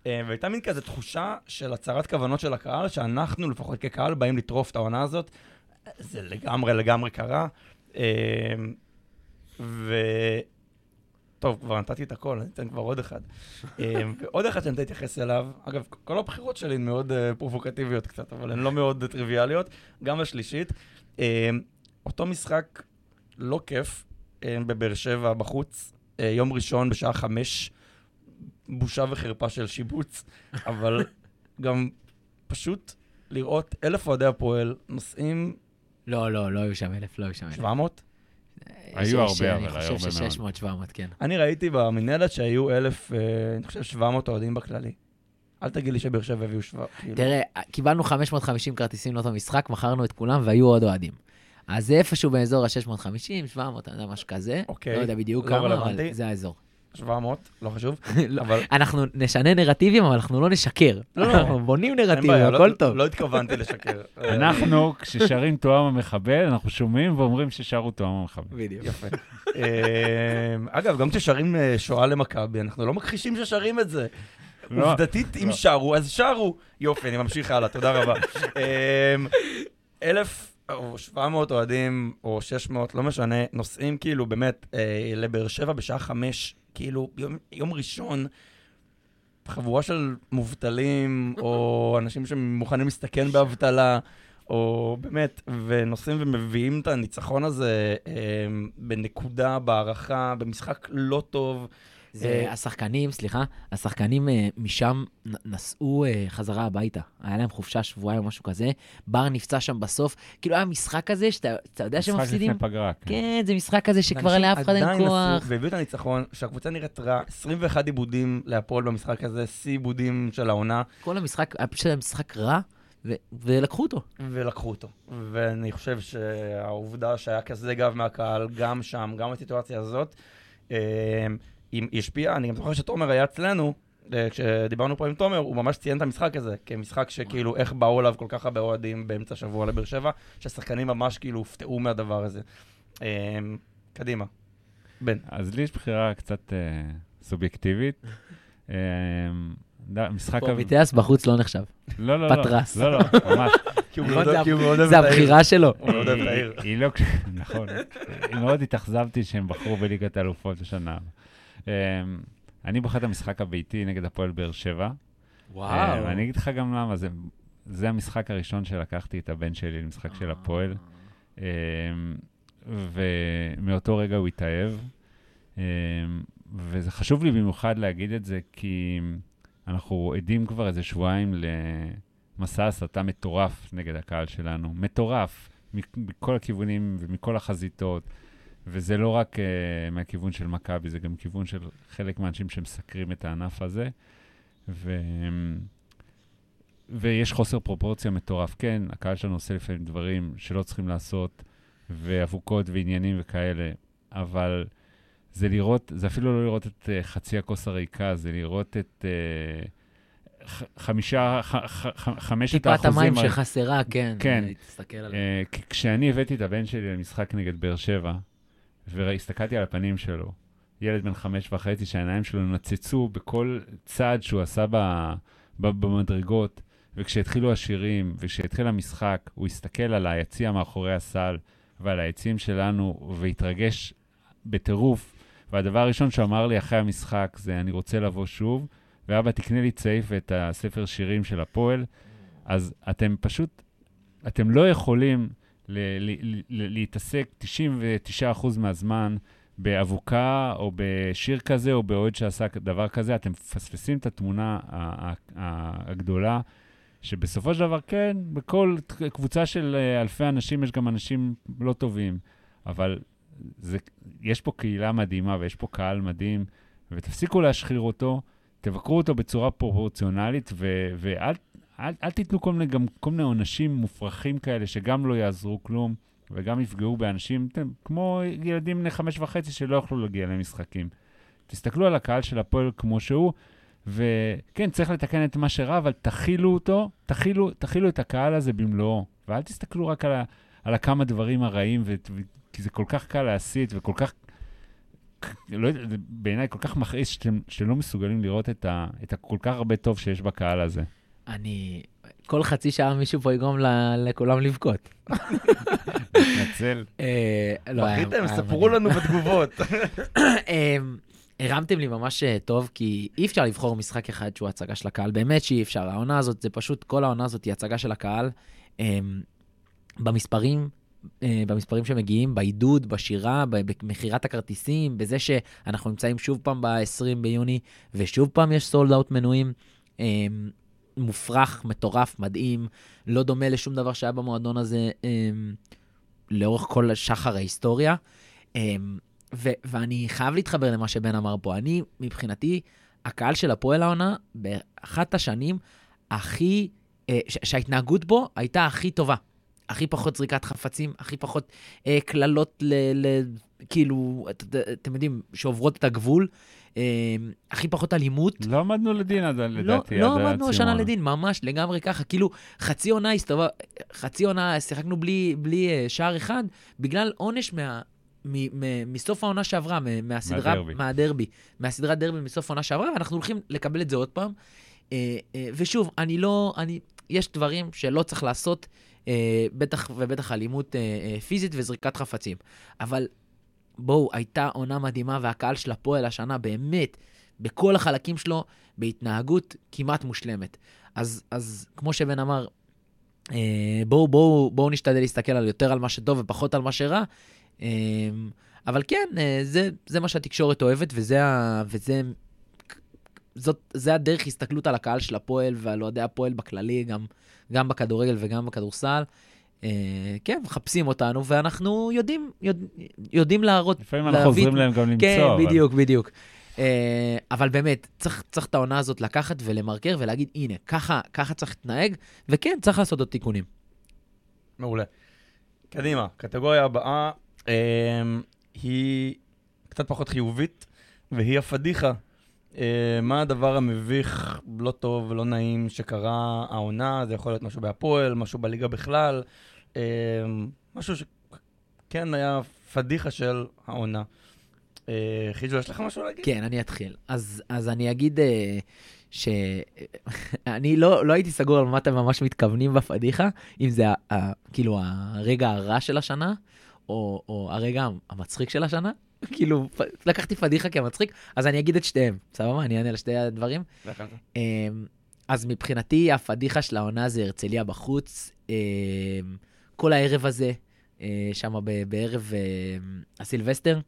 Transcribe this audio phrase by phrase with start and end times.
[0.06, 4.70] אה, והייתה מין כזה תחושה של הצהרת כוונות של הקהל, שאנחנו, לפחות כקהל, באים לטרוף
[4.70, 5.30] את העונה הזאת.
[5.98, 7.46] זה לגמרי לגמרי קרה.
[7.96, 8.54] אה,
[9.60, 9.94] ו...
[11.46, 13.20] טוב, כבר נתתי את הכל, אני אתן כבר עוד אחד.
[13.80, 18.06] אה, ועוד אחד שאני רוצה להתייחס אליו, אגב, כל הבחירות שלי הן מאוד אה, פרובוקטיביות
[18.06, 19.70] קצת, אבל הן לא מאוד טריוויאליות.
[20.04, 20.72] גם השלישית,
[21.18, 21.50] אה,
[22.06, 22.82] אותו משחק
[23.38, 24.04] לא כיף
[24.44, 27.70] אה, בבאר שבע בחוץ, אה, יום ראשון בשעה חמש,
[28.68, 30.24] בושה וחרפה של שיבוץ,
[30.66, 31.04] אבל
[31.60, 31.88] גם
[32.46, 32.92] פשוט
[33.30, 35.56] לראות אלף אוהדי הפועל נוסעים
[36.06, 37.56] לא, לא, לא היו שם אלף, לא היו שם אלף.
[37.56, 38.02] 700.
[38.94, 40.54] היו הרבה, אבל אני היו חושב הרבה מאוד.
[40.54, 41.08] ש-600, 700, כן.
[41.20, 43.18] אני ראיתי במנהלת שהיו אלף, אה,
[43.56, 44.92] אני חושב 700 אוהדים בכללי.
[45.62, 47.16] אל תגיד לי שבאר שבע הביאו שבע, כאילו.
[47.16, 47.40] תראה,
[47.70, 51.12] קיבלנו 550 כרטיסים לאותו משחק, מכרנו את כולם והיו עוד אוהדים.
[51.66, 54.62] אז זה איפשהו באזור ה-650, 700, אני יודע, משהו כזה.
[54.68, 55.74] אוקיי, לא יודע בדיוק לא כמה.
[55.74, 56.54] אבל זה האזור.
[56.96, 58.00] 700, לא חשוב.
[58.28, 61.00] לא, אבל אנחנו נשנה נרטיבים, אבל אנחנו לא נשקר.
[61.16, 61.32] לא, לא.
[61.34, 62.96] אנחנו בונים נרטיבים, לא- הכל טוב.
[62.96, 64.00] לא התכוונתי לשקר.
[64.36, 68.44] אנחנו, כששרים תואם המחבל, אנחנו שומעים ואומרים ששרו תואם המחבל.
[68.50, 68.84] בדיוק.
[68.84, 69.06] יפה.
[69.56, 69.62] אה,
[70.70, 74.06] אגב, גם כששרים אה, שואה למכבי, אנחנו לא מכחישים ששרים את זה.
[74.80, 75.52] עובדתית, אם.
[75.52, 76.56] שרו, אז שרו.
[76.80, 78.14] יופי, אני ממשיך הלאה, תודה רבה.
[78.56, 79.26] אמ,
[80.02, 84.80] אלף או 700 אוהדים, או 600, לא משנה, נוסעים כאילו באמת אה,
[85.16, 88.26] לבאר שבע בשעה חמש, כאילו יום, יום ראשון,
[89.48, 93.98] חבורה של מובטלים, או אנשים שמוכנים להסתכן באבטלה,
[94.50, 98.12] או באמת, ונוסעים ומביאים את הניצחון הזה אה,
[98.78, 101.68] בנקודה, בהערכה, במשחק לא טוב.
[102.16, 105.04] זה אה, השחקנים, סליחה, השחקנים אה, משם
[105.44, 107.00] נסעו אה, חזרה הביתה.
[107.22, 108.70] היה להם חופשה שבועיים או משהו כזה.
[109.06, 110.16] בר נפצע שם בסוף.
[110.42, 112.50] כאילו היה משחק כזה שאתה אתה יודע שהם משחק מפסידים?
[112.50, 113.08] לפני פגרה, כן.
[113.10, 115.36] כן, זה משחק כזה שכבר לאף אחד אין עדיין כוח.
[115.36, 120.50] נסעו והביאו את הניצחון, שהקבוצה נראית רע, 21 עיבודים להפועל במשחק הזה, שיא עיבודים של
[120.50, 122.60] העונה, כל המשחק, היה פשוט משחק רע,
[123.04, 124.00] ו- ולקחו אותו.
[124.30, 124.88] ולקחו אותו.
[125.32, 130.14] ואני חושב שהעובדה שהיה כזה גב מהקהל, גם שם, גם בסיטואציה הזאת,
[130.70, 131.26] אה,
[131.72, 132.36] היא השפיעה.
[132.36, 133.74] אני גם זוכר שתומר היה אצלנו,
[134.12, 138.00] אה, כשדיברנו פה עם תומר, הוא ממש ציין את המשחק הזה, כמשחק שכאילו, איך באו
[138.00, 142.40] אליו כל כך הרבה אוהדים באמצע השבוע לבאר שבע, שהשחקנים ממש כאילו הופתעו מהדבר הזה.
[143.02, 143.38] אה,
[143.92, 144.24] קדימה.
[145.00, 145.18] בן.
[145.28, 146.58] אז לי יש בחירה קצת אה,
[147.22, 148.02] סובייקטיבית.
[148.70, 148.76] אה,
[150.10, 150.40] משחק...
[150.40, 151.62] פורביטיאס בחוץ לא נחשב.
[151.98, 152.42] לא, לא, לא.
[152.42, 152.76] פטרס.
[152.76, 153.52] לא, לא, ממש.
[153.92, 155.06] כי הוא מאוד זה אוהב זה את העיר.
[155.06, 155.74] הבחירה שלו.
[155.78, 156.54] הוא מאוד אוהב את העיר.
[156.62, 156.90] היא לא...
[157.34, 157.68] נכון.
[158.32, 160.98] מאוד התאכזבתי שהם בחרו בליגת האלופות השנה.
[161.68, 161.72] אה,
[162.64, 164.90] אני בוחר את המשחק הביתי נגד הפועל באר שבע.
[165.56, 167.08] אה, ואני אגיד לך גם למה, זה,
[167.64, 170.74] זה המשחק הראשון שלקחתי את הבן שלי למשחק של הפועל,
[171.40, 171.46] אה,
[172.66, 174.72] ומאותו רגע הוא התאהב.
[175.58, 175.64] אה,
[176.54, 179.00] וזה חשוב לי במיוחד להגיד את זה, כי
[179.68, 181.34] אנחנו עדים כבר איזה שבועיים
[182.38, 184.74] למסע הסתה מטורף נגד הקהל שלנו.
[184.74, 185.48] מטורף,
[185.96, 188.02] מכל הכיוונים ומכל החזיתות.
[188.66, 189.40] וזה לא רק uh,
[189.92, 191.58] מהכיוון של מכבי, זה גם כיוון של
[191.88, 193.88] חלק מהאנשים שמסקרים את הענף הזה.
[194.68, 195.00] ו...
[196.88, 198.54] ויש חוסר פרופורציה מטורף.
[198.58, 201.42] כן, הקהל שלנו עושה לפעמים דברים שלא צריכים לעשות,
[201.90, 203.70] ואבוקות ועניינים וכאלה,
[204.12, 204.64] אבל
[205.32, 209.04] זה לראות, זה אפילו לא לראות את uh, חצי הכוס הריקה, זה לראות את
[210.44, 210.48] uh,
[210.78, 212.98] חמישה, ח- ח- ח- חמשת טיפת האחוזים.
[212.98, 214.16] המים ה- שחסרה, כן.
[214.18, 214.44] כן.
[214.66, 215.18] תסתכל עליה.
[215.52, 218.12] כ- כשאני הבאתי את הבן שלי למשחק נגד באר שבע,
[218.88, 220.32] והסתכלתי על הפנים שלו,
[220.80, 224.76] ילד בן חמש וחצי שהעיניים שלו נצצו בכל צעד שהוא עשה ב,
[225.60, 226.60] ב, במדרגות,
[226.96, 231.38] וכשהתחילו השירים, וכשהתחיל המשחק, הוא הסתכל על היציע מאחורי הסל
[231.80, 233.94] ועל היציעים שלנו, והתרגש
[234.46, 235.12] בטירוף.
[235.52, 238.66] והדבר הראשון שהוא אמר לי אחרי המשחק זה, אני רוצה לבוא שוב,
[239.08, 241.84] ואבא, תקנה לי צעיף ואת הספר שירים של הפועל.
[242.44, 243.62] אז אתם פשוט,
[244.26, 245.28] אתם לא יכולים
[245.68, 249.16] ל- ל- ל- להתעסק 99% מהזמן
[249.58, 254.60] באבוקה או בשיר כזה או באוהד שעשה דבר כזה, אתם מפספסים את התמונה
[255.86, 256.40] הגדולה,
[257.02, 258.76] שבסופו של דבר, כן, בכל
[259.12, 262.18] קבוצה של אה, אלפי אנשים יש גם אנשים לא טובים,
[262.66, 262.98] אבל
[263.58, 263.78] זה,
[264.22, 266.44] יש פה קהילה מדהימה ויש פה קהל מדהים,
[266.90, 268.22] ותפסיקו להשחיר אותו,
[268.60, 271.34] תבקרו אותו בצורה פרופורציונלית, ו- ואל
[271.80, 275.94] אל, אל תיתנו כל מיני, גם כל מיני עונשים מופרכים כאלה שגם לא יעזרו כלום,
[276.30, 280.88] וגם יפגעו באנשים, אתם, כמו ילדים בני חמש וחצי שלא יכלו להגיע למשחקים.
[281.46, 283.32] תסתכלו על הקהל של הפועל כמו שהוא,
[283.86, 289.06] וכן, צריך לתקן את מה שרע, אבל תכילו אותו, תכילו, תכילו את הקהל הזה במלואו,
[289.28, 290.24] ואל תסתכלו רק על, ה,
[290.64, 292.20] על הכמה דברים הרעים, ו, ו,
[292.52, 294.14] כי זה כל כך קל להסית וכל כך,
[295.48, 295.70] לא
[296.08, 299.76] בעיניי כל כך מכעיס שאתם, שאתם לא מסוגלים לראות את, ה, את הכל כך הרבה
[299.76, 300.82] טוב שיש בקהל הזה.
[301.28, 301.82] אני...
[302.26, 304.88] כל חצי שעה מישהו פה יגרום ל- לכולם לבכות.
[305.10, 306.84] מתנצל.
[307.00, 308.68] אה, לא, היה- בכיתם, ספרו.
[308.68, 309.50] לנו בתגובות.
[311.40, 315.10] הרמתם לי ממש אה, טוב, כי אי אפשר לבחור משחק אחד שהוא הצגה של הקהל,
[315.10, 315.88] באמת שאי אפשר.
[315.88, 318.30] העונה הזאת, זה פשוט, כל העונה הזאת היא הצגה של הקהל.
[319.98, 320.68] במספרים,
[321.22, 327.58] אה, במספרים שמגיעים, בעידוד, בשירה, במכירת הכרטיסים, בזה שאנחנו נמצאים שוב פעם ב-20 ביוני,
[327.94, 329.52] ושוב פעם יש סולד אאוט מנויים.
[330.96, 332.68] מופרך, מטורף, מדהים,
[333.06, 335.54] לא דומה לשום דבר שהיה במועדון הזה אמ,
[336.30, 337.94] לאורך כל שחר ההיסטוריה.
[338.56, 338.98] אמ,
[339.34, 341.56] ו- ואני חייב להתחבר למה שבן אמר פה.
[341.56, 342.60] אני, מבחינתי,
[343.04, 345.58] הקהל של הפועל העונה, באחת השנים
[346.10, 346.68] הכי,
[347.10, 349.14] אה, שההתנהגות בו הייתה הכי טובה.
[349.68, 351.52] הכי פחות זריקת חפצים, הכי פחות
[351.86, 352.74] אה, קללות ל...
[352.94, 353.22] ל
[353.68, 356.28] כאילו, את, אתם יודעים, שעוברות את הגבול.
[356.76, 357.16] אה,
[357.50, 358.46] הכי פחות אלימות.
[358.46, 359.98] לא עמדנו לדין עד לא, לדעתי.
[359.98, 360.74] לא עד עמדנו השנה.
[360.74, 362.04] לדין, ממש לגמרי ככה.
[362.04, 363.46] כאילו, חצי עונה הסתובב,
[363.92, 366.44] חצי עונה שיחקנו בלי, בלי אה, שער אחד,
[366.80, 367.80] בגלל עונש מה,
[368.24, 370.74] מ, מ, מסוף העונה שעברה, מ, מהסדרה, מהדרבי.
[370.74, 371.26] מהדרבי,
[371.60, 374.32] מהסדרת דרבי מסוף העונה שעברה, ואנחנו הולכים לקבל את זה עוד פעם.
[374.92, 378.66] אה, אה, ושוב, אני לא, אני, יש דברים שלא צריך לעשות,
[379.52, 380.76] בטח ובטח אלימות
[381.28, 382.36] פיזית וזריקת חפצים.
[382.80, 383.06] אבל
[383.78, 386.96] בואו, הייתה עונה מדהימה, והקהל של הפועל השנה באמת,
[387.40, 388.44] בכל החלקים שלו,
[388.78, 390.56] בהתנהגות כמעט מושלמת.
[390.94, 392.46] אז, אז כמו שבן אמר,
[393.32, 397.02] אה, בואו, בואו, בואו נשתדל להסתכל על יותר על מה שטוב ופחות על מה שרע.
[397.62, 397.68] אה,
[398.66, 401.20] אבל כן, אה, זה, זה מה שהתקשורת אוהבת, וזה,
[401.66, 402.02] וזה
[403.34, 407.06] זאת, זה הדרך הסתכלות על הקהל של הפועל ועל אוהדי הפועל בכללי, גם,
[407.52, 409.02] גם בכדורגל וגם בכדורסל.
[409.64, 409.68] אה,
[410.24, 412.66] כן, מחפשים אותנו, ואנחנו יודעים, יודע,
[413.12, 415.08] יודעים להראות, לפעמים אנחנו עוזרים להם גם למצוא.
[415.08, 416.10] כן, אבל- בדיוק, בדיוק.
[416.58, 421.50] אה, אבל באמת, צריך, צריך את העונה הזאת לקחת ולמרקר ולהגיד, הנה, ככה, ככה צריך
[421.56, 421.94] להתנהג,
[422.28, 423.44] וכן, צריך לעשות עוד תיקונים.
[424.58, 424.84] מעולה.
[425.70, 427.10] קדימה, קטגוריה הבאה
[427.48, 427.52] אמ,
[428.62, 429.14] היא
[429.68, 430.66] קצת פחות חיובית,
[431.12, 431.92] והיא הפדיחה.
[432.58, 437.06] אה, מה הדבר המביך, לא טוב ולא נעים שקרה העונה?
[437.06, 439.22] זה יכול להיות משהו בהפועל, משהו בליגה בכלל,
[439.76, 439.82] אה,
[440.74, 442.40] משהו שכן היה
[442.72, 444.02] פדיחה של העונה.
[444.88, 446.24] אה, חיג'ו, יש לך משהו להגיד?
[446.24, 446.94] כן, אני אתחיל.
[447.08, 448.58] אז, אז אני אגיד אה,
[449.10, 453.28] שאני לא, לא הייתי סגור על מה אתם ממש מתכוונים בפדיחה,
[453.60, 456.34] אם זה ה, כאילו הרגע הרע של השנה,
[456.88, 458.92] או, או הרגע המצחיק של השנה.
[459.24, 459.68] כאילו,
[460.06, 462.18] לקחתי פדיחה כמצחיק, אז אני אגיד את שתיהם.
[462.34, 462.62] סבבה?
[462.64, 463.62] אני אענה לשתי הדברים.
[463.84, 464.06] זה אחד.
[464.36, 464.86] אמ,
[465.28, 468.30] אז מבחינתי, הפדיחה של העונה זה הרצליה בחוץ.
[468.48, 468.54] אמ,
[469.76, 470.52] כל הערב הזה,
[471.32, 471.54] שם
[471.88, 472.38] בערב אה,
[473.20, 473.80] הסילבסטר,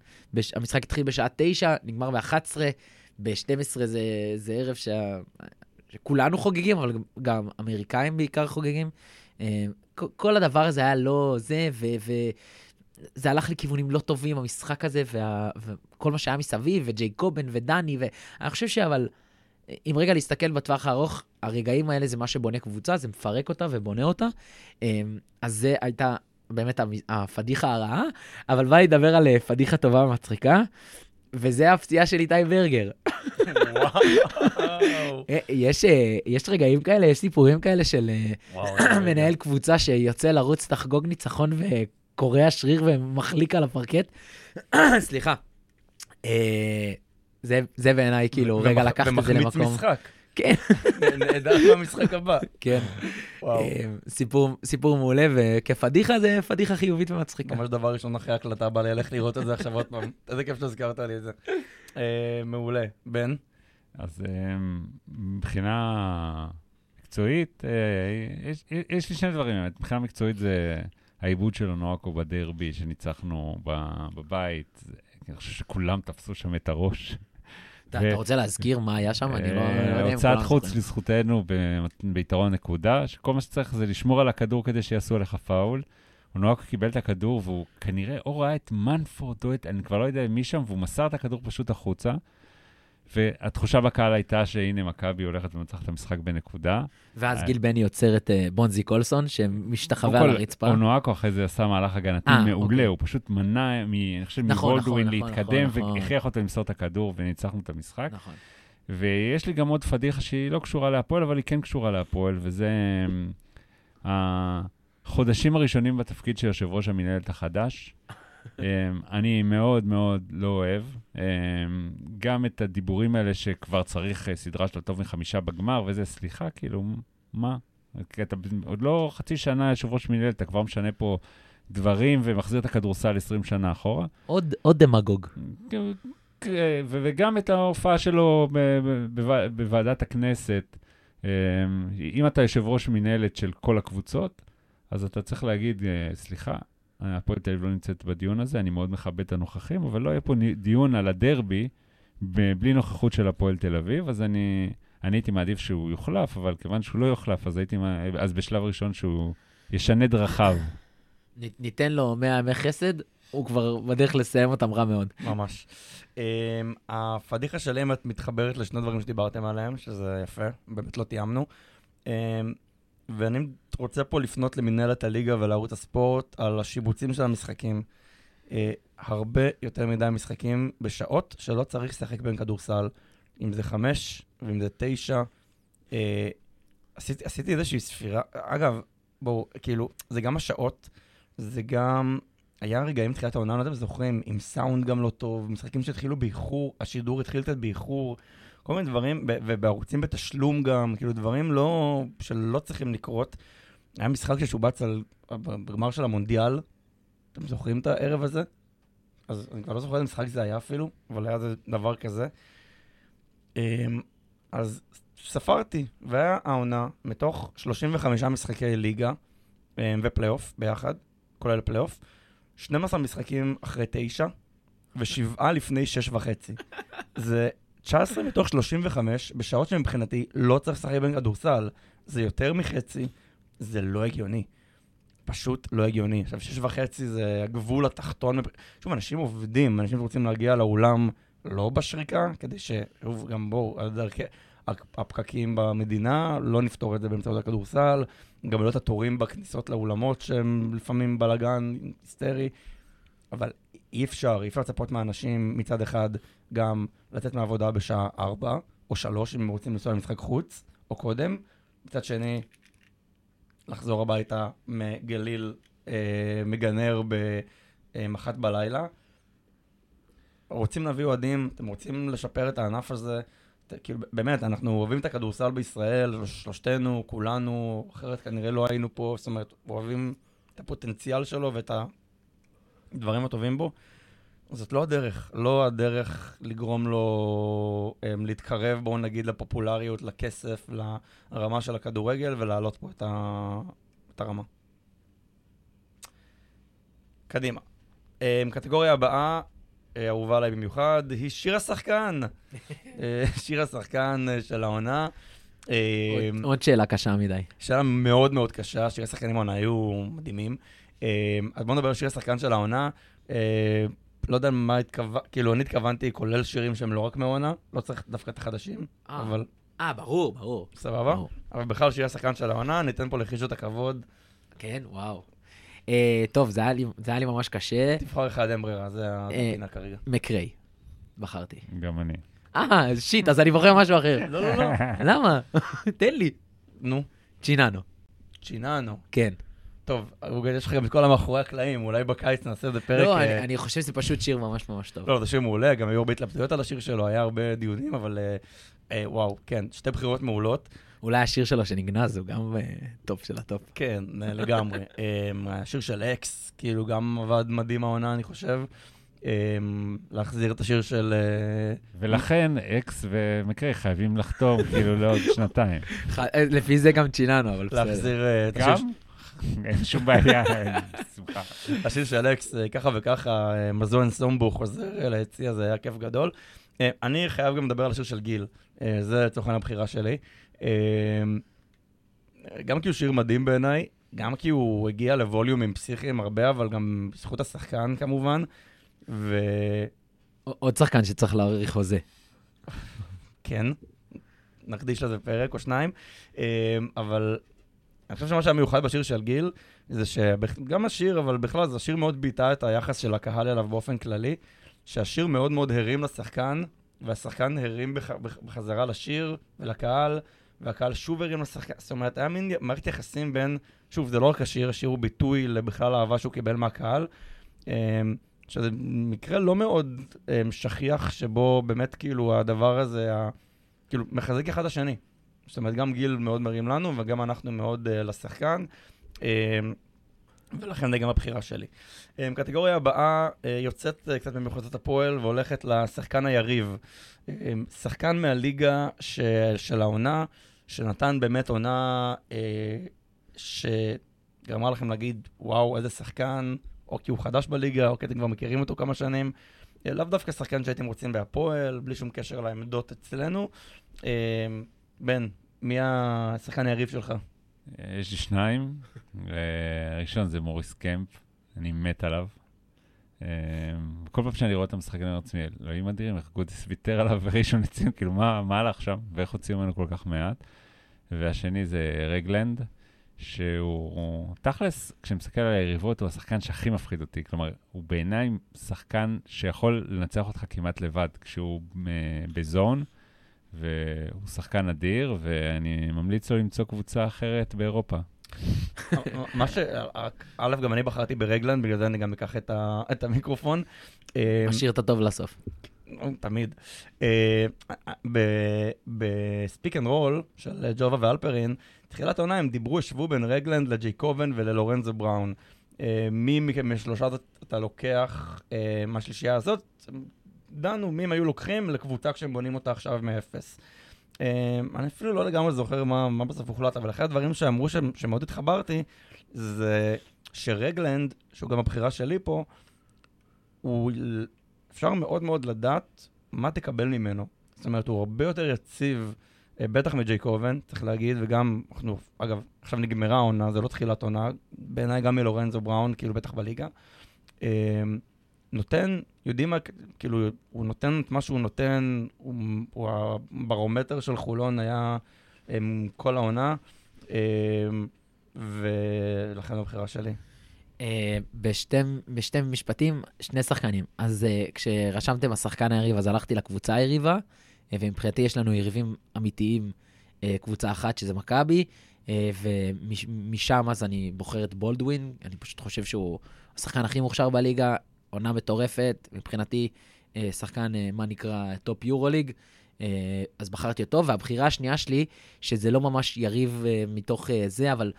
[0.56, 2.56] המשחק התחיל בשעה 9, נגמר ב-11,
[3.18, 3.34] ב-12
[3.84, 4.00] זה,
[4.36, 5.18] זה ערב שה...
[5.88, 8.90] שכולנו חוגגים, אבל גם, אמריקאים בעיקר חוגגים.
[9.40, 9.46] אמ,
[9.94, 11.86] כל- כל הדבר הזה היה לא זה, ו...
[12.00, 12.12] ו
[13.14, 18.50] זה הלך לכיוונים לא טובים, המשחק הזה, וה, וכל מה שהיה מסביב, וג'ייקובן ודני, ואני
[18.50, 19.08] חושב שאבל,
[19.86, 24.04] אם רגע להסתכל בטווח הארוך, הרגעים האלה זה מה שבונה קבוצה, זה מפרק אותה ובונה
[24.04, 24.26] אותה.
[24.82, 26.16] אמ, אז זה הייתה
[26.50, 28.02] באמת הפדיחה הרעה,
[28.48, 30.62] אבל בא לדבר על אה, פדיחה טובה ומצחיקה.
[31.32, 32.90] וזה הפציעה של איתי ברגר.
[35.30, 38.10] אה, יש, אה, יש רגעים כאלה, יש סיפורים כאלה של.
[39.04, 41.50] מנהל קבוצה שיוצא לרוץ לחגוג ניצחון
[42.18, 44.06] וקורע שריר ומחליק על הפרקט.
[44.98, 45.34] סליחה.
[46.24, 46.92] אה,
[47.42, 49.74] זה, זה בעיניי, כאילו, רגע לקחת את זה ומחמיץ למקום.
[49.74, 49.98] משחק.
[50.34, 50.54] כן,
[51.18, 52.38] נהדר במשחק הבא.
[52.60, 52.78] כן.
[53.42, 53.60] וואו.
[53.60, 57.54] אה, סיפור, סיפור מעולה, וכפדיחה זה פדיחה חיובית ומצחיקה.
[57.54, 60.10] ממש דבר ראשון אחרי ההקלטה בא לי ללכת לראות את זה עכשיו עוד פעם.
[60.28, 61.30] איזה כיף שהזכרת לי את זה.
[61.96, 62.84] אה, מעולה.
[63.06, 63.34] בן?
[63.98, 64.22] אז
[65.08, 66.46] מבחינה
[67.02, 67.62] מקצועית,
[68.44, 69.80] יש, יש לי שני דברים, באמת.
[69.80, 70.80] מבחינה מקצועית זה
[71.20, 73.58] העיבוד של אונואקו בדרבי, שניצחנו
[74.14, 74.84] בבית.
[75.28, 77.18] אני חושב שכולם תפסו שם את הראש.
[77.88, 79.34] אתה רוצה להזכיר מה היה שם?
[79.34, 80.76] אני לא לא יודע אם הוצאת חוץ.
[80.76, 81.44] לזכותנו
[82.02, 85.82] ביתרון נקודה, שכל מה שצריך זה לשמור על הכדור כדי שיעשו עליך פאול.
[86.34, 90.04] אונואקו קיבל את הכדור והוא כנראה או ראה את מנפורד או את, אני כבר לא
[90.04, 92.14] יודע מי שם, והוא מסר את הכדור פשוט החוצה.
[93.16, 96.82] והתחושה בקהל הייתה שהנה מכבי הולכת ומנצחת את המשחק בנקודה.
[97.16, 97.46] ואז אה.
[97.46, 100.68] גיל בני יוצר את אה, בונזי קולסון, שמשתחווה על הרצפה.
[100.68, 102.84] אונואקו אחרי זה עשה מהלך הגנתי אה, מעולה, אוקיי.
[102.84, 105.96] הוא פשוט מנע, אני חושב, נכון, נכון, להתקדם, נכון, נכון.
[105.96, 108.10] והכריח אותו למסור את הכדור וניצחנו את המשחק.
[108.88, 112.68] ויש לי גם עוד פדיחה שהיא לא קשורה להפועל, אבל היא כן קשורה להפועל, וזה
[114.04, 114.12] אמ,
[115.04, 117.94] החודשים הראשונים בתפקיד של יושב ראש המנהלת החדש.
[118.58, 118.64] אמ,
[119.10, 120.82] אני מאוד מאוד לא אוהב.
[121.16, 121.20] אמ,
[122.18, 126.84] גם את הדיבורים האלה שכבר צריך אה, סדרה של טוב מחמישה בגמר, וזה, סליחה, כאילו,
[127.32, 127.56] מה?
[128.10, 128.36] כי אתה
[128.66, 131.18] עוד לא חצי שנה יושב ראש מנהלת, אתה כבר משנה פה
[131.70, 134.06] דברים ומחזיר את הכדורסל 20 שנה אחורה.
[134.26, 135.26] עוד עוד דמגוג.
[135.70, 135.80] כן,
[136.86, 138.48] ו- וגם את ההופעה שלו
[139.56, 140.76] בוועדת הכנסת.
[141.24, 141.28] אמ,
[142.14, 144.42] אם אתה יושב ראש מנהלת של כל הקבוצות,
[144.90, 146.56] אז אתה צריך להגיד, אה, סליחה,
[147.00, 150.20] הפועל תל אביב לא נמצאת בדיון הזה, אני מאוד מכבד את הנוכחים, אבל לא יהיה
[150.20, 151.68] פה דיון על הדרבי
[152.22, 154.70] בלי נוכחות של הפועל תל אביב, אז אני,
[155.04, 157.76] אני הייתי מעדיף שהוא יוחלף, אבל כיוון שהוא לא יוחלף, אז הייתי,
[158.18, 159.34] אז בשלב ראשון שהוא
[159.70, 160.56] ישנה דרכיו.
[161.58, 162.94] ניתן לו 100 ימי חסד,
[163.30, 165.12] הוא כבר בדרך לסיים אותם רע מאוד.
[165.24, 165.66] ממש.
[166.14, 166.18] Um,
[166.88, 171.46] הפדיחה שלי את מתחברת לשני דברים שדיברתם עליהם, שזה יפה, באמת לא תיאמנו.
[173.08, 173.38] ואני
[173.78, 177.82] רוצה פה לפנות למנהלת הליגה ולערוץ הספורט על השיבוצים של המשחקים.
[178.46, 178.50] Uh,
[178.98, 182.88] הרבה יותר מדי משחקים בשעות שלא צריך לשחק בין כדורסל,
[183.40, 185.22] אם זה חמש ואם זה תשע.
[185.90, 185.92] Uh,
[186.94, 188.80] עשיתי, עשיתי איזושהי ספירה, אגב,
[189.22, 190.88] בואו, כאילו, זה גם השעות,
[191.38, 192.18] זה גם
[192.60, 196.16] היה רגעים תחילת העונה, לא יודע אם זוכרים, עם סאונד גם לא טוב, משחקים שהתחילו
[196.16, 198.16] באיחור, השידור התחיל קצת באיחור,
[198.68, 203.36] כל מיני דברים, ובערוצים בתשלום גם, כאילו דברים לא, שלא צריכים לקרות.
[203.98, 205.02] היה משחק ששובץ על,
[205.32, 206.60] בגמר של המונדיאל,
[207.32, 208.42] אתם זוכרים את הערב הזה?
[209.28, 212.28] אז אני כבר לא זוכר איזה משחק זה היה אפילו, אבל היה זה דבר כזה.
[213.56, 214.00] אמ,
[214.52, 214.80] אז
[215.22, 219.12] ספרתי, והיה העונה, מתוך 35 משחקי ליגה
[219.78, 220.94] אמ, ופלייאוף ביחד,
[221.38, 221.98] כולל פלייאוף,
[222.56, 224.26] 12 משחקים אחרי תשע,
[224.96, 226.54] ושבעה לפני שש וחצי.
[227.16, 227.48] זה
[227.88, 231.68] 19 מתוך 35, בשעות שמבחינתי לא צריך לשחק בו כדורסל.
[232.06, 233.06] זה יותר מחצי,
[233.58, 234.42] זה לא הגיוני.
[235.24, 236.20] פשוט לא הגיוני.
[236.20, 238.38] עכשיו, שש וחצי זה הגבול התחתון.
[238.80, 241.08] שוב, אנשים עובדים, אנשים רוצים להגיע לאולם
[241.44, 242.72] לא בשריקה, כדי ש...
[243.02, 244.22] שוב, גם בואו, על דרכי...
[244.98, 248.04] הפקקים במדינה, לא נפתור את זה באמצעות הכדורסל,
[248.48, 252.48] גם לא את התורים בכניסות לאולמות שהם לפעמים בלאגן היסטרי,
[253.32, 253.50] אבל
[253.92, 256.10] אי אפשר, אי אפשר לצפות מאנשים מצד אחד
[256.52, 258.58] גם לצאת מהעבודה בשעה 4
[258.90, 261.36] או 3 אם הם רוצים לנסוע למשחק חוץ, או קודם,
[261.84, 262.42] מצד שני,
[263.68, 265.54] לחזור הביתה מגליל
[265.88, 267.02] אה, מגנר
[267.94, 268.86] במח"ט בלילה.
[270.50, 273.20] רוצים להביא אוהדים, אתם רוצים לשפר את הענף הזה,
[273.82, 279.26] כאילו, באמת, אנחנו אוהבים את הכדורסל בישראל, שלושתנו, כולנו, אחרת כנראה לא היינו פה, זאת
[279.26, 280.14] אומרת, אוהבים
[280.54, 281.70] את הפוטנציאל שלו ואת
[282.94, 283.70] הדברים הטובים בו.
[284.52, 290.66] זאת לא הדרך, לא הדרך לגרום לו um, להתקרב, בואו נגיד, לפופולריות, לכסף,
[291.32, 293.60] לרמה של הכדורגל, ולהעלות פה את, ה...
[294.14, 294.42] את הרמה.
[297.28, 297.60] קדימה.
[298.18, 299.40] Um, קטגוריה הבאה,
[299.96, 302.20] אה, אהובה עליי במיוחד, היא שיר השחקן.
[303.00, 305.06] אה, שיר השחקן של העונה.
[305.66, 305.74] עוד-
[306.44, 307.42] עוד שאלה קשה מדי.
[307.58, 310.56] שאלה מאוד מאוד קשה, שירי השחקנים העונה היו מדהימים.
[311.02, 311.08] אה,
[311.54, 312.90] אז בואו נדבר על שיר השחקן של העונה.
[313.30, 313.86] אה,
[314.28, 318.04] לא יודע מה התכוונתי, כאילו אני התכוונתי כולל שירים שהם לא רק מהעונה, לא צריך
[318.08, 319.22] דווקא את החדשים, אה.
[319.22, 319.44] אבל
[319.80, 320.68] אה, ברור, ברור.
[320.74, 321.16] סבבה.
[321.52, 324.04] אבל בכלל שיר השחקן של העונה, ניתן פה לחישות הכבוד.
[324.58, 325.22] כן, וואו.
[325.88, 326.72] אה, טוב, זה היה
[327.18, 327.96] לי- ממש קשה.
[327.98, 329.26] תבחר אחד, אין ברירה, זה אה.
[329.26, 329.96] הפינה כרגע.
[330.06, 330.48] מקריי.
[331.18, 331.60] בחרתי.
[331.80, 332.12] גם אני.
[332.56, 334.18] אה, שיט, אז אני בוחר משהו אחר.
[334.28, 334.70] לא, לא, לא.
[335.04, 335.40] למה?
[335.96, 336.30] תן לי.
[336.80, 337.02] נו,
[337.42, 337.80] צ'יננו.
[338.42, 338.98] צ'יננו.
[339.12, 339.34] כן.
[339.88, 343.04] טוב, רוגל, יש לך גם את כל המאחורי הקלעים, אולי בקיץ נעשה איזה פרק.
[343.06, 345.10] לא, אה, אני- אני חושב שזה פשוט שיר ממש ממש טוב.
[345.10, 348.18] לא, זה שיר מעולה, גם היו הרבה התלבטויות על השיר שלו, היה הרבה דיונים, אבל
[348.18, 348.36] אה,
[348.92, 350.68] אה, וואו, כן, שתי בחירות מעולות.
[351.02, 352.62] אולי השיר שלו שנגנז הוא גם אה,
[353.04, 353.62] טופ של הטופ.
[353.74, 354.78] כן, אה, לגמרי.
[354.98, 355.04] אה,
[355.46, 358.60] השיר של אקס, כאילו, גם עבד מדהים העונה, אני חושב.
[359.26, 359.30] אה,
[360.10, 361.14] להחזיר את השיר של...
[361.16, 365.80] אה, ולכן אקס ומקרי חייבים לחתום כאילו לעוד שנתיים.
[366.34, 367.84] לפי זה גם צ'ינאנו, אבל בסדר.
[367.84, 368.90] להחזיר את השיר גם?
[369.64, 370.44] אין שום בעיה,
[371.12, 371.42] בשמחה.
[371.84, 375.96] השיר של אלכס, אה, ככה וככה, אה, מזון סומבו חוזר אל היציע, זה היה כיף
[375.96, 376.30] גדול.
[376.80, 378.46] אה, אני חייב גם לדבר על השיר של גיל,
[378.82, 380.16] אה, זה לצורך העניין הבחירה שלי.
[380.62, 380.68] אה,
[382.64, 387.10] גם כי הוא שיר מדהים בעיניי, גם כי הוא הגיע לווליומים פסיכיים הרבה, אבל גם
[387.12, 388.42] בזכות השחקן כמובן.
[389.08, 389.86] וכן,
[390.44, 391.98] עוד שחקן שצריך להאריך חוזה.
[394.68, 395.90] נקדיש לזה פרק או שניים.
[396.38, 397.38] אה, אבל
[398.10, 399.50] אני חושב שמה שהיה מיוחד בשיר של גיל,
[399.88, 403.98] זה שגם השיר, אבל בכלל, זה השיר מאוד ביטא את היחס של הקהל אליו באופן
[403.98, 404.36] כללי,
[404.84, 406.62] שהשיר מאוד מאוד הרים לשחקן,
[407.00, 410.20] והשחקן הרים בח, בח, בחזרה לשיר ולקהל,
[410.60, 411.74] והקהל שוב הרים לשחקן.
[411.78, 413.58] זאת אומרת, היה מין מערכת יחסים בין,
[413.90, 417.06] שוב, זה לא רק השיר, השיר הוא ביטוי לבכלל האהבה שהוא קיבל מהקהל.
[417.68, 418.02] אה,
[418.48, 423.12] שזה מקרה לא מאוד אה, שכיח, שבו באמת כאילו הדבר הזה,
[423.88, 424.96] כאילו, מחזק אחד את השני.
[425.48, 428.64] זאת אומרת, גם גיל מאוד מרים לנו, וגם אנחנו מאוד uh, לשחקן,
[429.14, 429.20] uh,
[430.60, 431.66] ולכן זה גם הבחירה שלי.
[432.16, 436.76] Um, קטגוריה הבאה uh, יוצאת uh, קצת ממחוזות הפועל והולכת לשחקן היריב.
[437.26, 437.30] Um,
[437.80, 439.20] שחקן מהליגה ש...
[439.56, 440.24] של העונה,
[440.66, 442.32] שנתן באמת עונה uh,
[443.36, 446.56] שגרמה לכם להגיד, וואו, איזה שחקן,
[446.88, 449.32] או כי הוא חדש בליגה, או כי אתם כבר מכירים אותו כמה שנים.
[449.86, 453.48] לאו דווקא שחקן שהייתם רוצים בהפועל, בלי שום קשר לעמדות אצלנו.
[453.96, 454.02] Uh,
[455.00, 455.28] בן,
[455.62, 457.12] מי השחקן היריב שלך?
[457.78, 458.74] יש לי שניים.
[459.28, 461.08] אה, הראשון זה מוריס קמפ,
[461.56, 462.26] אני מת עליו.
[463.22, 463.28] אה,
[464.10, 467.20] כל פעם שאני רואה אותו משחק, אני אומר לעצמי, אלוהים אדירים, איך גודיס ויתר עליו
[467.20, 470.44] בראשון לציון, כאילו, מה הלך שם, ואיך הוציאו ממנו כל כך מעט.
[471.10, 472.64] והשני זה רגלנד,
[473.16, 477.24] שהוא, תכלס, כשאני מסתכל על היריבות, הוא השחקן שהכי מפחיד אותי.
[477.24, 481.92] כלומר, הוא בעיניי שחקן שיכול לנצח אותך כמעט לבד כשהוא אה,
[482.32, 482.84] בזון.
[483.54, 487.96] והוא שחקן אדיר, ואני ממליץ לו למצוא קבוצה אחרת באירופה.
[489.34, 489.58] מה ש...
[490.38, 492.82] א', גם אני בחרתי ברגלנד, בגלל זה אני גם אקח את, ה...
[492.92, 493.62] את המיקרופון.
[494.48, 495.38] משאיר את הטוב לסוף.
[496.20, 496.54] תמיד.
[498.86, 501.54] בפיק אנד רול של ג'ובה ואלפרין,
[501.88, 505.34] תחילת העונה הם דיברו, ישבו בין רגלנד לג'ייקובן ללורנזו בראון.
[505.80, 507.08] אה, מי מכם משלושה
[507.42, 509.62] אתה לוקח אה, מהשלישייה הזאת?
[510.50, 513.60] דנו מי הם היו לוקחים לקבוצה כשהם בונים אותה עכשיו מאפס.
[514.14, 514.20] Uh,
[514.76, 518.22] אני אפילו לא לגמרי זוכר מה, מה בסוף הוחלט, אבל אחד הדברים שאמרו ש, שמאוד
[518.22, 518.82] התחברתי,
[519.32, 519.96] זה
[520.32, 522.44] שרגלנד, שהוא גם הבחירה שלי פה,
[523.60, 523.92] הוא,
[524.72, 527.26] אפשר מאוד מאוד לדעת מה תקבל ממנו.
[527.56, 529.14] זאת אומרת, הוא הרבה יותר יציב,
[529.56, 534.28] uh, בטח מג'ייקובן, צריך להגיד, וגם, אנחנו, אגב, עכשיו נגמרה העונה, זה לא תחילת עונה,
[534.52, 536.66] בעיניי גם מלורנזו בראון, כאילו, בטח בליגה.
[537.40, 537.42] Uh,
[538.52, 539.56] נותן, יודעים מה,
[539.98, 542.34] כאילו, הוא נותן את מה שהוא נותן, הוא,
[542.72, 542.88] הוא
[543.32, 544.98] הברומטר של חולון היה
[545.48, 546.54] הם, כל העונה,
[547.08, 547.88] הם,
[548.36, 550.14] ולכן הבחירה שלי.
[550.78, 550.80] Uh,
[551.34, 551.76] בשתי,
[552.08, 553.84] בשתי משפטים, שני שחקנים.
[553.98, 559.70] אז uh, כשרשמתם השחקן היריב, אז הלכתי לקבוצה היריבה, uh, ומבחינתי יש לנו יריבים אמיתיים,
[560.40, 561.64] קבוצה אחת שזה מכבי,
[562.06, 562.10] uh,
[562.42, 566.18] ומשם אז אני בוחר את בולדווין, אני פשוט חושב שהוא
[566.56, 567.76] השחקן הכי מוכשר בליגה,
[568.10, 569.68] עונה מטורפת, מבחינתי
[570.16, 572.32] אה, שחקן, אה, מה נקרא, top יורוליג,
[572.80, 572.86] אה,
[573.38, 575.04] אז בחרתי אותו, והבחירה השנייה שלי,
[575.40, 577.92] שזה לא ממש יריב מתוך זה, אבל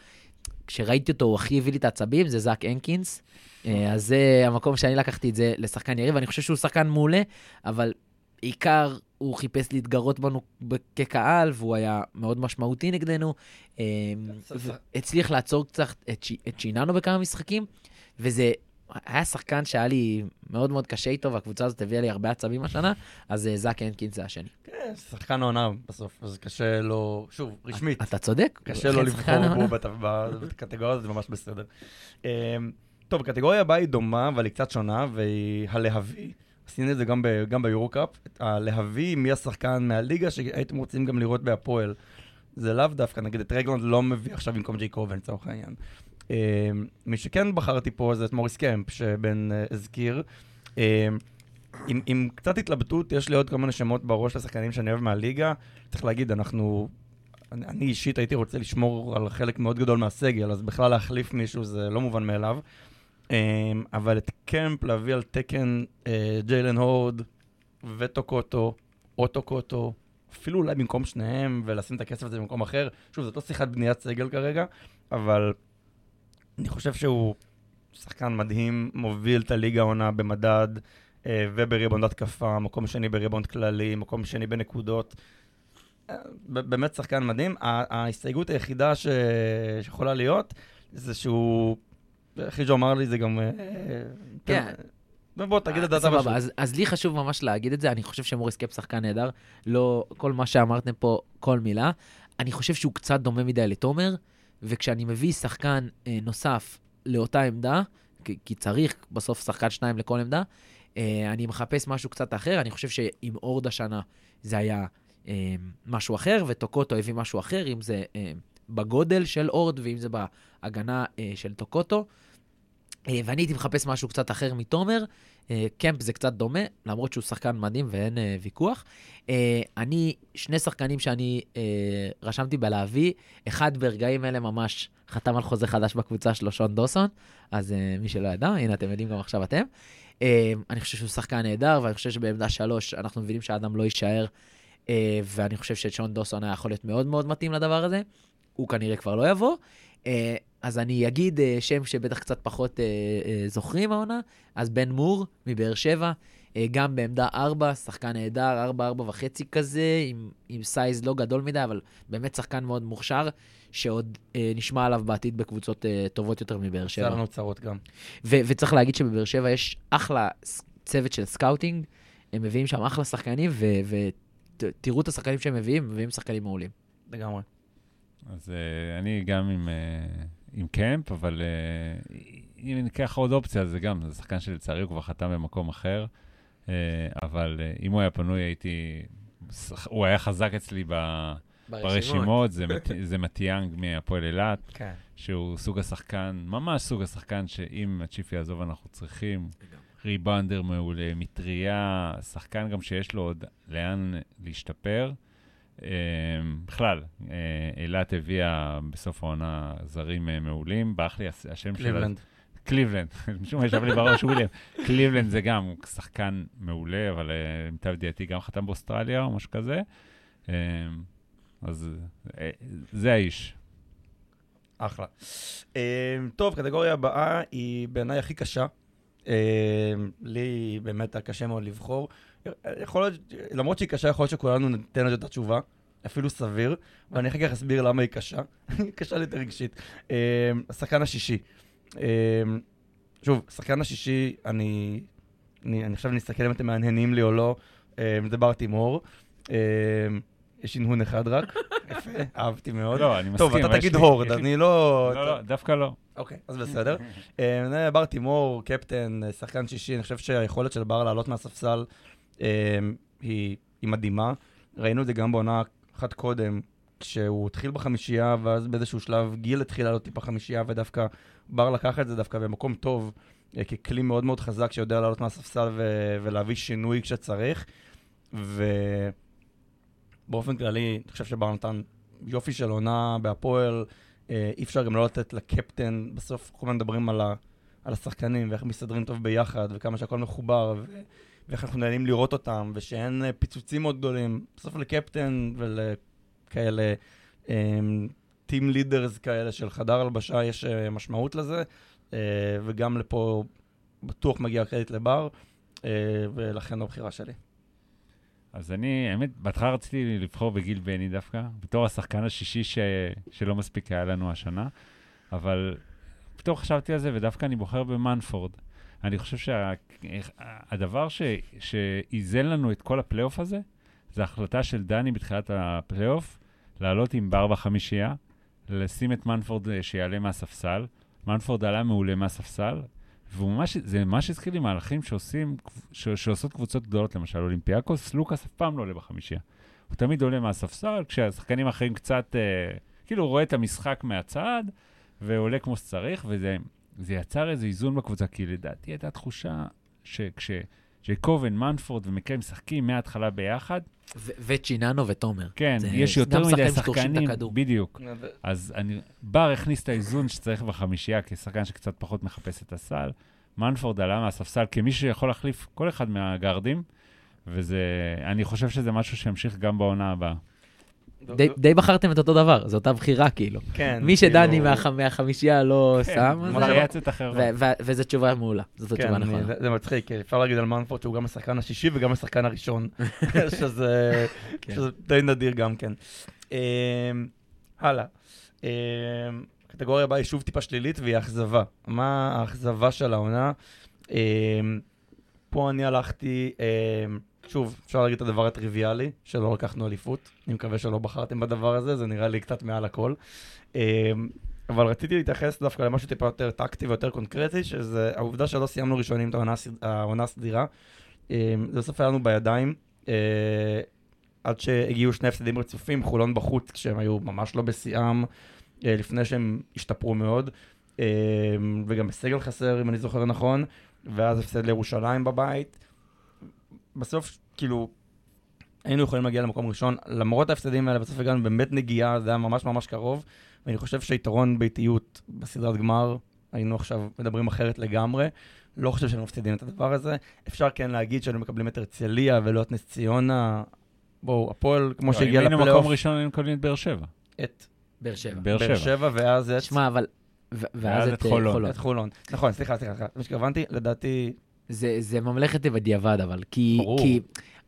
[0.68, 3.22] כשראיתי אותו, הוא הכי הביא לי את העצבים, זה זאק הנקינס.
[3.66, 7.22] אז זה המקום שאני לקחתי את זה לשחקן יריב, אני חושב שהוא שחקן מעולה,
[7.66, 7.94] אבל
[8.42, 10.42] בעיקר הוא חיפש להתגרות בנו
[10.96, 13.34] כקהל, והוא היה מאוד משמעותי נגדנו.
[14.96, 15.88] הצליח לעצור קצת
[16.48, 17.66] את שיננו בכמה משחקים,
[18.20, 18.52] וזה
[19.06, 22.94] היה שחקן שהיה לי מאוד מאוד קשה איתו, והקבוצה הזאת הביאה לי הרבה עצבים השנה,
[23.30, 24.50] אז uh, זאק הנקינס זה השני.
[24.64, 28.02] כן, שחקן העונה בסוף, אז קשה לו, שוב, רשמית.
[28.02, 28.60] אתה צודק.
[28.64, 29.68] קשה לו לבחור בו
[30.48, 31.64] בקטגוריה הזאת, זה ממש בסדר.
[33.08, 36.32] טוב, הקטגוריה הבאה היא דומה, אבל היא קצת שונה, והיא הלהביא.
[36.68, 38.10] עשינו את זה גם, ב- גם ביורו-קאפ.
[38.40, 41.94] הלהביא מי השחקן מהליגה שהייתם רוצים גם לראות בהפועל.
[42.56, 45.76] זה לאו דווקא, נגיד את רגלנד לא מביא עכשיו במקום ג'י קובן, לצורך העניין.
[46.30, 46.32] Uh,
[47.06, 50.24] מי שכן בחרתי פה זה את מוריס קמפ, שבן uh, הזכיר.
[50.66, 50.80] Uh,
[51.88, 55.54] עם, עם קצת התלבטות, יש לי עוד כל מיני שמות בראש לשחקנים שאני אוהב מהליגה.
[55.92, 56.90] צריך להגיד, אנחנו...
[57.52, 61.64] אני, אני אישית הייתי רוצה לשמור על חלק מאוד גדול מהסגל, אז בכלל להחליף מישהו
[61.64, 62.60] זה לא מובן מאליו.
[63.28, 63.32] Um,
[63.94, 66.08] אבל את קמפ להביא על תקן uh,
[66.46, 67.22] ג'יילן הורד
[67.98, 68.76] וטוקוטו,
[69.18, 69.94] או טוקוטו,
[70.34, 72.88] אפילו אולי במקום שניהם, ולשים את הכסף הזה במקום אחר.
[73.16, 74.66] שוב, זאת לא שיחת בניית סגל כרגע,
[75.12, 75.54] אבל
[76.60, 77.36] אני חושב שהוא
[77.94, 80.68] שחקן מדהים, מוביל את הליגה העונה במדד
[81.26, 85.16] אה, ובריבונד התקפה, מקום שני בריבונד כללי, מקום שני בנקודות.
[86.10, 86.16] אה,
[86.48, 87.56] באמת שחקן מדהים.
[87.62, 89.08] ההסתייגות היחידה ש...
[89.82, 90.54] שיכולה להיות,
[90.94, 91.78] זה שהוא,
[92.50, 93.40] חיג'ו אמר לי, זה גם...
[93.40, 93.52] אה,
[94.46, 94.74] כן.
[95.38, 96.32] בוא, תגיד את דעתה סבבה, משהו.
[96.32, 99.30] אז, אז לי חשוב ממש להגיד את זה, אני חושב שמוריס קאפ שחקן נהדר,
[99.66, 101.92] לא כל מה שאמרתם פה, כל מילה.
[102.40, 104.16] אני חושב שהוא קצת דומה מדי לתומר,
[104.64, 107.82] וכשאני מביא שחקן אה, נוסף לאותה עמדה,
[108.24, 110.44] כי, כי צריך בסוף שחקן שניים לכל עמדה,
[110.98, 114.02] אה, אני מחפש משהו קצת אחר, אני חושב שעם אורד השנה
[114.42, 114.86] זה היה
[115.28, 115.56] אה,
[115.86, 118.32] משהו אחר, וטוקוטו הביא משהו אחר, אם זה אה,
[118.70, 122.06] בגודל של אורד ואם זה בהגנה אה, של טוקוטו.
[123.08, 125.04] אה, ואני הייתי מחפש משהו קצת אחר מתומר.
[125.52, 128.84] אה, קמפ זה קצת דומה, למרות שהוא שחקן מדהים ואין אה, ויכוח.
[129.78, 131.42] אני, שני שחקנים שאני
[132.24, 133.14] רשמתי בלהביא,
[133.48, 137.08] אחד ברגעים אלה ממש חתם על חוזה חדש בקבוצה שלו, שון דוסון,
[137.52, 139.62] אז מי שלא ידע, הנה אתם יודעים גם עכשיו אתם.
[140.70, 144.26] אני חושב שהוא שחקן נהדר, ואני חושב שבעמדה שלוש אנחנו מבינים שהאדם לא יישאר,
[145.24, 148.02] ואני חושב ששון דוסון היה יכול להיות מאוד מאוד מתאים לדבר הזה.
[148.54, 149.56] הוא כנראה כבר לא יבוא.
[150.62, 152.86] אז אני אגיד אה, שם שבטח קצת פחות אה,
[153.26, 154.20] אה, זוכרים העונה,
[154.56, 156.12] אז בן מור מבאר שבע,
[156.56, 161.42] אה, גם בעמדה 4, שחקן נהדר, 4, 4 וחצי כזה, עם, עם סייז לא גדול
[161.42, 163.28] מדי, אבל באמת שחקן מאוד מוכשר,
[163.72, 167.10] שעוד אה, נשמע עליו בעתיד בקבוצות אה, טובות יותר מבאר שבע.
[167.10, 167.78] לנו צרות גם.
[168.26, 170.30] ו- וצריך להגיד שבבאר שבע יש אחלה
[170.86, 171.86] צוות של scouting,
[172.34, 173.52] הם מביאים שם אחלה שחקנים,
[174.58, 176.70] ותראו את השחקנים שהם מביאים, הם מביאים שחקנים מעולים.
[177.12, 177.42] לגמרי.
[178.30, 182.14] אז אה, אני גם עם, אה, עם קמפ, אבל אה,
[182.60, 186.06] אם ניקח עוד אופציה, זה גם, זה שחקן שלצערי הוא כבר חתם במקום אחר,
[186.66, 186.70] אה,
[187.22, 189.02] אבל אה, אם הוא היה פנוי, הייתי...
[189.86, 190.94] הוא היה חזק אצלי ב,
[191.70, 194.94] ברשימות, זה, מת, זה מתיאנג מהפועל אילת, כן.
[195.16, 199.50] שהוא סוג השחקן, ממש סוג השחקן שאם הצ'יף יעזוב אנחנו צריכים.
[200.06, 205.12] rebounder מעולה, מטרייה, שחקן גם שיש לו עוד לאן להשתפר.
[205.84, 205.90] אה,
[206.66, 207.36] בכלל, אה,
[207.78, 211.84] אילת הביאה בסוף העונה זרים אה, מעולים, ברח לי השם של...
[211.84, 212.20] קליבלנד.
[212.64, 214.48] קליבלנד, משום מה ישב לי בראש וויליאם.
[214.86, 219.82] קליבלנד זה גם שחקן מעולה, אבל למיטב ידיעתי גם חתם באוסטרליה או משהו כזה.
[221.62, 221.90] אז
[222.92, 223.56] זה האיש.
[224.78, 225.06] אחלה.
[226.36, 228.66] טוב, קטגוריה הבאה היא בעיניי הכי קשה.
[230.22, 232.10] לי באמת היה קשה מאוד לבחור.
[232.82, 233.14] יכול להיות,
[233.52, 235.60] למרות שהיא קשה, יכול להיות שכולנו ניתן לזה את התשובה,
[236.06, 236.76] אפילו סביר,
[237.12, 238.38] ואני אחר כך אסביר למה היא קשה.
[238.78, 239.82] היא קשה לי יותר רגשית.
[240.12, 241.38] אה, השחקן השישי.
[241.98, 242.44] אה,
[243.24, 245.02] שוב, השחקן השישי, אני,
[245.66, 247.56] אני, אני עכשיו נסתכל אם אתם מהנהנים לי או לא,
[248.32, 249.02] זה בר תימור.
[249.52, 249.58] אה,
[250.64, 251.56] יש הנהון אחד רק,
[251.92, 253.00] יפה, אהבתי מאוד.
[253.00, 253.50] לא, אני מסכים.
[253.50, 255.12] טוב, אתה תגיד הורד, אני לא...
[255.16, 255.94] לא, לא, דווקא לא.
[256.18, 256.98] אוקיי, אז בסדר.
[257.94, 261.86] בר תימור, קפטן, שחקן שישי, אני חושב שהיכולת של בר לעלות מהספסל
[263.22, 264.34] היא היא מדהימה.
[264.78, 265.62] ראינו את זה גם בעונה
[265.98, 266.62] אחת קודם,
[267.00, 271.08] כשהוא התחיל בחמישייה, ואז באיזשהו שלב גיל התחיל לעלות טיפה חמישייה, ודווקא
[271.50, 273.12] בר לקח את זה דווקא במקום טוב,
[273.58, 277.66] אה, ככלי מאוד מאוד חזק שיודע לעלות מהספסל ו- ולהביא שינוי כשצריך.
[278.34, 279.14] ובאופן
[280.58, 281.82] כללי, אני חושב שבר נתן
[282.26, 283.86] יופי של עונה בהפועל.
[284.30, 287.34] אה, אי אפשר גם לא לתת לקפטן, בסוף כל הזמן מדברים על, ה,
[287.84, 291.00] על השחקנים ואיך מסתדרים טוב ביחד וכמה שהכל מחובר ו,
[291.50, 294.46] ואיך אנחנו נהנים לראות אותם ושאין אה, פיצוצים מאוד גדולים.
[294.58, 296.94] בסוף לקפטן ולכאלה
[298.46, 301.64] טים לידרס כאלה של חדר הלבשה יש אה, משמעות לזה
[302.14, 302.20] אה,
[302.64, 303.44] וגם לפה
[304.04, 305.28] בטוח מגיע קרדיט לבר
[306.34, 307.34] ולכן הבחירה שלי.
[308.54, 312.78] אז אני, האמת, בהתחלה רציתי לבחור בגיל בני דווקא, בתור השחקן השישי ש...
[313.32, 314.68] שלא מספיק היה לנו השנה,
[315.32, 315.78] אבל
[316.36, 318.52] פתאום חשבתי על זה, ודווקא אני בוחר במנפורד.
[319.04, 321.36] אני חושב שהדבר שה...
[321.60, 323.60] שאיזן לנו את כל הפלייאוף הזה,
[324.14, 326.40] זה החלטה של דני בתחילת הפלייאוף,
[326.80, 328.16] לעלות עם בר בחמישייה,
[328.70, 330.86] לשים את מנפורד אה, שיעלה מהספסל.
[331.28, 332.82] מנפורד עלה מעולה מהספסל,
[333.40, 335.58] ממש, זה ממש הזכיר לי מהלכים שעושים,
[335.92, 339.40] ש, שעושות קבוצות גדולות, למשל אולימפיאקוס, לוקאס אף פעם לא עולה בחמישייה.
[339.90, 344.64] הוא תמיד עולה מהספסל, כשהשחקנים האחרים קצת, אה, כאילו הוא רואה את המשחק מהצד,
[345.22, 346.58] ועולה כמו שצריך, וזה
[347.00, 349.66] זה יצר איזה איזון בקבוצה, כי לדעתי הייתה תחושה
[350.04, 350.52] שכש...
[351.04, 353.82] ג'ייקובן, מנפורד ומקרי משחקים מההתחלה ביחד.
[354.16, 355.50] ו- וצ'יננו ותומר.
[355.56, 357.30] כן, זה יש יותר מדי שחקנים.
[357.54, 358.02] בדיוק.
[358.44, 363.12] אז אני, בר הכניס את האיזון שצריך בחמישייה כשחקן שקצת פחות מחפש את הסל.
[363.58, 366.84] מנפורד עלה מהספסל כמי שיכול להחליף כל אחד מהגארדים,
[367.48, 367.80] וזה,
[368.24, 370.34] אני חושב שזה משהו שימשיך גם בעונה הבאה.
[371.36, 373.60] די, די בחרתם את אותו דבר, זו אותה בחירה כאילו.
[373.74, 374.00] כן.
[374.04, 376.40] מי שדני כאילו- מהח, מהחמישייה לא שם.
[377.36, 379.44] ו- ו- וזו תשובה מעולה, זאת כן, התשובה אני- נכונה.
[379.44, 382.88] זה- זה מצחיק, אפשר להגיד על מנפורד שהוא גם השחקן השישי וגם השחקן הראשון,
[383.60, 384.26] שזה
[384.62, 384.76] כן.
[384.76, 385.92] שזה די נדיר גם כן.
[386.52, 386.58] אמ,
[387.80, 388.06] הלאה.
[388.64, 388.70] אמ,
[389.70, 391.64] הקטגוריה הבאה היא שוב טיפה שלילית והיא אכזבה.
[391.88, 393.52] מה האכזבה של העונה?
[394.12, 394.80] אמ,
[395.50, 397.20] פה אני הלכתי, אמ,
[397.50, 400.20] שוב, אפשר להגיד את הדבר הטריוויאלי, שלא לקחנו אליפות.
[400.48, 403.14] אני מקווה שלא בחרתם בדבר הזה, זה נראה לי קצת מעל הכל.
[403.76, 403.80] אמ,
[404.70, 409.30] אבל רציתי להתייחס דווקא למשהו טיפה יותר טקטי ויותר קונקרטי, שזה העובדה שלא סיימנו ראשונים
[409.30, 410.66] את העונה הסד- העונה הסדירה.
[411.30, 411.36] אמ,
[411.72, 412.74] זה בסוף היה לנו בידיים,
[413.08, 413.14] אה,
[414.44, 418.24] עד שהגיעו שני הפסדים רצופים, חולון בחוץ, כשהם היו ממש לא בשיאם,
[418.86, 420.50] אה, לפני שהם השתפרו מאוד,
[421.00, 421.04] אמ,
[421.88, 423.66] וגם בסגל חסר, אם אני זוכר נכון,
[424.06, 425.78] ואז הפסד לירושלים בבית.
[427.00, 427.90] בסוף, כאילו,
[428.84, 432.66] היינו יכולים להגיע למקום ראשון, למרות ההפסדים האלה, בסוף הגענו באמת נגיעה, זה היה ממש
[432.66, 433.26] ממש קרוב,
[433.66, 436.18] ואני חושב שיתרון ביתיות בסדרת גמר,
[436.52, 438.28] היינו עכשיו מדברים אחרת לגמרי.
[438.78, 440.16] לא חושב שהם מפסידים את הדבר הזה.
[440.48, 443.64] אפשר כן להגיד שהיינו מקבלים את הרצליה ולא את נס ציונה.
[444.24, 447.06] בואו, הפועל, כמו שהגיע לא, אם היינו לפלייאוף, מקום ראשון, היינו מקבלים את באר שבע.
[447.44, 447.66] את
[448.02, 448.42] באר שבע.
[448.42, 449.10] באר שבע.
[449.14, 450.06] ואז את שמע, אבל...
[450.52, 451.54] ואז את אה, חולון.
[451.54, 451.70] חולון.
[451.72, 452.10] את חולון.
[452.32, 453.08] נכון, סליחה, סליחה, סליחה.
[453.16, 454.34] מה שהתכוונתי, לדעתי,
[454.70, 456.44] זה, זה חוכמת בדיעבד, אבל.
[456.52, 457.00] כי, ברור.
[457.00, 457.20] כי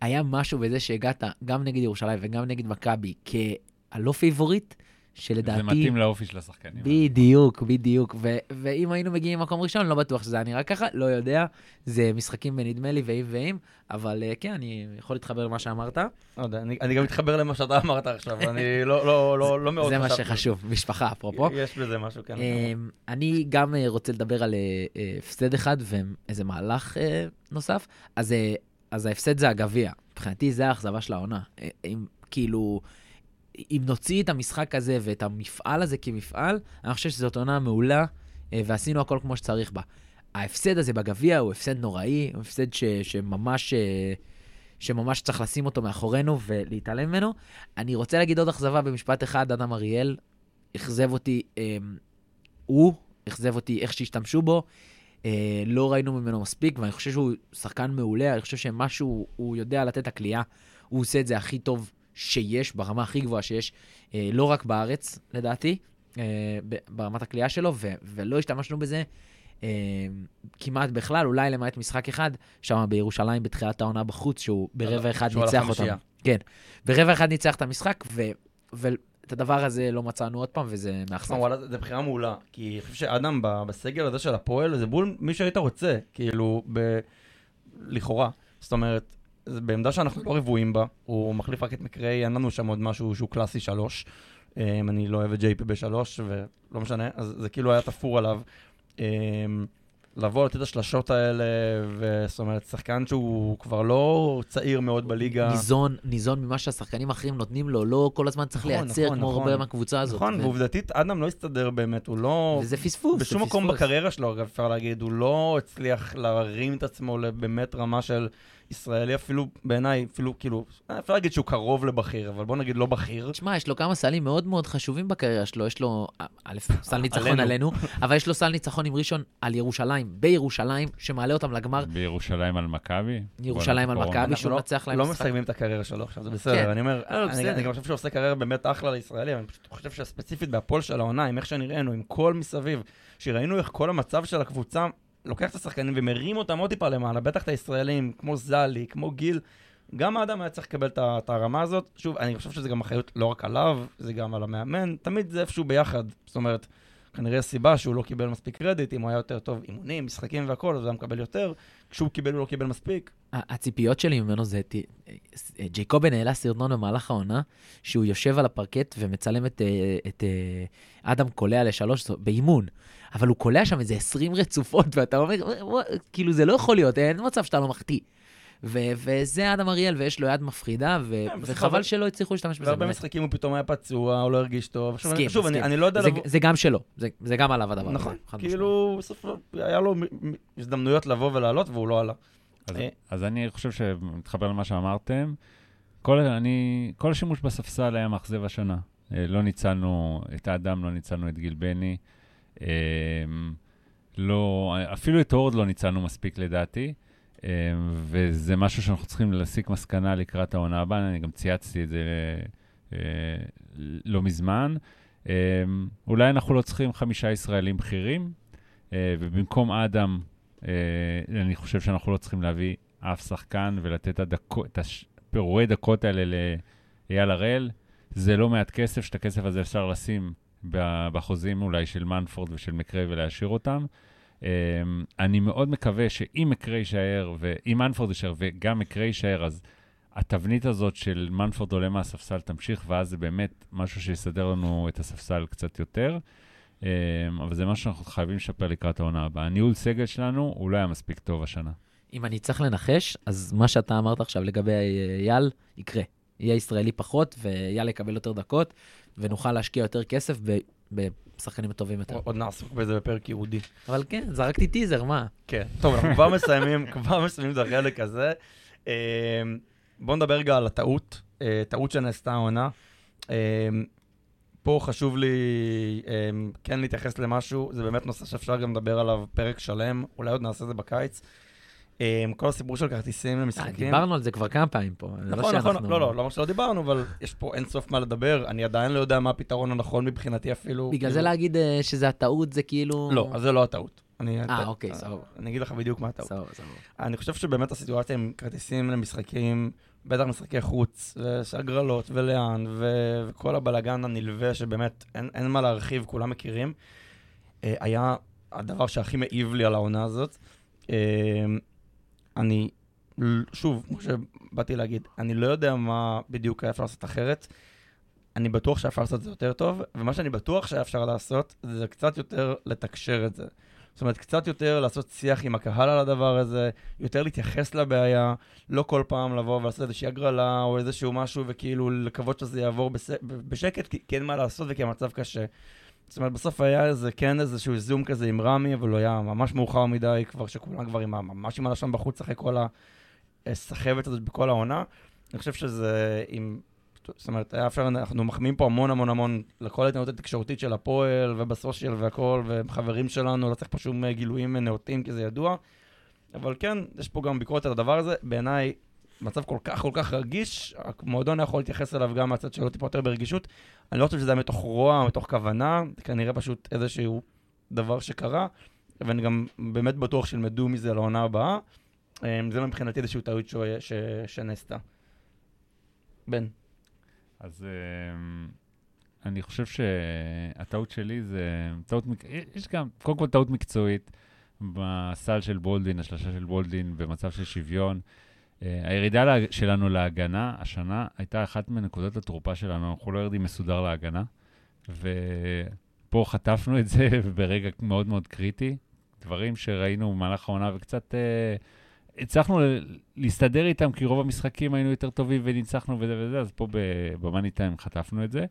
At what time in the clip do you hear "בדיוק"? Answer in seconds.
6.84-7.62, 7.62-8.16, 295.72-296.00, 316.30-316.64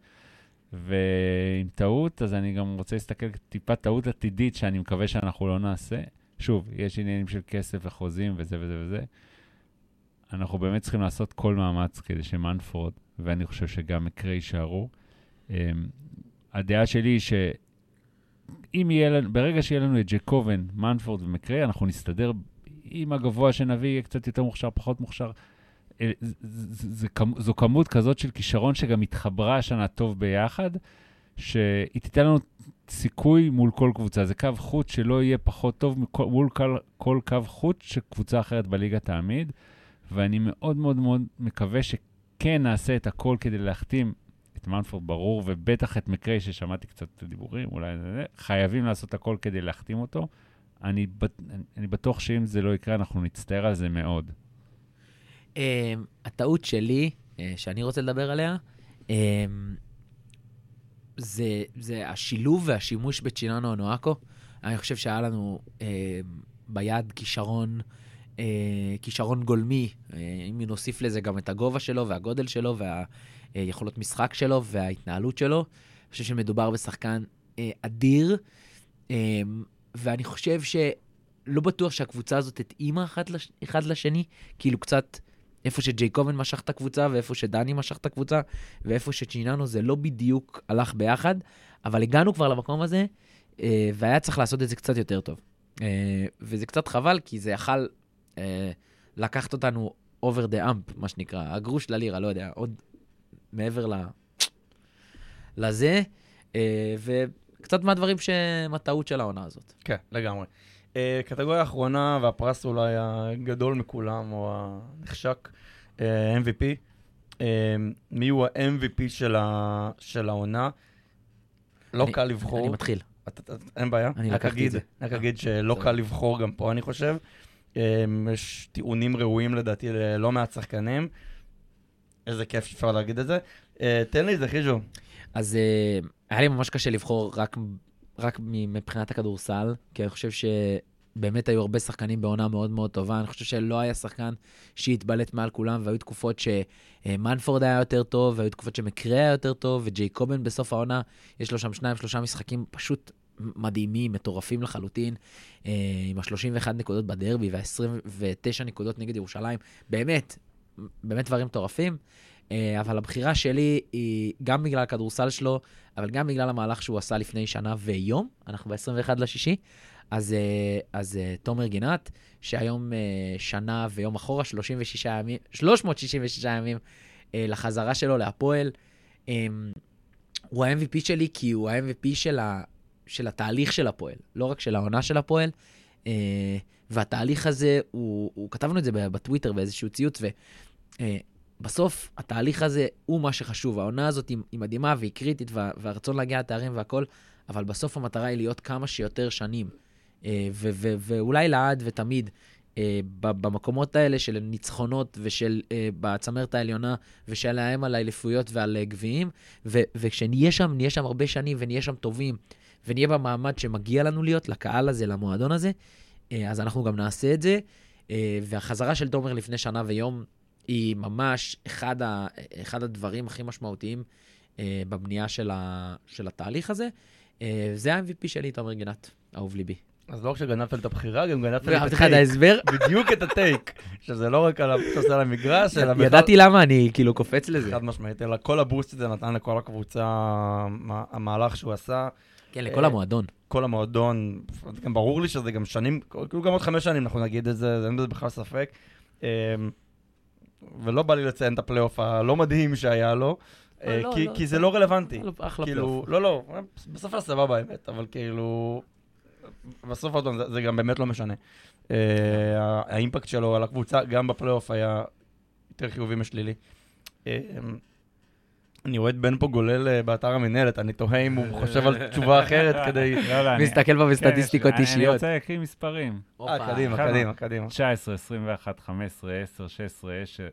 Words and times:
ועם 0.72 1.68
טעות, 1.74 2.22
אז 2.22 2.34
אני 2.34 2.52
גם 2.52 2.76
רוצה 2.76 2.96
להסתכל 2.96 3.26
טיפה 3.48 3.76
טעות 3.76 4.06
עתידית 4.06 4.54
שאני 4.54 4.78
מקווה 4.78 5.08
שאנחנו 5.08 5.48
לא 5.48 5.58
נעשה. 5.58 6.00
שוב, 6.38 6.68
יש 6.76 6.98
עניינים 6.98 7.28
של 7.28 7.40
כסף 7.46 7.78
וחוזים 7.82 8.34
וזה 8.36 8.56
וזה 8.61 8.82
וזה. 8.84 9.00
אנחנו 10.32 10.58
באמת 10.58 10.82
צריכים 10.82 11.00
לעשות 11.00 11.32
כל 11.32 11.54
מאמץ 11.54 12.00
כדי 12.00 12.22
שמנפורד, 12.22 12.92
ואני 13.18 13.46
חושב 13.46 13.66
שגם 13.66 14.04
מקרה 14.04 14.32
יישארו. 14.32 14.88
Um, 15.48 15.52
הדעה 16.52 16.86
שלי 16.86 17.08
היא 17.08 17.20
שאם 17.20 18.90
יהיה 18.90 19.10
לנו, 19.10 19.32
ברגע 19.32 19.62
שיהיה 19.62 19.80
לנו 19.80 20.00
את 20.00 20.06
ג'קובן, 20.12 20.66
מנפורד 20.74 21.22
ומקרה, 21.22 21.64
אנחנו 21.64 21.86
נסתדר 21.86 22.32
עם 22.84 23.12
הגבוה 23.12 23.52
שנביא, 23.52 23.88
יהיה 23.88 24.02
קצת 24.02 24.26
יותר 24.26 24.42
מוכשר, 24.42 24.68
פחות 24.74 25.00
מוכשר. 25.00 25.30
אה, 26.00 26.10
זו 27.36 27.56
כמות 27.56 27.88
כזאת 27.88 28.18
של 28.18 28.30
כישרון 28.30 28.74
שגם 28.74 29.02
התחברה 29.02 29.56
השנה 29.56 29.88
טוב 29.88 30.18
ביחד, 30.18 30.70
שהיא 31.36 32.02
תיתן 32.02 32.26
לנו 32.26 32.38
סיכוי 32.88 33.50
מול 33.50 33.70
כל 33.70 33.90
קבוצה. 33.94 34.24
זה 34.24 34.34
קו 34.34 34.48
חוט 34.56 34.88
שלא 34.88 35.22
יהיה 35.22 35.38
פחות 35.38 35.78
טוב 35.78 36.06
מול 36.18 36.48
כל, 36.48 36.76
כל 36.96 37.20
קו 37.26 37.42
חוט 37.46 37.82
שקבוצה 37.82 38.40
אחרת 38.40 38.66
בליגה 38.66 39.00
תעמיד. 39.00 39.52
ואני 40.12 40.38
מאוד 40.38 40.76
מאוד 40.76 40.96
מאוד 40.96 41.22
מקווה 41.38 41.82
שכן 41.82 42.62
נעשה 42.62 42.96
את 42.96 43.06
הכל 43.06 43.36
כדי 43.40 43.58
להחתים 43.58 44.12
את 44.56 44.66
מנפורד 44.66 45.06
ברור, 45.06 45.42
ובטח 45.46 45.96
את 45.96 46.08
מקרי 46.08 46.40
ששמעתי 46.40 46.86
קצת 46.86 47.24
דיבורים, 47.24 47.68
אולי 47.72 47.98
זה, 47.98 48.24
חייבים 48.36 48.84
לעשות 48.84 49.14
הכל 49.14 49.36
כדי 49.42 49.61
להחתים 49.61 49.98
אותו. 49.98 50.28
אני, 50.84 51.06
אני 51.76 51.86
בטוח 51.86 52.20
שאם 52.20 52.46
זה 52.46 52.62
לא 52.62 52.74
יקרה, 52.74 52.94
אנחנו 52.94 53.20
נצטער 53.20 53.66
על 53.66 53.74
זה 53.74 53.88
מאוד. 53.88 54.30
Um, 55.54 55.58
הטעות 56.24 56.64
שלי, 56.64 57.11
uh, 57.36 57.40
שאני 57.56 57.82
רוצה 57.82 58.00
לדבר 58.00 58.30
עליה, 58.30 58.56
um, 59.06 59.11
זה, 61.16 61.62
זה 61.76 62.08
השילוב 62.08 62.62
והשימוש 62.66 63.20
בצ'יננו 63.20 63.70
אונואקו. 63.70 64.16
אני 64.64 64.78
חושב 64.78 64.96
שהיה 64.96 65.20
לנו 65.20 65.58
uh, 65.78 65.82
ביד 66.68 67.12
כישרון 67.12 67.80
אה, 68.41 68.97
כישרון 69.03 69.43
גולמי, 69.43 69.93
אה, 70.12 70.18
אם 70.51 70.62
נוסיף 70.62 71.03
לזה 71.03 71.20
גם 71.20 71.38
את 71.38 71.49
הגובה 71.49 71.78
שלו 71.78 72.09
והגודל 72.09 72.47
שלו 72.47 72.76
והיכולות 73.55 73.99
משחק 73.99 74.34
שלו 74.34 74.64
וההתנהלות 74.64 75.38
שלו, 75.38 75.59
אני 75.59 76.12
חושב 76.12 76.24
שמדובר 76.24 76.70
בשחקן 76.70 77.22
אה, 77.59 77.70
אדיר, 77.82 78.36
אה, 79.11 79.43
ואני 79.95 80.24
חושב 80.24 80.62
ש... 80.62 80.76
לא 81.47 81.61
בטוח 81.61 81.93
שהקבוצה 81.93 82.38
הזאת 82.38 82.61
התאימה 82.61 83.05
אחד, 83.05 83.28
לש, 83.28 83.53
אחד 83.64 83.84
לשני, 83.84 84.24
כאילו 84.59 84.78
קצת 84.78 85.18
איפה 85.64 85.82
שג'ייקובן 85.82 86.36
משך 86.36 86.61
את 86.61 86.70
הקבוצה, 86.70 87.09
ואיפה 87.12 87.34
שדני 87.34 87.72
משך 87.72 87.97
את 87.97 88.07
הקבוצה, 88.07 88.41
ואיפה 88.84 89.12
שצ'יננו 89.12 89.66
זה 89.66 89.82
לא 89.82 89.95
בדיוק 89.95 90.61
הלך 90.68 90.95
ביחד, 90.95 91.34
אבל 91.84 92.03
הגענו 92.03 92.34
כבר 92.34 92.49
למקום 92.49 92.80
הזה, 92.82 93.07
אה, 93.62 93.91
והיה 93.95 94.20
צריך 94.20 94.38
לעשות 94.38 94.62
את 94.62 94.68
זה 94.68 94.76
קצת 94.76 94.97
יותר 94.97 95.20
טוב. 95.20 95.41
אה, 95.82 96.26
וזה 96.41 96.66
קצת 96.66 96.88
חבל, 96.88 97.20
כי 97.24 97.38
זה 97.38 97.51
יכל 97.51 97.72
אה, 97.72 97.86
לקחת 99.16 99.52
אותנו 99.52 99.92
over 100.26 100.46
the 100.52 100.66
amp, 100.68 100.92
מה 100.96 101.08
שנקרא, 101.08 101.44
הגרוש 101.54 101.90
ללירה, 101.90 102.18
לא 102.18 102.26
יודע, 102.28 102.50
עוד 102.54 102.74
מעבר 103.52 103.86
ל... 103.86 103.94
לזה, 105.56 106.02
אה, 106.56 106.94
וקצת 106.98 107.84
מהדברים 107.84 108.18
שהם 108.18 108.74
הטעות 108.74 109.08
של 109.08 109.20
העונה 109.20 109.44
הזאת. 109.44 109.72
כן, 109.84 109.96
לגמרי. 110.12 110.46
Uh, 110.92 110.96
קטגוריה 111.26 111.60
האחרונה, 111.60 112.18
והפרס 112.22 112.64
אולי 112.64 112.94
הגדול 112.98 113.74
מכולם, 113.74 114.32
או 114.32 114.54
הנחשק, 115.00 115.48
MVP. 115.98 116.64
מי 118.10 118.28
הוא 118.28 118.44
ה-MVP 118.46 119.08
של, 119.08 119.36
ה... 119.36 119.90
של 119.98 120.28
העונה? 120.28 120.70
לא 121.94 122.04
אני- 122.04 122.12
קל 122.12 122.24
לבחור. 122.24 122.60
אני 122.60 122.68
מתחיל. 122.68 123.00
אתה- 123.28 123.42
אתה- 123.54 123.64
אין 123.76 123.90
בעיה. 123.90 124.10
אני 124.16 124.30
לקחתי 124.30 124.66
את 124.66 124.72
זה. 124.72 124.78
רק 125.00 125.12
אגיד 125.12 125.38
שלא. 125.38 125.76
קל 125.82 125.92
לבחור 125.92 126.40
גם 126.40 126.52
פה, 126.52 126.72
אני 126.72 126.82
חושב. 126.82 127.16
אמ, 127.76 128.28
יש 128.32 128.68
טיעונים 128.72 129.16
ראויים 129.16 129.54
לדעתי 129.54 129.88
ללא 129.88 130.32
מעט 130.32 130.52
שחקנים. 130.52 131.08
איזה 132.26 132.46
כיף 132.46 132.64
שאפשר 132.64 132.92
להגיד 132.92 133.18
את 133.18 133.26
זה. 133.26 133.38
אה, 133.80 134.02
תן 134.10 134.26
לי 134.26 134.34
את 134.34 134.38
זה, 134.38 134.48
חיז'ו. 134.48 134.80
אז 135.34 135.56
אה, 135.56 135.98
היה 136.30 136.40
לי 136.40 136.48
ממש 136.48 136.70
קשה 136.70 136.90
לבחור 136.90 137.32
רק, 137.36 137.56
רק 138.18 138.38
מבחינת 138.42 139.10
הכדורסל, 139.10 139.74
כי 139.94 140.02
אני 140.02 140.10
חושב 140.10 140.28
שבאמת 140.30 141.48
היו 141.48 141.60
הרבה 141.60 141.78
שחקנים 141.78 142.20
בעונה 142.20 142.48
מאוד 142.48 142.70
מאוד 142.70 142.90
טובה. 142.90 143.18
אני 143.18 143.26
חושב 143.26 143.44
שלא 143.44 143.78
היה 143.80 143.94
שחקן 143.94 144.34
שהתבלט 144.74 145.34
מעל 145.34 145.50
כולם, 145.50 145.80
והיו 145.84 145.98
תקופות 145.98 146.38
שמנפורד 146.38 147.62
היה 147.62 147.78
יותר 147.78 148.02
טוב, 148.02 148.38
והיו 148.38 148.50
תקופות 148.50 148.76
שמקרה 148.76 149.16
היה 149.18 149.30
יותר 149.30 149.52
טוב, 149.52 149.82
וג'ייקובן 149.84 150.42
בסוף 150.42 150.72
העונה, 150.72 151.00
יש 151.40 151.52
לו 151.52 151.58
שם 151.58 151.72
שניים, 151.72 151.96
שלושה 151.96 152.20
משחקים 152.20 152.64
פשוט 152.70 153.10
מדהימים, 153.57 154.12
מטורפים 154.12 154.62
לחלוטין, 154.62 155.14
אה, 155.66 155.72
עם 156.05 156.18
ה-31 156.18 156.72
נקודות 156.72 157.07
בדרבי 157.07 157.51
וה-29 157.51 158.64
נקודות 158.64 158.99
נגד 158.99 159.16
ירושלים. 159.16 159.59
באמת, 159.91 160.38
באמת 161.05 161.26
דברים 161.26 161.47
מטורפים. 161.47 161.97
אה, 162.53 162.80
אבל 162.80 162.99
הבחירה 162.99 163.34
שלי 163.34 163.80
היא 163.93 164.32
גם 164.43 164.62
בגלל 164.62 164.82
הכדורסל 164.82 165.30
שלו, 165.30 165.61
אבל 165.97 166.11
גם 166.11 166.26
בגלל 166.26 166.49
המהלך 166.49 166.82
שהוא 166.82 166.99
עשה 166.99 167.18
לפני 167.18 167.47
שנה 167.47 167.74
ויום, 167.78 168.28
אנחנו 168.47 168.70
ב-21 168.70 169.14
לשישי, 169.18 169.57
אז, 170.11 170.32
אה, 170.32 170.78
אז 170.93 171.18
תומר 171.43 171.66
גינת, 171.66 172.11
שהיום 172.41 172.93
שנה 173.38 173.86
ויום 173.91 174.14
אחורה, 174.14 174.45
36 174.45 175.05
ימים, 175.05 175.38
366 175.53 176.45
ימים 176.45 176.78
לחזרה 177.34 177.95
שלו 177.95 178.18
להפועל. 178.18 178.70
אה, 179.28 179.47
הוא 180.49 180.64
ה-MVP 180.64 181.01
שלי 181.01 181.28
כי 181.34 181.51
הוא 181.51 181.70
ה-MVP 181.70 182.09
של, 182.14 182.38
ה, 182.38 182.62
של 183.11 183.26
התהליך 183.26 183.72
של 183.72 183.86
הפועל, 183.86 184.14
לא 184.36 184.44
רק 184.44 184.61
של 184.61 184.76
העונה 184.76 185.02
של 185.02 185.16
הפועל. 185.16 185.50
אה, 186.06 186.12
והתהליך 186.90 187.46
הזה, 187.46 187.80
הוא, 187.90 188.30
הוא 188.34 188.50
כתבנו 188.50 188.78
את 188.78 188.84
זה 188.84 188.92
בטוויטר 188.92 189.52
באיזשהו 189.52 189.90
ציוץ, 189.90 190.22
ו... 190.22 190.28
אה, 191.00 191.16
התהליך 192.18 192.62
הזה 192.62 192.86
הוא 193.06 193.20
מה 193.20 193.32
שחשוב. 193.32 193.78
העונה 193.78 194.06
הזאת 194.06 194.28
היא, 194.28 194.38
היא 194.52 194.61
מדהימה 194.61 194.94
והיא 194.98 195.12
קריטית, 195.14 195.50
וה, 195.52 195.70
והרצון 195.76 196.16
להגיע 196.16 196.40
לתארים 196.40 196.76
והכל, 196.76 197.04
אבל 197.48 197.64
בסוף 197.64 197.96
המטרה 197.96 198.26
היא 198.26 198.36
להיות 198.36 198.61
כמה 198.61 198.86
שיותר 198.86 199.28
שנים. 199.28 199.68
אה, 200.24 200.48
ו, 200.52 200.70
ו, 200.72 200.94
ואולי 200.98 201.48
לעד 201.48 201.82
ותמיד, 201.86 202.30
במקומות 203.20 203.96
האלה 203.96 204.18
של 204.18 204.38
ניצחונות 204.38 205.18
ושל 205.22 205.62
אה, 205.72 205.88
בצמרת 206.00 206.54
העליונה, 206.54 206.94
ושל 207.28 207.58
האם 207.58 207.84
על 207.84 207.94
האליפויות 207.94 208.50
ועל 208.52 208.76
גביעים, 208.82 209.30
ו- 209.66 209.82
וכשנהיה 209.94 210.52
שם, 210.52 210.72
נהיה 210.76 210.90
שם 210.90 211.04
הרבה 211.04 211.26
שנים 211.26 211.56
ונהיה 211.61 211.82
שם 211.82 211.94
טובים, 211.94 212.36
ונהיה 212.86 213.08
במעמד 213.08 213.58
שמגיע 213.58 214.02
לנו 214.02 214.22
להיות, 214.22 214.48
לקהל 214.48 214.88
הזה, 214.88 215.06
למועדון 215.06 215.52
הזה, 215.52 215.70
אה, 216.32 216.50
אז 216.50 216.60
אנחנו 216.60 216.84
גם 216.84 216.96
נעשה 216.96 217.34
את 217.34 217.42
זה. 217.42 217.58
אה, 218.10 218.38
והחזרה 218.42 218.94
של 218.94 219.08
תומר 219.08 219.32
לפני 219.32 219.58
שנה 219.58 219.82
ויום, 219.86 220.24
היא 220.68 220.96
ממש 220.96 221.56
אחד, 221.66 222.02
ה, 222.02 222.26
אחד 222.62 222.82
הדברים 222.82 223.26
הכי 223.26 223.42
משמעותיים 223.42 224.02
אה, 224.58 224.82
בבנייה 224.88 225.28
של, 225.28 225.50
ה, 225.52 225.96
של 226.06 226.26
התהליך 226.28 226.70
הזה. 226.70 226.88
זה 227.74 227.94
ה-MVP 227.94 228.28
שלי, 228.28 228.52
תומר 228.52 228.72
גינת, 228.72 229.10
אהוב 229.36 229.56
ליבי. 229.56 229.74
אז 230.08 230.24
לא 230.24 230.30
רק 230.30 230.36
שגנבת 230.36 230.74
את 230.74 230.84
הבחירה, 230.84 231.26
גם 231.26 231.42
גנבת 231.42 231.66
לי 231.66 231.76
את 231.76 231.82
הטייק. 231.82 232.00
בדיוק 232.72 233.12
את 233.12 233.22
הטייק. 233.22 233.72
שזה 234.00 234.30
לא 234.30 234.44
רק 234.44 234.60
על 234.60 234.70
המגרש, 235.20 235.78
אלא 235.78 235.92
בכלל... 235.92 236.06
ידעתי 236.06 236.36
למה 236.36 236.62
אני 236.62 236.90
כאילו 236.94 237.14
קופץ 237.14 237.48
לזה. 237.48 237.70
חד 237.70 237.84
משמעית, 237.84 238.22
אלא 238.22 238.36
כל 238.42 238.60
הבוסט 238.60 238.92
הזה 238.92 239.08
נתן 239.08 239.34
לכל 239.34 239.58
הקבוצה, 239.58 240.04
מה- 240.70 241.04
המהלך 241.10 241.56
שהוא 241.56 241.72
עשה, 241.72 242.08
כן, 242.53 242.64
לכל 242.64 242.84
המועדון. 242.84 243.24
כל 243.48 243.64
המועדון, 243.64 244.42
גם 244.80 244.94
ברור 244.94 245.22
לי 245.22 245.28
שזה 245.28 245.53
גם 245.53 245.64
שנים, 245.64 246.01
כאילו 246.11 246.42
גם 246.42 246.53
עוד 246.53 246.61
חמש 246.61 246.84
שנים 246.84 247.03
אנחנו 247.03 247.20
נגיד 247.20 247.48
את 247.48 247.57
זה, 247.57 247.86
אין 247.86 247.96
בזה 247.96 248.07
בכלל 248.07 248.28
ספק. 248.28 248.70
אמ, 249.22 249.28
ולא 250.82 251.03
בא 251.03 251.14
לי 251.14 251.24
לציין 251.24 251.55
את 251.55 251.59
הפלייאוף 251.59 252.01
הלא 252.01 252.36
מדהים 252.36 252.76
שהיה 252.76 253.14
לו, 253.14 253.36
לא, 253.84 253.90
אה, 253.90 254.01
לא, 254.03 254.12
כי- 254.14 254.26
לא, 254.26 254.46
זה- 254.46 254.59
לא 254.59 254.74
רלוונטי. 254.74 255.20
אחלה 255.38 255.66
כאילו, 255.66 255.82
פלייאוף. 255.86 256.09
לא, 256.09 256.22
לא, 256.22 256.42
בסוף 256.92 257.14
היה 257.14 257.20
סבבה 257.20 257.57
האמת, 257.57 257.88
אבל 257.88 258.07
כאילו, 258.11 258.82
בסוף 259.90 260.14
עוד 260.14 260.24
פעם, 260.24 260.38
זה- 260.53 260.61
גם 260.61 260.76
באמת 260.76 260.98
לא 260.98 261.07
משנה. 261.07 261.34
אה, 261.90 261.96
ה 262.86 262.92
impact 262.92 263.28
שלו 263.28 263.57
על 263.57 263.62
הקבוצה, 263.62 264.05
גם 264.05 264.26
בפלייאוף 264.26 264.70
היה 264.70 265.03
יותר 265.70 265.88
חיובי 265.88 266.14
משלילי. 266.14 266.55
אני 268.86 268.98
רואה 268.98 269.10
את 269.10 269.16
בן 269.16 269.38
פה 269.38 269.46
גולל 269.48 269.88
אה, 269.88 270.02
באתר 270.02 270.28
המינהלת, 270.32 270.78
אני 270.78 270.92
תוהה 270.92 271.18
אם 271.20 271.34
הוא 271.34 271.46
חושב 271.60 271.86
על 271.86 272.08
תשובה 272.08 272.42
אחרת 272.42 272.76
כדי... 272.86 273.14
לא, 273.28 273.42
לא, 273.42 273.54
אני- 273.54 273.64
מסתכל 273.64 273.96
בה 273.96 274.04
כן, 274.04 274.10
בסטטיסטיקות 274.10 274.66
אני- 274.66 274.76
אני 274.76 274.82
אישיות. 274.86 275.12
רוצה 275.14 275.32
להקריא 275.32 275.58
מספרים. 275.58 276.20
אה, 276.40 276.72
קדימה? 276.72 276.96
קדימה, 276.96 277.34
קדימה. 277.34 277.66
19, 277.66 278.14
21, 278.14 278.80
15, 278.80 279.32
10, 279.42 279.66
16, 279.68 280.12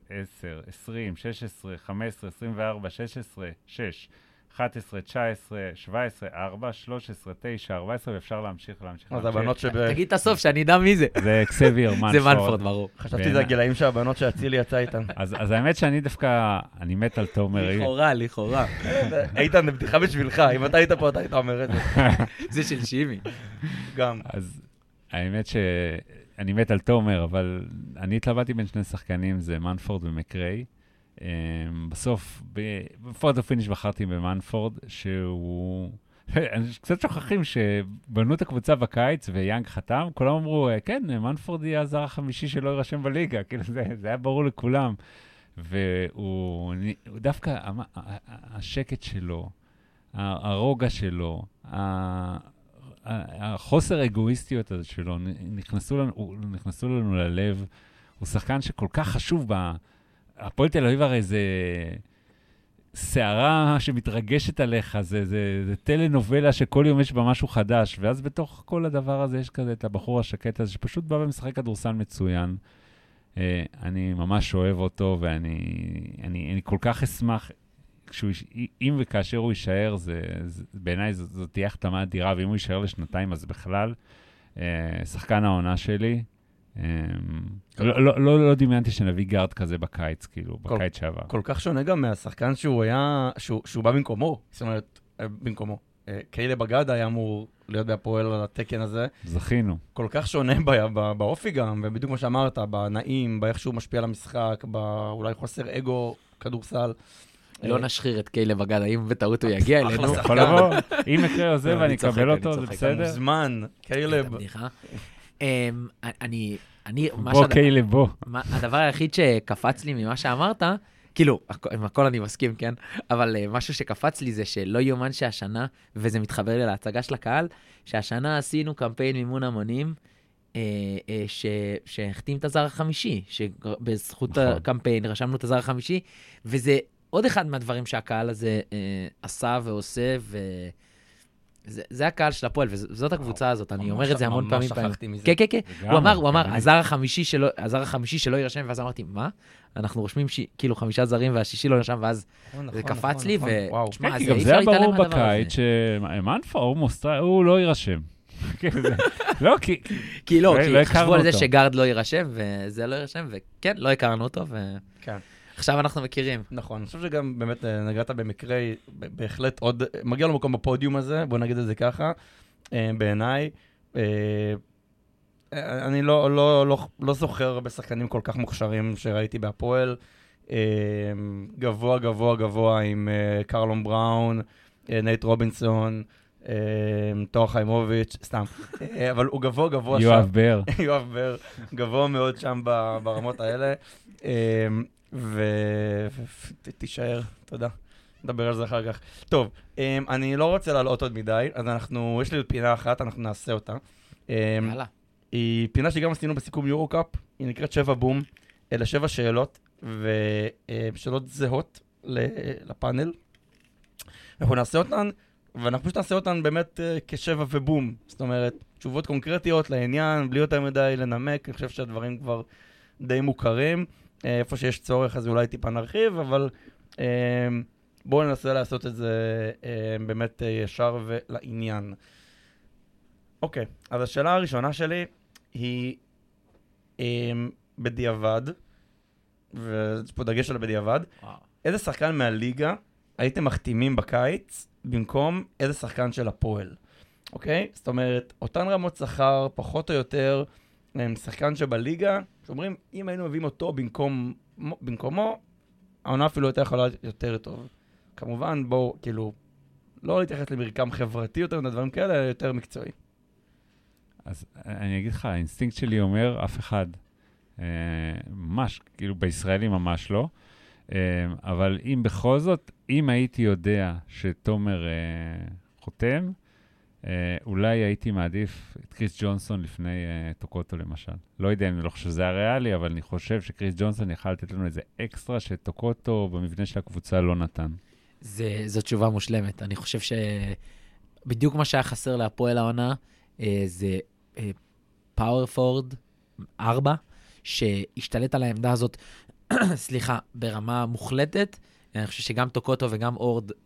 10, 0.09 0.59
20, 0.67 1.15
16, 1.15 1.77
15, 1.77 2.27
24, 2.29 2.89
16, 2.89 3.45
6, 3.65 4.09
11, 4.57 5.01
19, 5.01 5.59
17, 5.75 6.29
4, 6.33 6.73
13, 6.73 7.33
9, 7.41 7.75
14, 7.75 8.13
ואפשר 8.13 8.41
להמשיך, 8.41 8.75
להמשיך, 8.83 9.11
אז 9.11 9.23
להמשיך. 9.23 9.35
הבנות 9.35 9.57
שב... 9.57 9.87
תגיד 9.87 10.07
את 10.07 10.13
הסוף, 10.13 10.39
שאני 10.39 10.61
אדע 10.61 10.77
מי 10.77 10.95
זה. 10.95 11.07
זה 11.23 11.41
אקסביור 11.43 11.93
מנפורד. 12.01 12.11
זה 12.11 12.19
מנפורד, 12.19 12.61
ברור. 12.61 12.89
חשבתי 12.99 13.31
זה 13.31 13.39
הגילאים 13.39 13.73
של 13.73 13.85
הבנות 13.85 14.17
שאצילי 14.17 14.57
יצא 14.57 14.77
איתן. 14.77 15.03
אז, 15.15 15.35
אז 15.39 15.51
האמת 15.51 15.77
שאני 15.77 16.01
דווקא, 16.01 16.59
אני 16.81 16.95
מת 16.95 17.17
על 17.17 17.25
תומר. 17.25 17.69
לכאורה, 17.69 18.13
לכאורה. 18.13 18.65
איתן, 19.37 19.65
זה 19.65 19.71
בדיחה 19.71 19.99
בשבילך, 19.99 20.39
אם 20.55 20.65
אתה 20.65 20.77
היית 20.77 20.91
פה, 20.91 21.09
אתה 21.09 21.19
היית 21.19 21.33
אומר 21.33 21.63
את 21.63 21.69
זה. 21.71 21.79
זה 22.49 22.63
של 22.63 22.85
שימי. 22.85 23.19
גם. 23.95 24.21
אז 24.25 24.61
האמת 25.11 25.47
שאני 25.47 26.53
מת 26.53 26.71
על 26.71 26.79
תומר, 26.79 27.23
אבל 27.23 27.65
אני 27.97 28.17
התלבטתי 28.17 28.53
בין 28.53 28.65
שני 28.65 28.83
שחקנים, 28.83 29.39
זה 29.39 29.59
מנפורד 29.59 30.03
ומקריי. 30.03 30.65
אמ, 31.21 31.89
בסוף, 31.89 32.43
ב 33.03 33.09
photo 33.09 33.37
finish 33.37 33.67
בחרתי 33.67 34.05
במנפורד, 34.05 34.73
שהוא... 34.87 35.91
קצת 36.81 37.01
שוכחים 37.01 37.41
שבנו 37.43 38.33
את 38.33 38.41
הקבוצה 38.41 38.75
בקיץ 38.75 39.29
ויאנג 39.33 39.67
חתם, 39.67 40.07
כולם 40.13 40.33
אמרו, 40.35 40.69
"אה, 40.69 40.79
כן, 40.79 41.03
מנפורד 41.19 41.63
יהיה 41.63 41.81
הזר 41.81 41.99
החמישי 42.03 42.47
שלא 42.47 42.69
יירשם 42.69 43.03
בליגה, 43.03 43.43
כאילו 43.43 43.63
זה, 43.63 43.83
זה 43.95 44.07
היה 44.07 44.17
ברור 44.17 44.45
לכולם. 44.45 44.93
והוא 45.57 46.73
הוא 47.09 47.19
דווקא, 47.19 47.57
המ- 47.61 47.81
השקט 48.25 49.03
שלו, 49.03 49.49
הרוגע 50.13 50.89
שלו, 50.89 51.43
החוסר 53.05 53.99
האגואיסטיות 53.99 54.71
הזה 54.71 54.83
שלו, 54.83 55.17
נכנסו 55.51 55.97
לנו, 55.97 56.33
נכנסו 56.51 56.89
לנו 56.89 57.15
ללב. 57.15 57.65
הוא 58.19 58.27
שחקן 58.27 58.61
שכל 58.61 58.87
כך 58.93 59.07
חשוב 59.07 59.45
ב... 59.53 59.71
הפועל 60.37 60.69
תל 60.69 60.85
אביב 60.85 61.01
הרי 61.01 61.21
זה 61.21 61.39
סערה 62.95 63.75
שמתרגשת 63.79 64.59
עליך, 64.59 65.01
זה, 65.01 65.25
זה, 65.25 65.63
זה 65.65 65.75
טלנובלה 65.75 66.51
שכל 66.51 66.85
יום 66.87 66.99
יש 66.99 67.11
בה 67.13 67.23
משהו 67.23 67.47
חדש, 67.47 67.97
ואז 68.01 68.21
בתוך 68.21 68.63
כל 68.65 68.85
הדבר 68.85 69.21
הזה 69.21 69.39
יש 69.39 69.49
כזה 69.49 69.71
את 69.71 69.83
הבחור 69.83 70.19
השקט 70.19 70.59
הזה, 70.59 70.71
שפשוט 70.71 71.03
בא 71.03 71.15
ומשחק 71.15 71.55
כדורסל 71.55 71.91
מצוין. 71.91 72.57
אה, 73.37 73.63
אני 73.83 74.13
ממש 74.13 74.55
אוהב 74.55 74.77
אותו, 74.77 75.17
ואני 75.21 75.57
אני, 76.23 76.51
אני 76.53 76.61
כל 76.63 76.77
כך 76.81 77.03
אשמח, 77.03 77.51
כשהוא, 78.07 78.31
אם 78.81 78.95
וכאשר 78.99 79.37
הוא 79.37 79.51
יישאר, 79.51 79.95
זה, 79.95 80.21
זה, 80.45 80.63
בעיניי 80.73 81.13
זאת 81.13 81.49
תהיה 81.53 81.67
החתמה 81.67 82.03
אדירה, 82.03 82.33
ואם 82.37 82.47
הוא 82.47 82.55
יישאר 82.55 82.79
לשנתיים, 82.79 83.31
אז 83.31 83.45
בכלל, 83.45 83.93
אה, 84.59 85.05
שחקן 85.05 85.43
העונה 85.43 85.77
שלי. 85.77 86.23
אה, 86.79 86.83
לא, 87.79 88.01
לא, 88.01 88.21
לא, 88.21 88.47
לא 88.47 88.55
דמיינתי 88.55 88.91
שנביא 88.91 89.25
גארד 89.25 89.53
כזה 89.53 89.77
בקיץ, 89.77 90.25
כאילו, 90.25 90.57
בקיץ 90.61 90.97
שעבר. 90.97 91.21
כל 91.27 91.41
כך 91.43 91.61
שונה 91.61 91.83
גם 91.83 92.01
מהשחקן 92.01 92.55
שהוא 92.55 92.83
היה, 92.83 93.29
שהוא 93.65 93.83
בא 93.83 93.91
במקומו. 93.91 94.41
זאת 94.51 94.61
אומרת, 94.61 94.99
אה, 95.19 95.25
במקומו. 95.27 95.79
אה, 96.07 96.19
קיילב 96.31 96.61
אגדה 96.61 96.93
היה 96.93 97.05
אמור 97.05 97.47
להיות 97.69 97.87
בהפועל 97.87 98.25
על 98.25 98.43
התקן 98.43 98.81
הזה. 98.81 99.07
זכינו. 99.23 99.77
כל 99.93 100.07
כך 100.09 100.27
שונה 100.27 100.53
באופי 101.17 101.51
גם, 101.51 101.81
ובדיוק 101.83 102.09
כמו 102.09 102.17
שאמרת, 102.17 102.57
בנעים, 102.57 103.39
באיך 103.39 103.59
שהוא 103.59 103.73
משפיע 103.73 103.97
על 103.97 104.03
המשחק, 104.03 104.63
באולי 104.67 105.33
חוסר 105.33 105.77
אגו, 105.77 106.15
כדורסל. 106.39 106.93
לא 107.63 107.75
אה, 107.75 107.79
נשחרר 107.79 108.19
את 108.19 108.29
קיילב 108.29 108.61
אגדה, 108.61 108.85
אם 108.85 109.07
בטעות 109.07 109.43
הוא 109.43 109.51
יגיע 109.51 109.79
אחלה 109.79 109.89
אלינו. 109.89 110.07
שחקן. 110.07 110.19
יכול 110.19 110.39
לבוא, 110.39 110.75
אם 111.07 111.19
יקרה 111.25 111.51
עוזב 111.51 111.77
ואני 111.79 111.95
אקבל 111.95 112.31
אותו, 112.31 112.53
זה 112.53 112.61
בסדר? 112.61 113.03
מוזמן, 113.03 113.61
קיילב. 113.81 114.29
אמ, 115.41 115.87
אני, 116.21 116.57
אני, 116.85 117.09
מה 117.17 117.31
בוא, 117.31 117.47
קיילב, 117.47 117.89
בוא. 117.89 118.07
הדבר 118.33 118.77
היחיד 118.77 119.13
שקפץ 119.13 119.85
לי 119.85 119.93
ממה 119.93 120.17
שאמרת, 120.17 120.63
כאילו, 121.15 121.39
עם 121.71 121.83
הכל 121.83 122.05
אני 122.05 122.19
מסכים, 122.19 122.55
כן? 122.55 122.73
אבל 123.11 123.35
uh, 123.35 123.49
משהו 123.49 123.73
שקפץ 123.73 124.21
לי 124.21 124.31
זה 124.31 124.45
שלא 124.45 124.79
יאומן 124.79 125.11
שהשנה, 125.11 125.65
וזה 125.95 126.19
מתחבר 126.19 126.57
לי 126.57 126.65
להצגה 126.65 127.01
של 127.01 127.13
הקהל, 127.13 127.47
שהשנה 127.85 128.37
עשינו 128.37 128.75
קמפיין 128.75 129.15
מימון 129.15 129.43
המונים, 129.43 129.93
uh, 130.53 130.55
uh, 130.55 130.57
ש, 131.27 131.45
שהחתים 131.85 132.37
את 132.37 132.45
הזר 132.45 132.65
החמישי, 132.65 133.23
שבזכות 133.27 134.29
נכון. 134.29 134.43
הקמפיין 134.43 135.05
רשמנו 135.05 135.35
את 135.35 135.43
הזר 135.43 135.57
החמישי, 135.57 135.99
וזה 136.45 136.77
עוד 137.09 137.25
אחד 137.25 137.47
מהדברים 137.47 137.85
שהקהל 137.85 138.29
הזה 138.29 138.61
uh, 138.69 138.73
עשה 139.21 139.59
ועושה, 139.63 140.17
ו... 140.19 140.37
זה, 141.67 141.81
זה 141.89 142.07
הקהל 142.07 142.31
של 142.31 142.45
הפועל, 142.45 142.67
וזאת 142.71 143.13
הקבוצה 143.13 143.49
הזאת, 143.49 143.71
אני 143.71 143.91
אומר 143.91 144.11
את 144.11 144.17
זה 144.17 144.25
המון 144.25 144.49
פעמים. 144.49 144.69
ממש. 144.75 144.79
שכחתי 144.85 145.07
מזה. 145.07 145.23
כן, 145.25 145.33
כן, 145.37 145.45
כן. 145.49 145.59
הוא 145.89 145.97
אמר, 145.97 146.13
הוא 146.15 146.29
אמר, 146.29 146.43
גם. 146.47 146.53
הזר 146.53 146.71
החמישי 146.75 147.23
שלא, 147.23 147.47
הזר 147.57 147.81
החמישי 147.81 148.19
שלא 148.19 148.37
יירשם, 148.37 148.65
ואז 148.67 148.79
אמרתי, 148.79 149.03
מה? 149.07 149.29
אנחנו 149.75 150.01
רושמים 150.01 150.27
ש... 150.27 150.39
כאילו 150.57 150.75
חמישה 150.75 151.05
זרים 151.05 151.35
והשישי 151.35 151.69
לא 151.69 151.77
נרשם, 151.77 151.97
ואז 152.01 152.25
נכון, 152.53 152.69
זה 152.71 152.79
נכון, 152.79 152.95
קפץ 152.95 153.15
נכון, 153.15 153.27
לי, 153.27 153.37
נכון. 153.37 153.49
ו... 153.51 153.67
וואו. 153.69 153.87
תשמע, 153.89 154.11
כן, 154.11 154.19
זה 154.19 154.25
גם 154.31 154.35
אי 154.35 154.43
זה 154.43 154.49
אפשר 154.49 154.51
היה 154.51 154.59
להתעלם 154.59 154.81
ברור 154.91 154.97
מהדבר 154.97 155.17
הזה. 155.25 155.37
בקיץ 155.39 155.53
שמנפה 155.53 156.59
או 156.59 156.75
מוסטריה, 156.75 157.19
הוא 157.19 157.45
לא 157.45 157.59
יירשם. 157.59 157.99
כן, 158.59 158.69
זה- 158.81 158.95
לא, 159.41 159.55
כי... 159.61 159.81
כי 160.25 160.41
לא, 160.41 160.57
לא- 160.57 160.63
כי 160.63 160.69
לא 160.73 160.83
חשבו 160.83 161.13
על 161.13 161.21
זה. 161.23 161.31
שגארד 161.31 161.75
לא 161.75 161.81
יירשם, 161.83 162.27
וזה 162.29 162.87
לא 162.87 162.95
יירשם, 162.95 163.27
וכן, 163.31 163.73
לא 163.77 163.89
הכרנו 163.89 164.23
אותו, 164.23 164.45
כן. 165.01 165.17
ועכשיו 165.57 165.79
אנחנו 165.79 166.01
מכירים. 166.01 166.43
נכון, 166.51 166.77
אני 166.77 166.85
חושב 166.85 167.01
שגם 167.01 167.39
באמת 167.39 167.65
אה, 167.65 167.79
נגעת 167.81 168.11
במקרה, 168.11 168.55
ב- 168.99 169.05
בהחלט 169.21 169.59
עוד, 169.59 169.83
מגיע 170.03 170.27
לו 170.27 170.33
מקום 170.33 170.51
בפודיום 170.51 170.95
הזה, 170.95 171.25
בוא 171.25 171.37
נגיד 171.37 171.57
את 171.57 171.65
זה 171.65 171.75
ככה, 171.75 172.11
אה, 172.73 172.91
בעיניי. 172.97 173.49
אה, 173.95 174.53
אני 175.53 176.01
לא, 176.01 176.31
לא, 176.35 176.67
לא, 176.67 176.77
לא 176.99 177.13
זוכר 177.13 177.47
הרבה 177.47 177.69
שחקנים 177.69 178.07
כל 178.07 178.21
כך 178.23 178.35
מוכשרים 178.35 178.95
שראיתי 178.97 179.39
בהפועל. 179.39 179.95
גבוה, 181.59 181.99
גבוה, 181.99 182.35
גבוה 182.35 182.79
עם 182.81 183.09
קרלון 183.47 183.83
בראון, 183.83 184.41
נייט 184.89 185.23
רובינסון, 185.23 186.03
תואר 187.31 187.47
חיימוביץ', 187.47 188.17
סתם. 188.23 188.43
אבל 189.11 189.25
הוא 189.25 189.41
גבוה, 189.41 189.69
גבוה 189.69 189.99
שם. 189.99 190.05
יואב 190.05 190.29
בר. 190.31 190.61
יואב 190.85 191.09
בר, 191.13 191.35
גבוה 191.73 192.07
מאוד 192.07 192.37
שם 192.37 192.61
ב- 192.63 192.97
ברמות 193.03 193.39
האלה. 193.39 193.73
ותישאר, 195.13 197.21
תודה. 197.45 197.67
נדבר 198.23 198.47
על 198.47 198.53
זה 198.53 198.63
אחר 198.63 198.93
כך. 198.93 198.99
טוב, 199.29 199.49
אמ, 199.77 200.05
אני 200.09 200.35
לא 200.35 200.45
רוצה 200.45 200.73
להלאות 200.73 201.01
עוד 201.01 201.13
מדי, 201.13 201.49
אז 201.53 201.67
אנחנו, 201.67 202.19
יש 202.21 202.33
לי 202.33 202.43
פינה 202.43 202.73
אחת, 202.73 203.01
אנחנו 203.01 203.21
נעשה 203.21 203.51
אותה. 203.51 203.73
אמ, 204.29 204.35
יאללה. 204.69 204.85
היא 205.31 205.67
פינה 205.71 205.91
שגם 205.91 206.11
עשינו 206.11 206.35
בסיכום 206.35 206.67
יורו-קאפ, 206.67 207.05
היא 207.39 207.47
נקראת 207.47 207.71
שבע 207.71 207.93
בום. 207.93 208.21
אלה 208.73 208.85
שבע 208.85 209.07
שאלות, 209.07 209.59
ושאלות 210.93 211.27
זהות 211.27 211.79
לפאנל. 212.03 213.13
אנחנו 214.41 214.55
נעשה 214.55 214.77
אותן, 214.77 215.09
ואנחנו 215.55 215.83
פשוט 215.83 215.97
נעשה 215.97 216.15
אותן 216.15 216.43
באמת 216.43 216.79
אה, 216.79 216.97
כשבע 217.07 217.45
ובום. 217.49 217.95
זאת 218.07 218.21
אומרת, 218.21 218.53
תשובות 218.79 219.07
קונקרטיות 219.07 219.69
לעניין, 219.69 220.29
בלי 220.29 220.39
יותר 220.39 220.61
מדי 220.61 220.93
לנמק, 220.97 221.49
אני 221.49 221.53
חושב 221.53 221.69
שהדברים 221.69 222.17
כבר 222.17 222.41
די 223.01 223.21
מוכרים. 223.21 223.85
אה, 224.25 224.39
איפה 224.39 224.57
שיש 224.57 224.79
צורך 224.79 225.15
אז 225.15 225.27
אולי 225.27 225.47
טיפה 225.47 225.69
נרחיב, 225.69 226.17
אבל 226.17 226.49
אה, 226.99 227.47
בואו 228.05 228.27
ננסה 228.27 228.53
לעשות 228.53 228.85
את 228.85 228.95
זה 228.95 229.51
אה, 229.63 229.97
באמת 230.07 230.43
אה, 230.43 230.47
ישר 230.47 230.99
ולעניין. 231.05 231.93
אוקיי, 233.41 233.65
אז 233.89 234.01
השאלה 234.01 234.33
הראשונה 234.33 234.73
שלי 234.73 235.05
היא 235.53 235.95
אה, 236.99 237.31
בדיעבד, 237.79 238.41
ויש 239.53 240.11
פה 240.11 240.23
דגש 240.23 240.51
על 240.51 240.57
בדיעבד, 240.57 240.99
איזה 241.65 241.77
שחקן 241.77 242.15
מהליגה 242.15 242.75
הייתם 243.17 243.45
מחתימים 243.45 243.95
בקיץ 243.95 244.67
במקום 244.85 245.43
איזה 245.59 245.73
שחקן 245.73 246.11
של 246.11 246.27
הפועל, 246.27 246.75
אוקיי? 247.33 247.67
זאת 247.73 247.87
אומרת, 247.87 248.33
אותן 248.41 248.67
רמות 248.67 248.95
שכר, 248.95 249.47
פחות 249.55 249.89
או 249.89 249.95
יותר, 249.95 250.43
הם 250.99 251.15
שחקן 251.15 251.55
שבליגה, 251.55 252.19
שאומרים, 252.45 252.75
אם 252.93 253.09
היינו 253.09 253.25
מביאים 253.25 253.43
אותו 253.43 253.73
במקום, 253.73 254.33
במקומו, 254.57 255.39
העונה 256.05 256.25
אפילו 256.25 256.47
הייתה 256.47 256.61
יכולה 256.61 256.87
להיות 256.87 257.03
יותר 257.03 257.37
טוב. 257.37 257.67
כמובן, 258.15 258.69
בואו, 258.69 258.97
כאילו, 259.01 259.33
לא 260.03 260.19
להתייחס 260.19 260.49
למרקם 260.49 260.91
חברתי 260.91 261.39
יותר 261.39 261.61
מדי 261.61 261.69
דברים 261.69 261.89
כאלה, 261.89 262.15
אלא 262.15 262.27
יותר 262.27 262.53
מקצועי. 262.53 262.91
אז 264.25 264.45
אני 264.65 264.99
אגיד 264.99 265.11
לך, 265.11 265.25
האינסטינקט 265.25 265.75
שלי 265.77 265.99
אומר, 265.99 266.45
אף 266.45 266.59
אחד. 266.59 266.87
אה, 267.59 267.65
ממש, 268.29 268.81
כאילו 268.97 269.15
בישראלי 269.15 269.67
ממש 269.67 270.11
לא. 270.11 270.29
אה, 270.91 271.25
אבל 271.43 271.79
אם 271.85 272.03
בכל 272.03 272.39
זאת, 272.39 272.71
אם 272.89 273.09
הייתי 273.09 273.41
יודע 273.41 273.95
שתומר 274.07 274.87
אה, 274.87 274.93
חותם, 275.81 276.31
אה, 277.05 277.37
אולי 277.45 277.77
הייתי 277.77 278.11
מעדיף 278.11 278.77
את 278.85 278.93
קריס 278.93 279.17
ג'ונסון 279.21 279.61
לפני 279.61 279.89
אה, 279.89 280.31
טוקוטו 280.39 280.77
למשל. 280.77 281.11
לא 281.39 281.47
יודע, 281.47 281.67
אני 281.69 281.81
לא 281.81 281.89
חושב 281.89 282.03
שזה 282.03 282.27
הריאלי, 282.27 282.75
אבל 282.75 282.91
אני 282.91 283.01
חושב 283.01 283.41
שקריס 283.41 283.75
ג'ונסון 283.77 284.11
יכל 284.11 284.31
לתת 284.31 284.51
לנו 284.51 284.65
איזה 284.65 284.81
אקסטרה 285.01 285.39
שטוקוטו 285.39 286.29
במבנה 286.31 286.65
של 286.65 286.79
הקבוצה 286.79 287.21
לא 287.21 287.35
נתן. 287.35 287.71
זה, 288.21 288.63
זו 288.65 288.81
תשובה 288.81 289.09
מושלמת. 289.09 289.61
אני 289.61 289.75
חושב 289.75 289.99
שבדיוק 291.25 291.55
מה 291.55 291.65
שהיה 291.65 291.83
חסר 291.83 292.15
להפועל 292.15 292.57
העונה, 292.57 292.93
אה, 293.39 293.63
זה 293.65 293.99
פאוור 295.15 295.45
פורד 295.45 295.93
4, 296.59 296.95
שהשתלט 297.43 298.35
על 298.35 298.43
העמדה 298.43 298.71
הזאת, 298.71 298.97
סליחה, 299.75 300.19
ברמה 300.35 300.85
מוחלטת. 300.85 301.57
אני 301.95 302.07
חושב 302.07 302.23
שגם 302.23 302.49
טוקוטו 302.49 302.87
וגם 302.91 303.15
אורד 303.15 303.51
אה, 303.51 303.57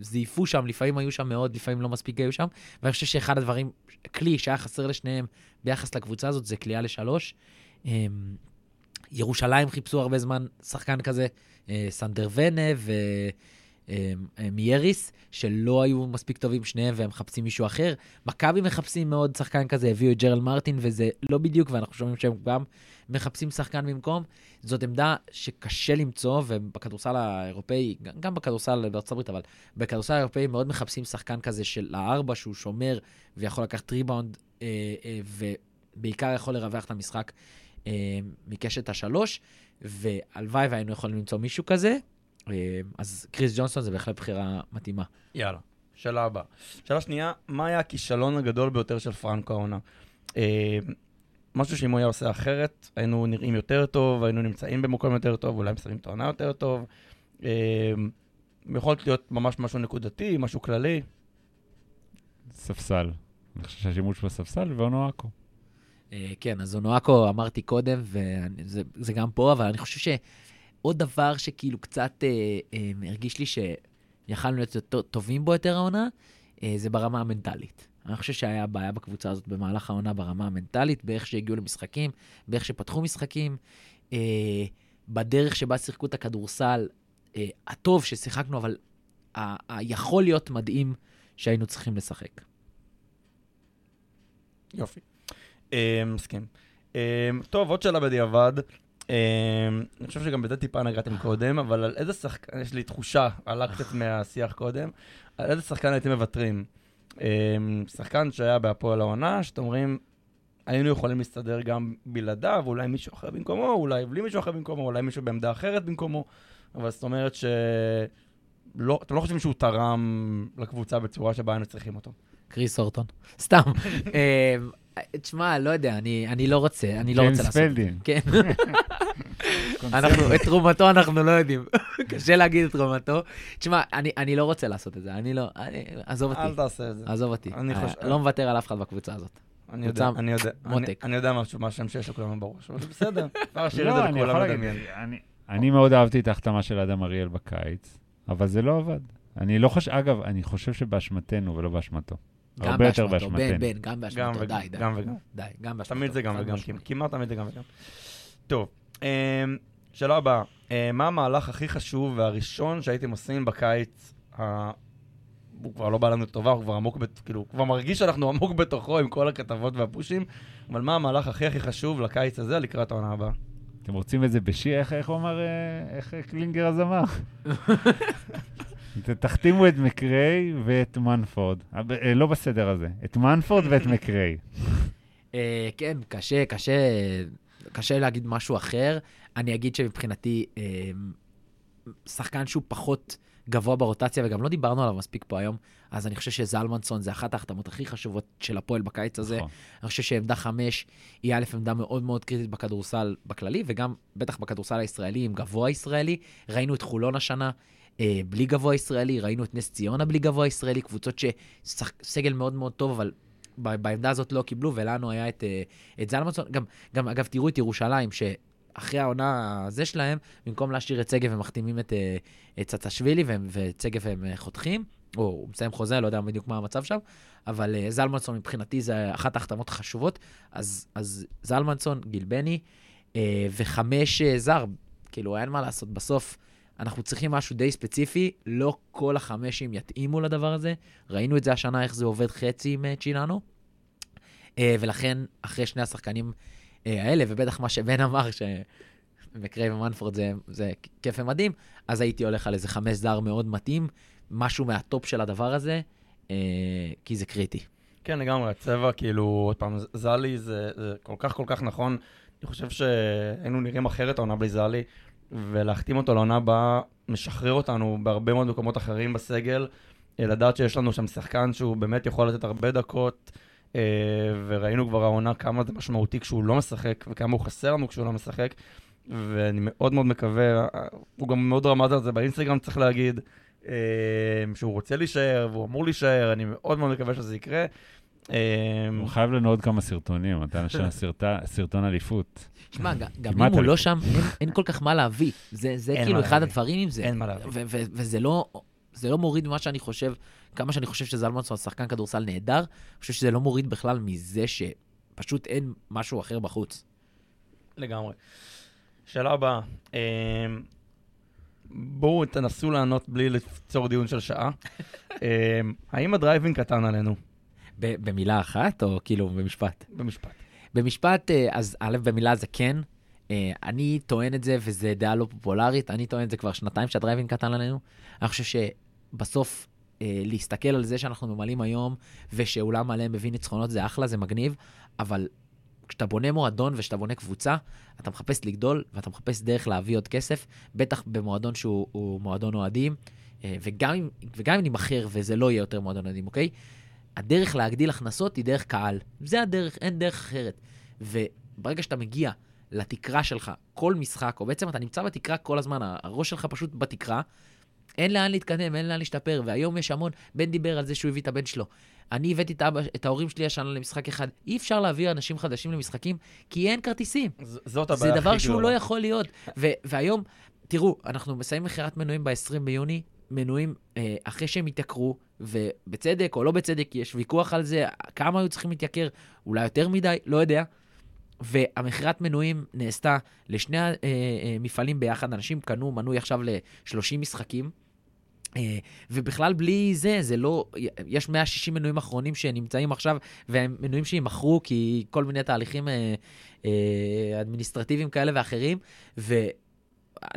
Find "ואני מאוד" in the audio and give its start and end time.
279.08-279.92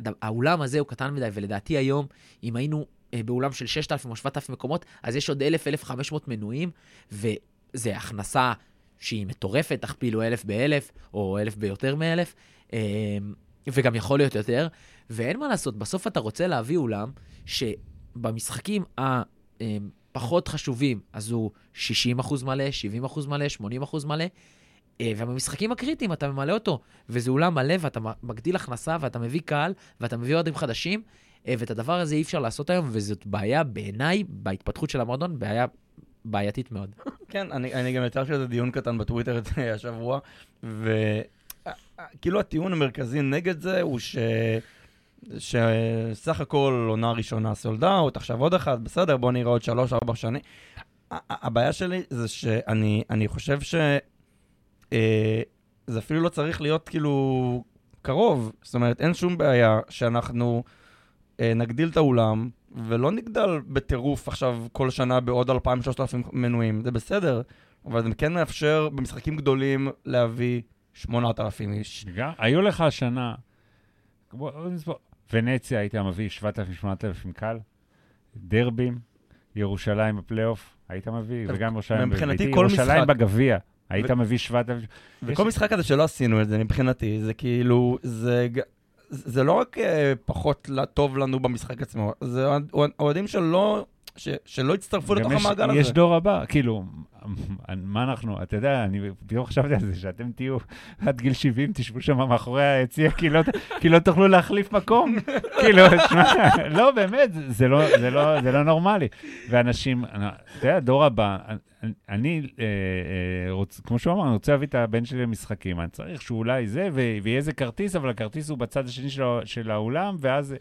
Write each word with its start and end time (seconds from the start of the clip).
והאולם 0.03 0.61
הזה 0.61 0.79
הוא 0.79 0.87
קטן 0.87 1.13
מדי, 1.13 1.29
ולדעתי 1.33 1.77
היום, 1.77 2.05
אם 2.43 2.55
היינו 2.55 2.85
אה, 3.13 3.23
באולם 3.23 3.51
של 3.51 3.65
6,000 3.65 4.11
או 4.11 4.15
7,000 4.15 4.53
מקומות, 4.53 4.85
אז 5.03 5.15
יש 5.15 5.29
עוד 5.29 5.43
1,000-1,500 5.83 6.15
מנויים, 6.27 6.71
וזה 7.11 7.97
הכנסה 7.97 8.53
שהיא 8.99 9.25
מטורפת, 9.25 9.81
תכפילו 9.81 10.23
1,000 10.23 10.45
ב-1,000, 10.45 10.91
או 11.13 11.39
1,000 11.39 11.55
ביותר 11.57 11.95
מ-1,000, 11.95 12.33
אה, 12.73 13.17
וגם 13.67 13.95
יכול 13.95 14.19
להיות 14.19 14.35
יותר, 14.35 14.67
ואין 15.09 15.39
מה 15.39 15.47
לעשות, 15.47 15.77
בסוף 15.77 16.07
אתה 16.07 16.19
רוצה 16.19 16.47
להביא 16.47 16.77
אולם 16.77 17.11
שבמשחקים 17.45 18.83
הפחות 18.97 20.47
חשובים, 20.47 20.99
אז 21.13 21.31
הוא 21.31 21.51
60 21.73 22.19
אחוז 22.19 22.43
מלא, 22.43 22.71
70 22.71 23.03
אחוז 23.03 23.25
מלא, 23.25 23.49
80 23.49 23.81
אחוז 23.81 24.05
מלא, 24.05 24.25
ובמשחקים 25.01 25.71
הקריטיים 25.71 26.13
אתה 26.13 26.31
ממלא 26.31 26.53
אותו, 26.53 26.79
וזה 27.09 27.31
אולם 27.31 27.55
מלא, 27.55 27.75
ואתה 27.79 27.99
מגדיל 28.23 28.55
הכנסה, 28.55 28.97
ואתה 28.99 29.19
מביא 29.19 29.41
קהל, 29.45 29.73
ואתה 30.01 30.17
מביא 30.17 30.35
אוהדים 30.35 30.55
חדשים, 30.55 31.01
אה, 31.47 31.53
ואת 31.59 31.71
הדבר 31.71 31.93
הזה 31.93 32.15
אי 32.15 32.21
אפשר 32.21 32.39
לעשות 32.39 32.69
היום, 32.69 32.87
וזאת 32.91 33.25
בעיה 33.25 33.63
בעיניי, 33.63 34.23
בהתפתחות 34.27 34.89
של 34.89 35.01
המועדון, 35.01 35.39
בעיה 35.39 35.65
בעייתית 36.25 36.71
מאוד. 36.71 36.95
כן, 37.31 37.51
אני, 37.51 37.73
אני 37.73 37.93
גם 37.93 38.05
יצרתי 38.05 38.31
לזה 38.31 38.47
דיון 38.47 38.71
קטן 38.71 38.97
בטוויטר 38.97 39.41
השבוע, 39.75 40.19
וכאילו 40.63 42.39
הטיעון 42.39 42.73
המרכזי 42.73 43.21
נגד 43.21 43.61
זה 43.61 43.81
הוא 43.81 43.99
ש... 43.99 44.17
שסך 45.37 46.41
הכל 46.41 46.85
עונה 46.89 47.11
ראשונה 47.11 47.55
סולד 47.55 47.83
אאוט, 47.83 48.17
עכשיו 48.17 48.41
עוד 48.41 48.53
אחד, 48.53 48.83
בסדר, 48.83 49.17
בוא 49.17 49.31
נראה 49.31 49.49
עוד 49.49 49.61
שלוש-ארבע 49.63 50.15
שנים. 50.15 50.41
הבעיה 51.11 51.73
שלי 51.73 52.03
זה 52.09 52.27
שאני 52.27 53.27
חושב 53.27 53.61
ש... 53.61 53.75
אה, 54.93 55.41
זה 55.87 55.99
אפילו 55.99 56.21
לא 56.21 56.29
צריך 56.29 56.61
להיות 56.61 56.89
כאילו 56.89 57.63
קרוב. 58.01 58.51
זאת 58.61 58.75
אומרת, 58.75 59.01
אין 59.01 59.13
שום 59.13 59.37
בעיה 59.37 59.79
שאנחנו 59.89 60.63
אה, 61.39 61.53
נגדיל 61.55 61.89
את 61.89 61.97
האולם, 61.97 62.49
ולא 62.71 63.11
נגדל 63.11 63.59
בטירוף 63.67 64.27
עכשיו 64.27 64.65
כל 64.71 64.89
שנה 64.89 65.19
בעוד 65.19 65.49
2,000-3,000 65.49 65.55
מנויים. 66.33 66.81
זה 66.81 66.91
בסדר, 66.91 67.41
אבל 67.85 68.03
זה 68.03 68.15
כן 68.17 68.33
מאפשר 68.33 68.89
במשחקים 68.89 69.35
גדולים 69.35 69.87
להביא 70.05 70.61
8,000 70.93 71.73
איש. 71.73 72.05
היו 72.37 72.61
לך 72.61 72.81
השנה, 72.81 73.35
ונציה 75.33 75.79
היית 75.79 75.95
מביא 75.95 76.29
7,000-8,000 76.29 77.31
קל, 77.33 77.59
דרבים, 78.37 78.99
ירושלים 79.55 80.17
בפלייאוף, 80.17 80.77
היית 80.89 81.07
מביא, 81.07 81.45
וגם 81.49 81.73
ירושלים, 81.73 82.09
משחק... 82.09 82.39
ירושלים 82.39 83.07
בגביע. 83.07 83.57
היית 83.89 84.11
מביא 84.11 84.37
7,000... 84.37 84.85
וכל 85.23 85.45
משחק 85.45 85.69
כזה 85.69 85.83
שלא 85.83 86.03
עשינו 86.03 86.41
את 86.41 86.49
זה, 86.49 86.57
מבחינתי, 86.57 87.21
זה 87.21 87.33
כאילו, 87.33 87.97
זה, 88.03 88.47
זה 89.09 89.43
לא 89.43 89.51
רק 89.51 89.77
אה, 89.77 90.13
פחות 90.25 90.69
טוב 90.93 91.17
לנו 91.17 91.39
במשחק 91.39 91.81
עצמו, 91.81 92.13
זה 92.21 92.47
אוהדים 92.99 93.27
שלא, 93.27 93.85
שלא 94.45 94.73
הצטרפו 94.73 95.15
לתוך 95.15 95.31
יש, 95.31 95.45
המעגל 95.45 95.69
הזה. 95.69 95.79
יש 95.79 95.91
דור 95.91 96.15
הבא, 96.15 96.45
כאילו, 96.45 96.83
מה 97.75 98.03
אנחנו, 98.03 98.43
אתה 98.43 98.55
יודע, 98.55 98.83
אני 98.83 98.99
פתאום 99.27 99.45
חשבתי 99.45 99.73
על 99.73 99.79
זה, 99.79 99.95
שאתם 99.95 100.31
תהיו 100.31 100.57
עד 101.05 101.21
גיל 101.21 101.33
70, 101.33 101.71
תשבו 101.73 102.01
שם 102.01 102.17
מאחורי 102.17 102.63
היציע, 102.63 103.11
כי 103.11 103.29
לא, 103.29 103.41
כי 103.79 103.89
לא 103.89 103.99
תוכלו 103.99 104.27
להחליף 104.27 104.71
מקום. 104.71 105.15
כאילו, 105.61 105.83
שמע, 106.09 106.23
לא, 106.69 106.91
באמת, 106.91 107.29
זה 107.47 107.67
לא, 107.67 107.99
זה, 107.99 108.09
לא, 108.09 108.41
זה 108.41 108.51
לא 108.51 108.63
נורמלי. 108.63 109.07
ואנשים, 109.49 110.05
אתה 110.05 110.67
יודע, 110.67 110.79
דור 110.79 111.05
הבא, 111.05 111.37
אני, 112.09 112.41
אה, 112.59 112.65
אה, 112.65 113.51
רוצ, 113.51 113.79
כמו 113.79 113.99
שהוא 113.99 114.13
אמר, 114.13 114.23
אני 114.23 114.33
רוצה 114.33 114.51
להביא 114.51 114.67
את 114.67 114.75
הבן 114.75 115.05
שלי 115.05 115.21
למשחקים, 115.21 115.79
אני 115.79 115.89
צריך 115.89 116.21
שאולי 116.21 116.67
זה, 116.67 116.89
ויהיה 116.93 117.37
איזה 117.37 117.53
כרטיס, 117.53 117.95
אבל 117.95 118.09
הכרטיס 118.09 118.49
הוא 118.49 118.57
בצד 118.57 118.85
השני 118.85 119.09
של, 119.09 119.23
של 119.45 119.71
האולם, 119.71 120.15
ואז 120.19 120.55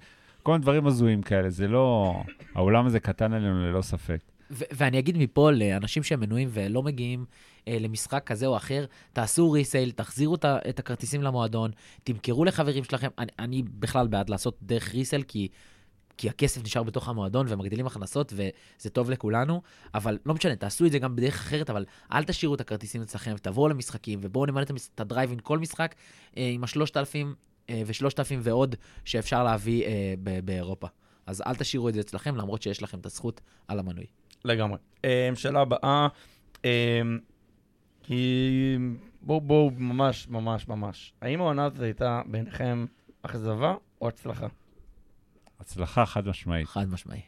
כל 0.45 0.53
מיני 0.53 0.63
דברים 0.63 0.87
הזויים 0.87 1.23
כאלה. 1.23 1.51
זה 1.51 1.69
לא, 1.69 2.15
האולם 2.55 2.87
הזה 2.87 3.01
קטן 3.01 3.33
עלינו 3.33 3.67
ללא 3.67 3.83
ספק. 3.83 4.19
ואני 4.51 4.99
אגיד 4.99 5.19
מפה 5.19 5.51
לאנשים 5.51 6.03
שהם 6.03 6.21
מנויים 6.21 6.49
ולא 6.53 6.83
מגיעים 6.83 7.25
אה, 7.69 7.79
למשחק 7.81 8.23
כזה 8.27 8.47
או 8.47 8.57
אחר, 8.57 8.85
תעשו 9.13 9.51
ריסייל, 9.51 9.91
תחזירו 9.91 10.35
את, 10.35 10.79
הכרטיסים 10.79 11.23
למועדון, 11.23 11.71
תמכרו 12.05 12.45
לחברים 12.45 12.85
שלכם. 12.85 13.09
אני, 13.19 13.31
אני 13.39 13.63
בכלל 13.63 14.07
בעד 14.07 14.31
לעשות 14.31 14.59
דרך 14.63 14.95
ריסייל, 14.95 15.23
כי, 15.23 15.49
כי 16.17 16.29
הכסף 16.29 16.65
נשאר 16.65 16.83
בתוך 16.83 17.09
המועדון 17.09 17.47
ומגדילים 17.49 17.87
הכנסות 17.87 18.33
וזה 18.37 18.91
טוב 18.91 19.11
לכולנו, 19.11 19.63
אבל 19.95 20.19
לא 20.27 20.35
משנה, 20.35 20.57
תעשו 20.57 20.87
את 20.87 20.93
זה 20.93 20.99
גם 20.99 21.17
בדרך 21.17 21.35
אחרת, 21.35 21.71
אבל 21.71 21.85
אל 22.13 22.25
תשאירו 22.25 22.55
את 22.55 22.61
הכרטיסים 22.61 23.03
אצלכם, 23.03 23.35
תבואו 23.43 23.69
למשחקים 23.69 24.19
ובואו 24.23 24.47
נמלא 24.47 24.65
את 24.95 25.01
הדרייבין 25.01 25.39
כל 25.43 25.59
משחק 25.59 25.95
אה, 26.37 26.51
עם 26.55 26.65
השלושת 26.65 26.97
אלפים 26.97 27.35
אה, 27.71 27.83
ושלושת 27.87 28.19
אלפים 28.19 28.41
ועוד 28.43 28.75
שאפשר 29.05 29.45
להביא 29.45 29.85
אה, 29.85 30.15
באירופה. 30.45 30.87
אז 31.27 31.43
אל 31.47 31.55
תשאירו 31.55 31.89
את 31.89 31.95
זה 31.95 32.01
אצלכם, 32.01 32.37
למרות 32.37 32.63
שיש 32.63 32.83
לכם 32.83 32.99
את 32.99 33.07
הזכות 33.07 33.41
על 33.69 33.79
המנוי. 33.79 34.07
לגמרי. 34.45 34.79
אה, 35.05 35.31
שאלה 35.35 35.61
הבאה, 35.61 36.09
אה, 36.65 37.01
היא... 38.09 38.79
בואו, 39.23 39.41
בואו, 39.41 39.71
ממש, 39.77 40.29
ממש, 40.29 40.69
ממש. 40.69 41.13
האם 41.21 41.41
העונה 41.41 41.65
הזאת 41.65 41.81
הייתה 41.81 42.23
בעיניכם 42.27 42.87
אכזבה 43.23 43.75
או 44.01 44.09
הצלחה? 44.09 44.47
הצלחה 45.61 46.07
חד 46.07 46.29
משמעית. 46.29 46.69
חד 46.69 46.89
משמעי. 46.89 47.21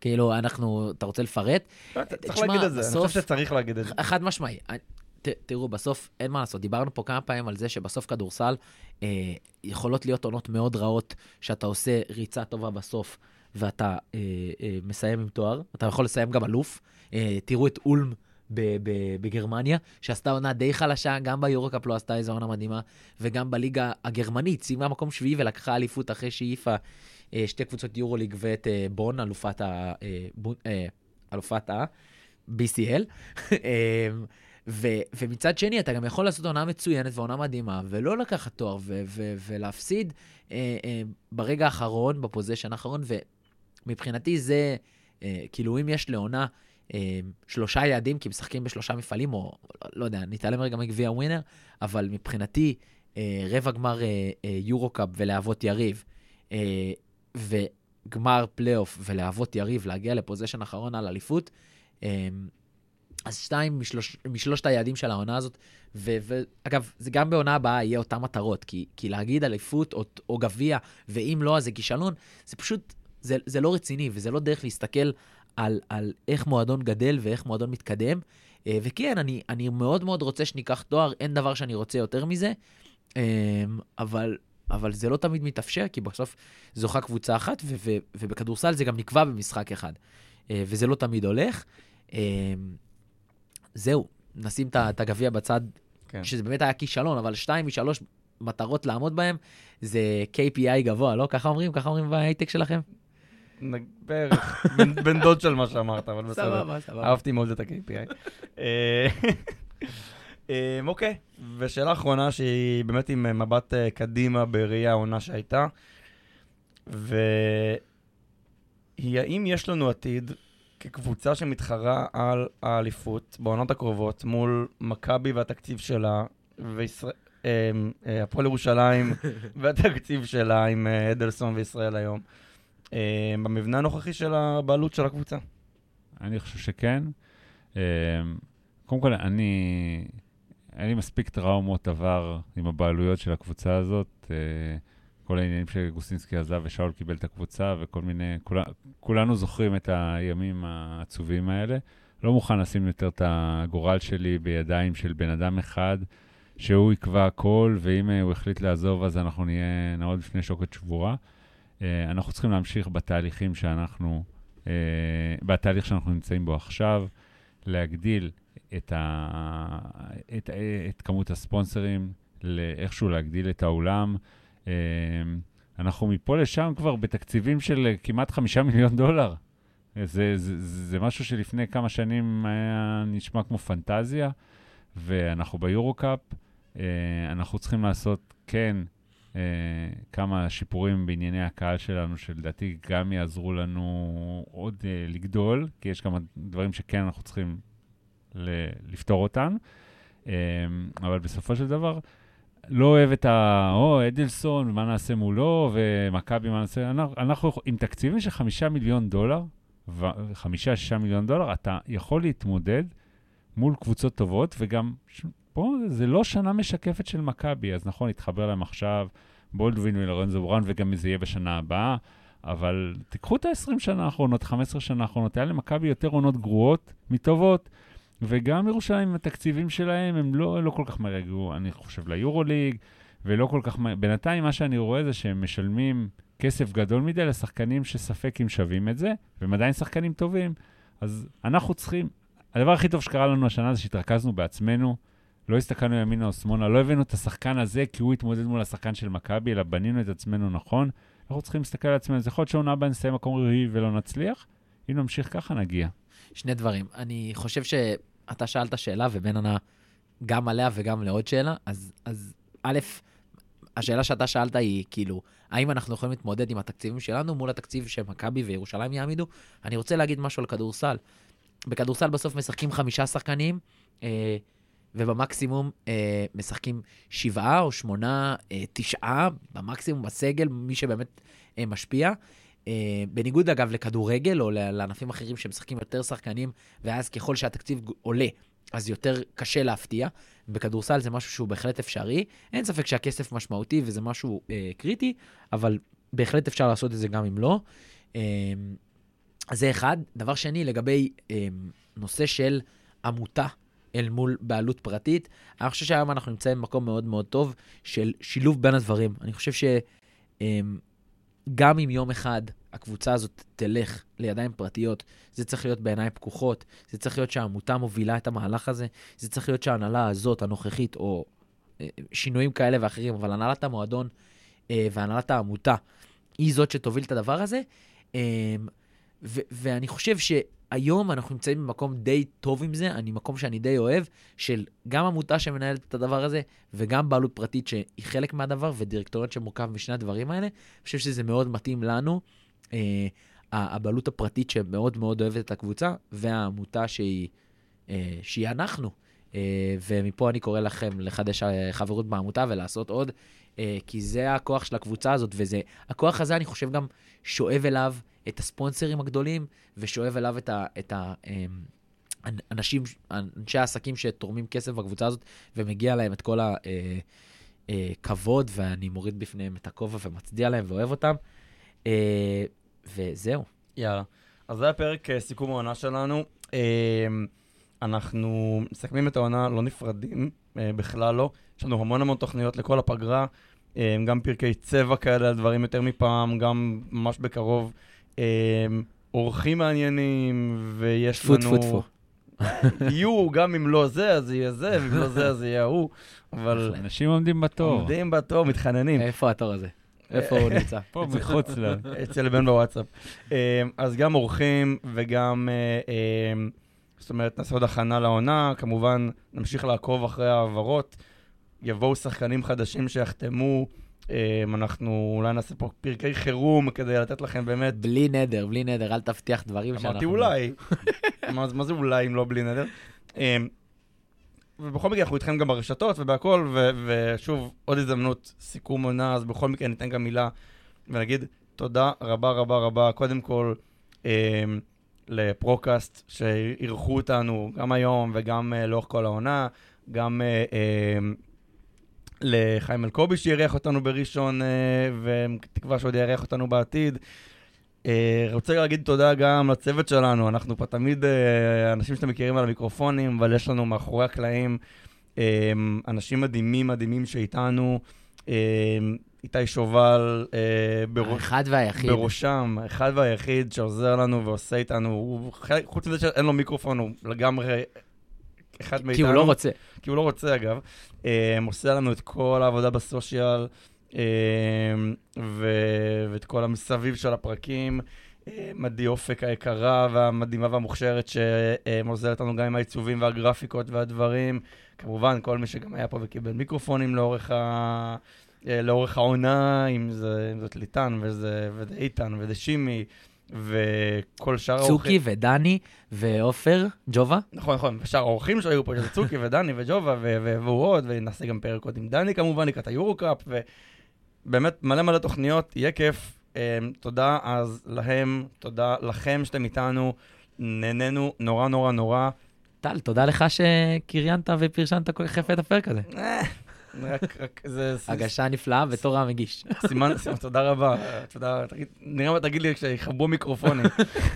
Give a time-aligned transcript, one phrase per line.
[0.00, 1.62] כאילו, אנחנו, אתה רוצה לפרט?
[1.96, 3.94] לא, צריך להגיד את זה, אני חושב שצריך להגיד את זה.
[4.00, 4.58] חד משמעי.
[5.22, 6.60] ת, תראו, בסוף אין מה לעשות.
[6.60, 8.56] דיברנו פה כמה פעמים על זה שבסוף כדורסל
[9.02, 9.32] אה,
[9.64, 13.18] יכולות להיות עונות מאוד רעות, שאתה עושה ריצה טובה בסוף,
[13.54, 14.20] ואתה אה,
[14.62, 16.80] אה, מסיים עם תואר, אתה יכול לסיים גם אלוף.
[17.14, 18.12] אה, תראו את אולם
[19.20, 22.80] בגרמניה, שעשתה עונה די חלשה, גם ביורוקאפ לא עשתה איזו עונה מדהימה,
[23.20, 26.74] וגם בליגה הגרמנית, סיימה מקום שביעי ולקחה אליפות אחרי שהעיפה
[27.34, 29.92] אה, שתי קבוצות יורוליג ואת אה, בון, אלופת ה...
[30.02, 30.26] אה,
[30.66, 30.86] אה,
[31.32, 31.84] אלופת ה...
[32.48, 33.04] BCL.
[34.68, 39.02] ו- ומצד שני, אתה גם יכול לעשות עונה מצוינת ועונה מדהימה, ולא לקחת תואר, ו-
[39.06, 40.12] ו- ולהפסיד
[40.52, 41.02] אה, אה,
[41.32, 43.02] ברגע האחרון, בפוזיישן האחרון,
[43.86, 44.76] ומבחינתי זה,
[45.22, 46.46] אה, כאילו, אם יש לעונה
[46.94, 49.52] אה, שלושה יעדים, כי משחקים בשלושה מפעלים, או
[49.96, 51.40] לא יודע, נתעלם רגע מגביע ווינר,
[51.82, 52.74] אבל מבחינתי,
[53.16, 56.04] אה, רבע גמר אה, אה, יורו-קאפ ולהוות יריב,
[56.52, 56.92] אה,
[57.36, 61.50] וגמר פלייאוף ולהוות יריב, להגיע לפוזיישן אחרון על אליפות,
[62.02, 62.28] אה,
[63.24, 65.58] אז שתיים משלוש, משלושת היעדים של העונה הזאת,
[65.94, 70.78] ואגב, זה גם בעונה הבאה יהיה אותן מטרות, כי, כי להגיד אליפות או, או גביע,
[71.08, 72.14] ואם לא, אז זה כישלון,
[72.46, 75.10] זה פשוט, זה, זה לא רציני, וזה לא דרך להסתכל
[75.56, 78.20] על, על איך מועדון גדל ואיך מועדון מתקדם.
[78.66, 82.52] אה, וכן, אני, אני מאוד מאוד רוצה שניקח תואר, אין דבר שאני רוצה יותר מזה,
[83.16, 83.64] אה,
[83.98, 84.36] אבל,
[84.70, 86.36] אבל זה לא תמיד מתאפשר, כי בסוף
[86.74, 89.92] זוכה קבוצה אחת, ו, ו, ובכדורסל זה גם נקבע במשחק אחד,
[90.50, 91.64] אה, וזה לא תמיד הולך.
[93.74, 95.60] זהו, נשים את הגביע בצד,
[96.08, 96.24] כן.
[96.24, 98.02] שזה באמת היה כישלון, אבל שתיים משלוש
[98.40, 99.36] מטרות לעמוד בהן,
[99.80, 100.00] זה
[100.32, 101.26] KPI גבוה, לא?
[101.30, 101.72] ככה אומרים?
[101.72, 102.80] ככה אומרים בהייטק שלכם?
[104.06, 104.66] בערך,
[105.04, 106.44] בן דוד של מה שאמרת, אבל בסדר.
[106.44, 107.04] סבבה, סבבה.
[107.04, 108.14] אהבתי מאוד את ה-KPI.
[108.58, 109.06] אה,
[110.50, 111.16] אה, אוקיי,
[111.58, 115.66] ושאלה אחרונה שהיא באמת עם מבט אה, קדימה בראייה העונה שהייתה,
[116.86, 117.16] ו...
[118.96, 120.30] היא האם יש לנו עתיד
[120.82, 126.24] כקבוצה שמתחרה על האליפות בעונות הקרובות מול מכבי והתקציב שלה,
[126.58, 127.12] והפועל
[128.06, 129.12] אה, ירושלים
[129.60, 132.20] והתקציב שלה עם אה, אדלסון וישראל היום,
[132.92, 135.36] אה, במבנה הנוכחי של הבעלות של הקבוצה.
[136.20, 137.02] אני חושב שכן.
[138.86, 140.04] קודם כל, אני...
[140.72, 144.30] היה לי מספיק טראומות עבר עם הבעלויות של הקבוצה הזאת.
[145.32, 148.62] כל העניינים שגוסינסקי עזב ושאול קיבל את הקבוצה וכל מיני, כול,
[149.00, 151.78] כולנו זוכרים את הימים העצובים האלה.
[152.22, 155.98] לא מוכן לשים יותר את הגורל שלי בידיים של בן אדם אחד,
[156.56, 161.14] שהוא יקבע הכל, ואם הוא החליט לעזוב אז אנחנו נהיה נעוד בפני שוקת שבורה.
[161.82, 164.24] אה, אנחנו צריכים להמשיך בתהליכים שאנחנו,
[164.66, 164.72] אה,
[165.42, 167.06] בתהליך שאנחנו נמצאים בו עכשיו,
[167.66, 168.30] להגדיל
[168.76, 169.78] את, ה,
[170.36, 170.50] את,
[170.88, 174.16] את כמות הספונסרים, לאיכשהו להגדיל את האולם.
[174.66, 174.72] אמ,
[175.78, 179.34] אנחנו מפה לשם כבר בתקציבים של כמעט חמישה מיליון דולר.
[180.04, 184.30] זה, זה, זה משהו שלפני כמה שנים היה נשמע כמו פנטזיה,
[184.96, 186.20] ואנחנו ביורו-קאפ.
[186.78, 186.84] אה,
[187.32, 188.76] אנחנו צריכים לעשות, כן,
[189.36, 189.40] אה,
[190.12, 196.18] כמה שיפורים בענייני הקהל שלנו, שלדעתי גם יעזרו לנו עוד אה, לגדול, כי יש כמה
[196.36, 197.58] דברים שכן אנחנו צריכים
[198.88, 199.56] לפתור אותם.
[201.02, 201.98] אבל בסופו של דבר,
[202.68, 203.70] לא אוהב את ה...
[203.74, 206.90] או, אדלסון, מה נעשה מולו, ומכבי, מה נעשה...
[206.90, 209.42] אנחנו, אנחנו עם תקציבים של חמישה מיליון דולר,
[210.32, 212.84] חמישה, שישה מיליון דולר, אתה יכול להתמודד
[213.56, 214.92] מול קבוצות טובות, וגם
[215.52, 219.08] פה זה לא שנה משקפת של מכבי, אז נכון, התחבר להם עכשיו
[219.54, 221.96] בולדווין ולורנזו בורן, וגם זה יהיה בשנה הבאה,
[222.44, 227.68] אבל תיקחו את ה-20 שנה האחרונות, 15 שנה האחרונות, היה למכבי יותר עונות גרועות מטובות.
[228.22, 232.76] וגם ירושלים התקציבים שלהם, הם לא, לא כל כך מהר יגיעו, אני חושב, ליורוליג,
[233.24, 233.94] ולא כל כך מהר.
[233.94, 236.08] בינתיים מה שאני רואה זה שהם משלמים
[236.38, 240.54] כסף גדול מדי לשחקנים שספק אם שווים את זה, והם עדיין שחקנים טובים.
[241.00, 242.08] אז אנחנו צריכים,
[242.54, 244.96] הדבר הכי טוב שקרה לנו השנה זה שהתרכזנו בעצמנו,
[245.48, 248.94] לא הסתכלנו ימינה או שמאלה, לא הבאנו את השחקן הזה כי הוא התמודד מול השחקן
[248.94, 250.90] של מכבי, אלא בנינו את עצמנו נכון.
[251.30, 254.46] אנחנו צריכים להסתכל על עצמנו, זה יכול להיות שעונה הבאה נסיים מקום רביעי ולא נצליח,
[254.90, 255.88] אם נמשיך ככה נגיע.
[256.34, 256.86] שני דברים.
[256.94, 257.74] אני חושב ש...
[258.30, 259.56] אתה שאלת שאלה, ובן ענה
[260.26, 262.78] גם עליה וגם לעוד שאלה, אז, אז א',
[263.76, 268.42] השאלה שאתה שאלת היא כאילו, האם אנחנו יכולים להתמודד עם התקציבים שלנו מול התקציב שמכבי
[268.42, 269.26] וירושלים יעמידו?
[269.64, 270.96] אני רוצה להגיד משהו על כדורסל.
[271.66, 273.58] בכדורסל בסוף משחקים חמישה שחקנים,
[274.02, 274.36] אה,
[274.94, 281.20] ובמקסימום אה, משחקים שבעה או שמונה, אה, תשעה, במקסימום בסגל, מי שבאמת
[281.58, 282.12] אה, משפיע.
[282.68, 286.52] אה, בניגוד אגב לכדורגל או לענפים אחרים שמשחקים יותר שחקנים,
[286.84, 288.26] ואז ככל שהתקציב עולה,
[288.72, 290.08] אז יותר קשה להפתיע.
[290.48, 292.24] בכדורסל זה משהו שהוא בהחלט אפשרי.
[292.52, 295.14] אין ספק שהכסף משמעותי וזה משהו אה, קריטי,
[295.52, 295.78] אבל
[296.12, 297.60] בהחלט אפשר לעשות את זה גם אם לא.
[298.16, 298.22] אה,
[299.52, 299.96] זה אחד.
[300.16, 301.48] דבר שני, לגבי אה,
[301.96, 302.60] נושא של
[303.04, 303.46] עמותה
[303.94, 305.28] אל מול בעלות פרטית,
[305.60, 309.14] אני חושב שהיום אנחנו נמצאים במקום מאוד מאוד טוב של שילוב בין הדברים.
[309.20, 309.64] אני חושב ש...
[310.42, 310.60] אה,
[311.54, 312.42] גם אם יום אחד
[312.72, 315.02] הקבוצה הזאת תלך לידיים פרטיות,
[315.34, 318.86] זה צריך להיות בעיניים פקוחות, זה צריך להיות שהעמותה מובילה את המהלך הזה,
[319.18, 321.24] זה צריך להיות שההנהלה הזאת, הנוכחית, או
[321.80, 324.08] אה, שינויים כאלה ואחרים, אבל הנהלת המועדון
[324.70, 325.74] אה, והנהלת העמותה
[326.38, 327.60] היא זאת שתוביל את הדבר הזה.
[329.24, 330.32] אה, ואני חושב ש...
[330.72, 334.04] היום אנחנו נמצאים במקום די טוב עם זה, אני מקום שאני די אוהב,
[334.36, 336.40] של גם עמותה שמנהלת את הדבר הזה,
[336.74, 340.46] וגם בעלות פרטית שהיא חלק מהדבר, ודירקטוריון שמורכב משני הדברים האלה.
[340.46, 342.20] אני חושב שזה מאוד מתאים לנו,
[342.72, 343.06] אה,
[343.52, 347.28] הבעלות הפרטית שמאוד מאוד אוהבת את הקבוצה, והעמותה שהיא,
[347.90, 348.90] אה, שהיא אנחנו.
[349.34, 351.42] אה, ומפה אני קורא לכם לחדש
[351.72, 353.12] חברות בעמותה ולעשות עוד,
[353.58, 356.86] אה, כי זה הכוח של הקבוצה הזאת, וזה, הכוח הזה, אני חושב, גם
[357.24, 357.94] שואב אליו
[358.28, 359.46] את הספונסרים הגדולים,
[359.76, 360.66] ושואב אליו את ה...
[360.78, 361.62] את ה אמ,
[362.52, 365.24] אנשים, אנשי העסקים שתורמים כסף בקבוצה הזאת,
[365.56, 366.38] ומגיע להם את כל
[367.68, 371.14] הכבוד, אה, ואני מוריד בפניהם את הכובע ומצדיע להם ואוהב אותם.
[371.86, 372.44] אה,
[372.96, 373.44] וזהו.
[373.76, 374.02] יאללה.
[374.48, 376.24] אז זה הפרק אה, סיכום העונה שלנו.
[377.82, 381.30] אנחנו מסכמים את העונה, לא נפרדים, בכלל לא.
[381.58, 383.26] יש לנו המון המון תוכניות לכל הפגרה,
[383.76, 387.72] גם פרקי צבע כאלה, דברים יותר מפעם, גם ממש בקרוב.
[388.18, 388.22] אמ,
[389.14, 391.38] אורחים מעניינים, ויש לנו...
[391.38, 391.82] טפו טפו טפו.
[392.90, 395.88] יהיו, גם אם לא זה, אז יהיה זה, ואם לא זה, אז יהיה ההוא,
[396.32, 396.72] אבל...
[396.80, 397.72] אנשים עומדים בתור.
[397.72, 399.00] עומדים בתור, מתחננים.
[399.00, 399.68] איפה התור הזה?
[400.10, 400.78] איפה הוא נמצא?
[400.90, 401.74] פה, מחוץ ל...
[402.02, 402.86] אצל בן בוואטסאפ.
[403.30, 403.36] אמ,
[403.76, 405.80] אז גם אורחים וגם, אה,
[406.32, 406.50] אמ,
[407.02, 410.96] זאת אומרת, נעשה עוד הכנה לעונה, כמובן, נמשיך לעקוב אחרי ההעברות.
[411.62, 413.66] יבואו שחקנים חדשים שיחתמו,
[414.10, 417.74] אה, אנחנו אולי נעשה פה פרקי חירום כדי לתת לכם באמת...
[417.74, 419.90] בלי נדר, בלי נדר, אל תבטיח דברים שאנחנו...
[419.90, 420.52] אמרתי אולי.
[421.34, 422.64] מה מה זה אולי אם לא בלי נדר?
[423.16, 423.36] אה,
[424.60, 429.48] ובכל מקרה, אנחנו איתכם גם ברשתות ובהכל, ו- ושוב, עוד הזדמנות, סיכום עונה, אז בכל
[429.48, 430.28] מקרה ניתן גם מילה
[430.88, 431.24] ונגיד
[431.56, 433.54] תודה רבה רבה רבה, קודם כל,
[434.06, 434.44] אה,
[435.08, 439.48] לפרוקאסט שאירחו אותנו גם היום וגם אה, לאורך כל העונה,
[439.90, 440.98] גם אה, אה,
[442.20, 444.46] לחיים אלקובי שאירח אותנו בראשון, אה,
[445.02, 446.98] ותקווה שעוד יארח אותנו בעתיד.
[447.86, 452.44] אה, רוצה להגיד תודה גם לצוות שלנו, אנחנו פה תמיד אה, אנשים שאתם מכירים על
[452.44, 454.58] המיקרופונים, אבל יש לנו מאחורי הקלעים
[455.18, 455.52] אה,
[455.88, 457.80] אנשים מדהימים מדהימים שאיתנו.
[458.28, 458.78] אה,
[459.24, 461.90] איתי שובל אה, בראש, האחד והיחיד.
[461.90, 465.32] בראשם, האחד והיחיד שעוזר לנו ועושה איתנו, הוא,
[465.64, 467.62] חוץ מזה שאין לו מיקרופון, הוא לגמרי
[468.60, 468.94] אחד מאיתנו.
[468.94, 469.50] כי הוא לא רוצה.
[469.82, 470.58] כי הוא לא רוצה אגב,
[471.06, 473.46] אה, עושה לנו את כל העבודה בסושיאל
[473.94, 474.02] אה,
[475.18, 477.80] ו- ואת כל המסביב של הפרקים.
[478.28, 484.40] אה, מדי אופק היקרה והמדהימה והמוכשרת שעוזרת לנו גם עם העיצובים והגרפיקות והדברים.
[484.78, 487.96] כמובן, כל מי שגם היה פה וקיבל מיקרופונים לאורך, ה...
[488.48, 492.84] אה, לאורך העונה, אם זה, אם זאת ליטן וזה, וזה איתן וזה שימי
[493.32, 495.58] וכל שאר צוקי ודני
[495.92, 497.18] ועופר, ג'ובה.
[497.32, 501.26] נכון, נכון, ושאר האורחים שהיו פה, שזה צוקי ודני וג'ובה ו- ו- והוא עוד, ונעשה
[501.26, 503.22] גם פרק עוד עם דני כמובן, לקראת היורו-קאפ,
[504.26, 506.18] ובאמת מלא מלא תוכניות, יהיה כיף.
[506.36, 506.40] אמ,
[506.80, 509.94] תודה אז להם, תודה לכם שאתם איתנו,
[510.38, 512.10] נהנינו נורא נורא נורא.
[512.60, 515.80] טל, תודה לך שקריינת ופרשנת כל כך יפה את הפרק הזה.
[516.82, 519.44] רק, רק, זה זה הגשה נפלאה בתור המגיש.
[519.66, 523.66] סימן, סימן, תודה רבה, אה, תודה, תגיד, נראה מה תגיד לי כשיכבו מיקרופונים.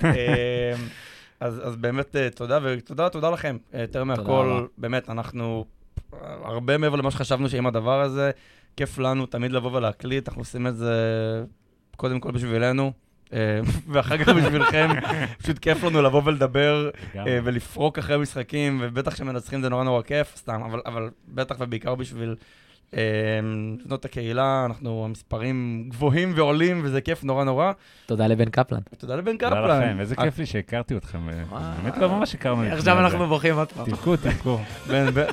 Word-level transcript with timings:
אמ, 0.04 0.08
אז, 1.40 1.60
אז 1.64 1.76
באמת 1.76 2.16
אה, 2.16 2.30
תודה, 2.30 2.58
ותודה, 2.62 3.08
תודה 3.08 3.30
לכם. 3.30 3.56
אה, 3.74 3.80
יותר. 3.80 4.04
מהכל, 4.04 4.66
באמת, 4.78 5.10
אנחנו 5.10 5.64
אה, 6.14 6.18
הרבה 6.44 6.78
מעבר 6.78 6.96
למה 6.96 7.10
שחשבנו 7.10 7.48
שעם 7.48 7.66
הדבר 7.66 8.00
הזה, 8.00 8.30
כיף 8.76 8.98
לנו 8.98 9.26
תמיד 9.26 9.52
לבוא 9.52 9.72
ולהקליט, 9.72 10.28
אנחנו 10.28 10.40
עושים 10.40 10.66
את 10.66 10.76
זה 10.76 10.94
קודם 11.96 12.20
כל 12.20 12.30
בשבילנו. 12.30 12.92
אה, 13.32 13.60
ואחר 13.92 14.18
כך 14.18 14.28
בשבילכם, 14.28 14.88
פשוט 15.42 15.58
כיף 15.58 15.84
לנו 15.84 16.02
לבוא 16.02 16.22
ולדבר. 16.24 16.90
אה, 17.16 17.38
ולפרוק 17.44 17.98
אחרי 17.98 18.18
משחקים, 18.18 18.78
ובטח 18.82 19.14
כשמנצחים 19.14 19.62
זה 19.62 19.68
נורא 19.68 19.84
נורא 19.84 20.02
כיף, 20.02 20.36
סתם, 20.36 20.62
אבל, 20.62 20.80
אבל 20.86 21.10
בטח 21.28 21.56
ובעיקר 21.60 21.94
בשביל 21.94 22.34
לבנות 22.92 24.00
את 24.00 24.04
הקהילה, 24.04 24.62
אנחנו, 24.66 25.04
המספרים 25.04 25.84
גבוהים 25.88 26.32
ועולים, 26.36 26.80
וזה 26.84 27.00
כיף 27.00 27.24
נורא 27.24 27.44
נורא. 27.44 27.72
תודה 28.06 28.26
לבן 28.26 28.48
קפלן. 28.48 28.78
ותודה 28.92 29.16
לבן 29.16 29.36
תודה 29.36 29.50
קפלן. 29.50 29.82
לכם, 29.82 30.00
איזה 30.00 30.16
כיף 30.16 30.38
לי 30.38 30.46
שהכרתי 30.46 30.96
אתכם. 30.96 31.18
אה. 31.28 31.72
באמת 31.82 31.98
לא 31.98 32.08
ממש 32.08 32.34
הכרנו 32.34 32.62
עכשיו. 32.62 32.98
אנחנו 32.98 33.26
בוכים 33.26 33.54
עוד 33.54 33.72
פעם. 33.72 33.86
תבכו, 33.86 34.16
תבכו. 34.16 34.58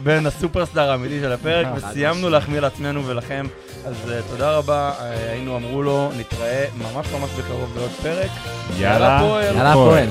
בין, 0.03 0.25
הסופרסטאר 0.25 0.91
האמיתי 0.91 1.19
של 1.19 1.31
הפרק, 1.31 1.65
חד 1.65 1.89
וסיימנו 1.89 2.29
להחמיא 2.29 2.59
לעצמנו 2.59 3.05
ולכם. 3.05 3.45
אז 3.85 4.11
אה, 4.11 4.19
תודה 4.29 4.57
רבה, 4.57 4.91
אה, 4.99 5.31
היינו 5.31 5.55
אמרו 5.57 5.83
לו, 5.83 6.09
נתראה 6.19 6.65
ממש 6.77 7.07
ממש 7.13 7.29
בקרוב 7.39 7.73
בעוד 7.75 7.91
פרק. 7.91 8.31
יאללה. 8.79 9.21
יאללה, 9.43 9.71
הפועל. 9.71 10.07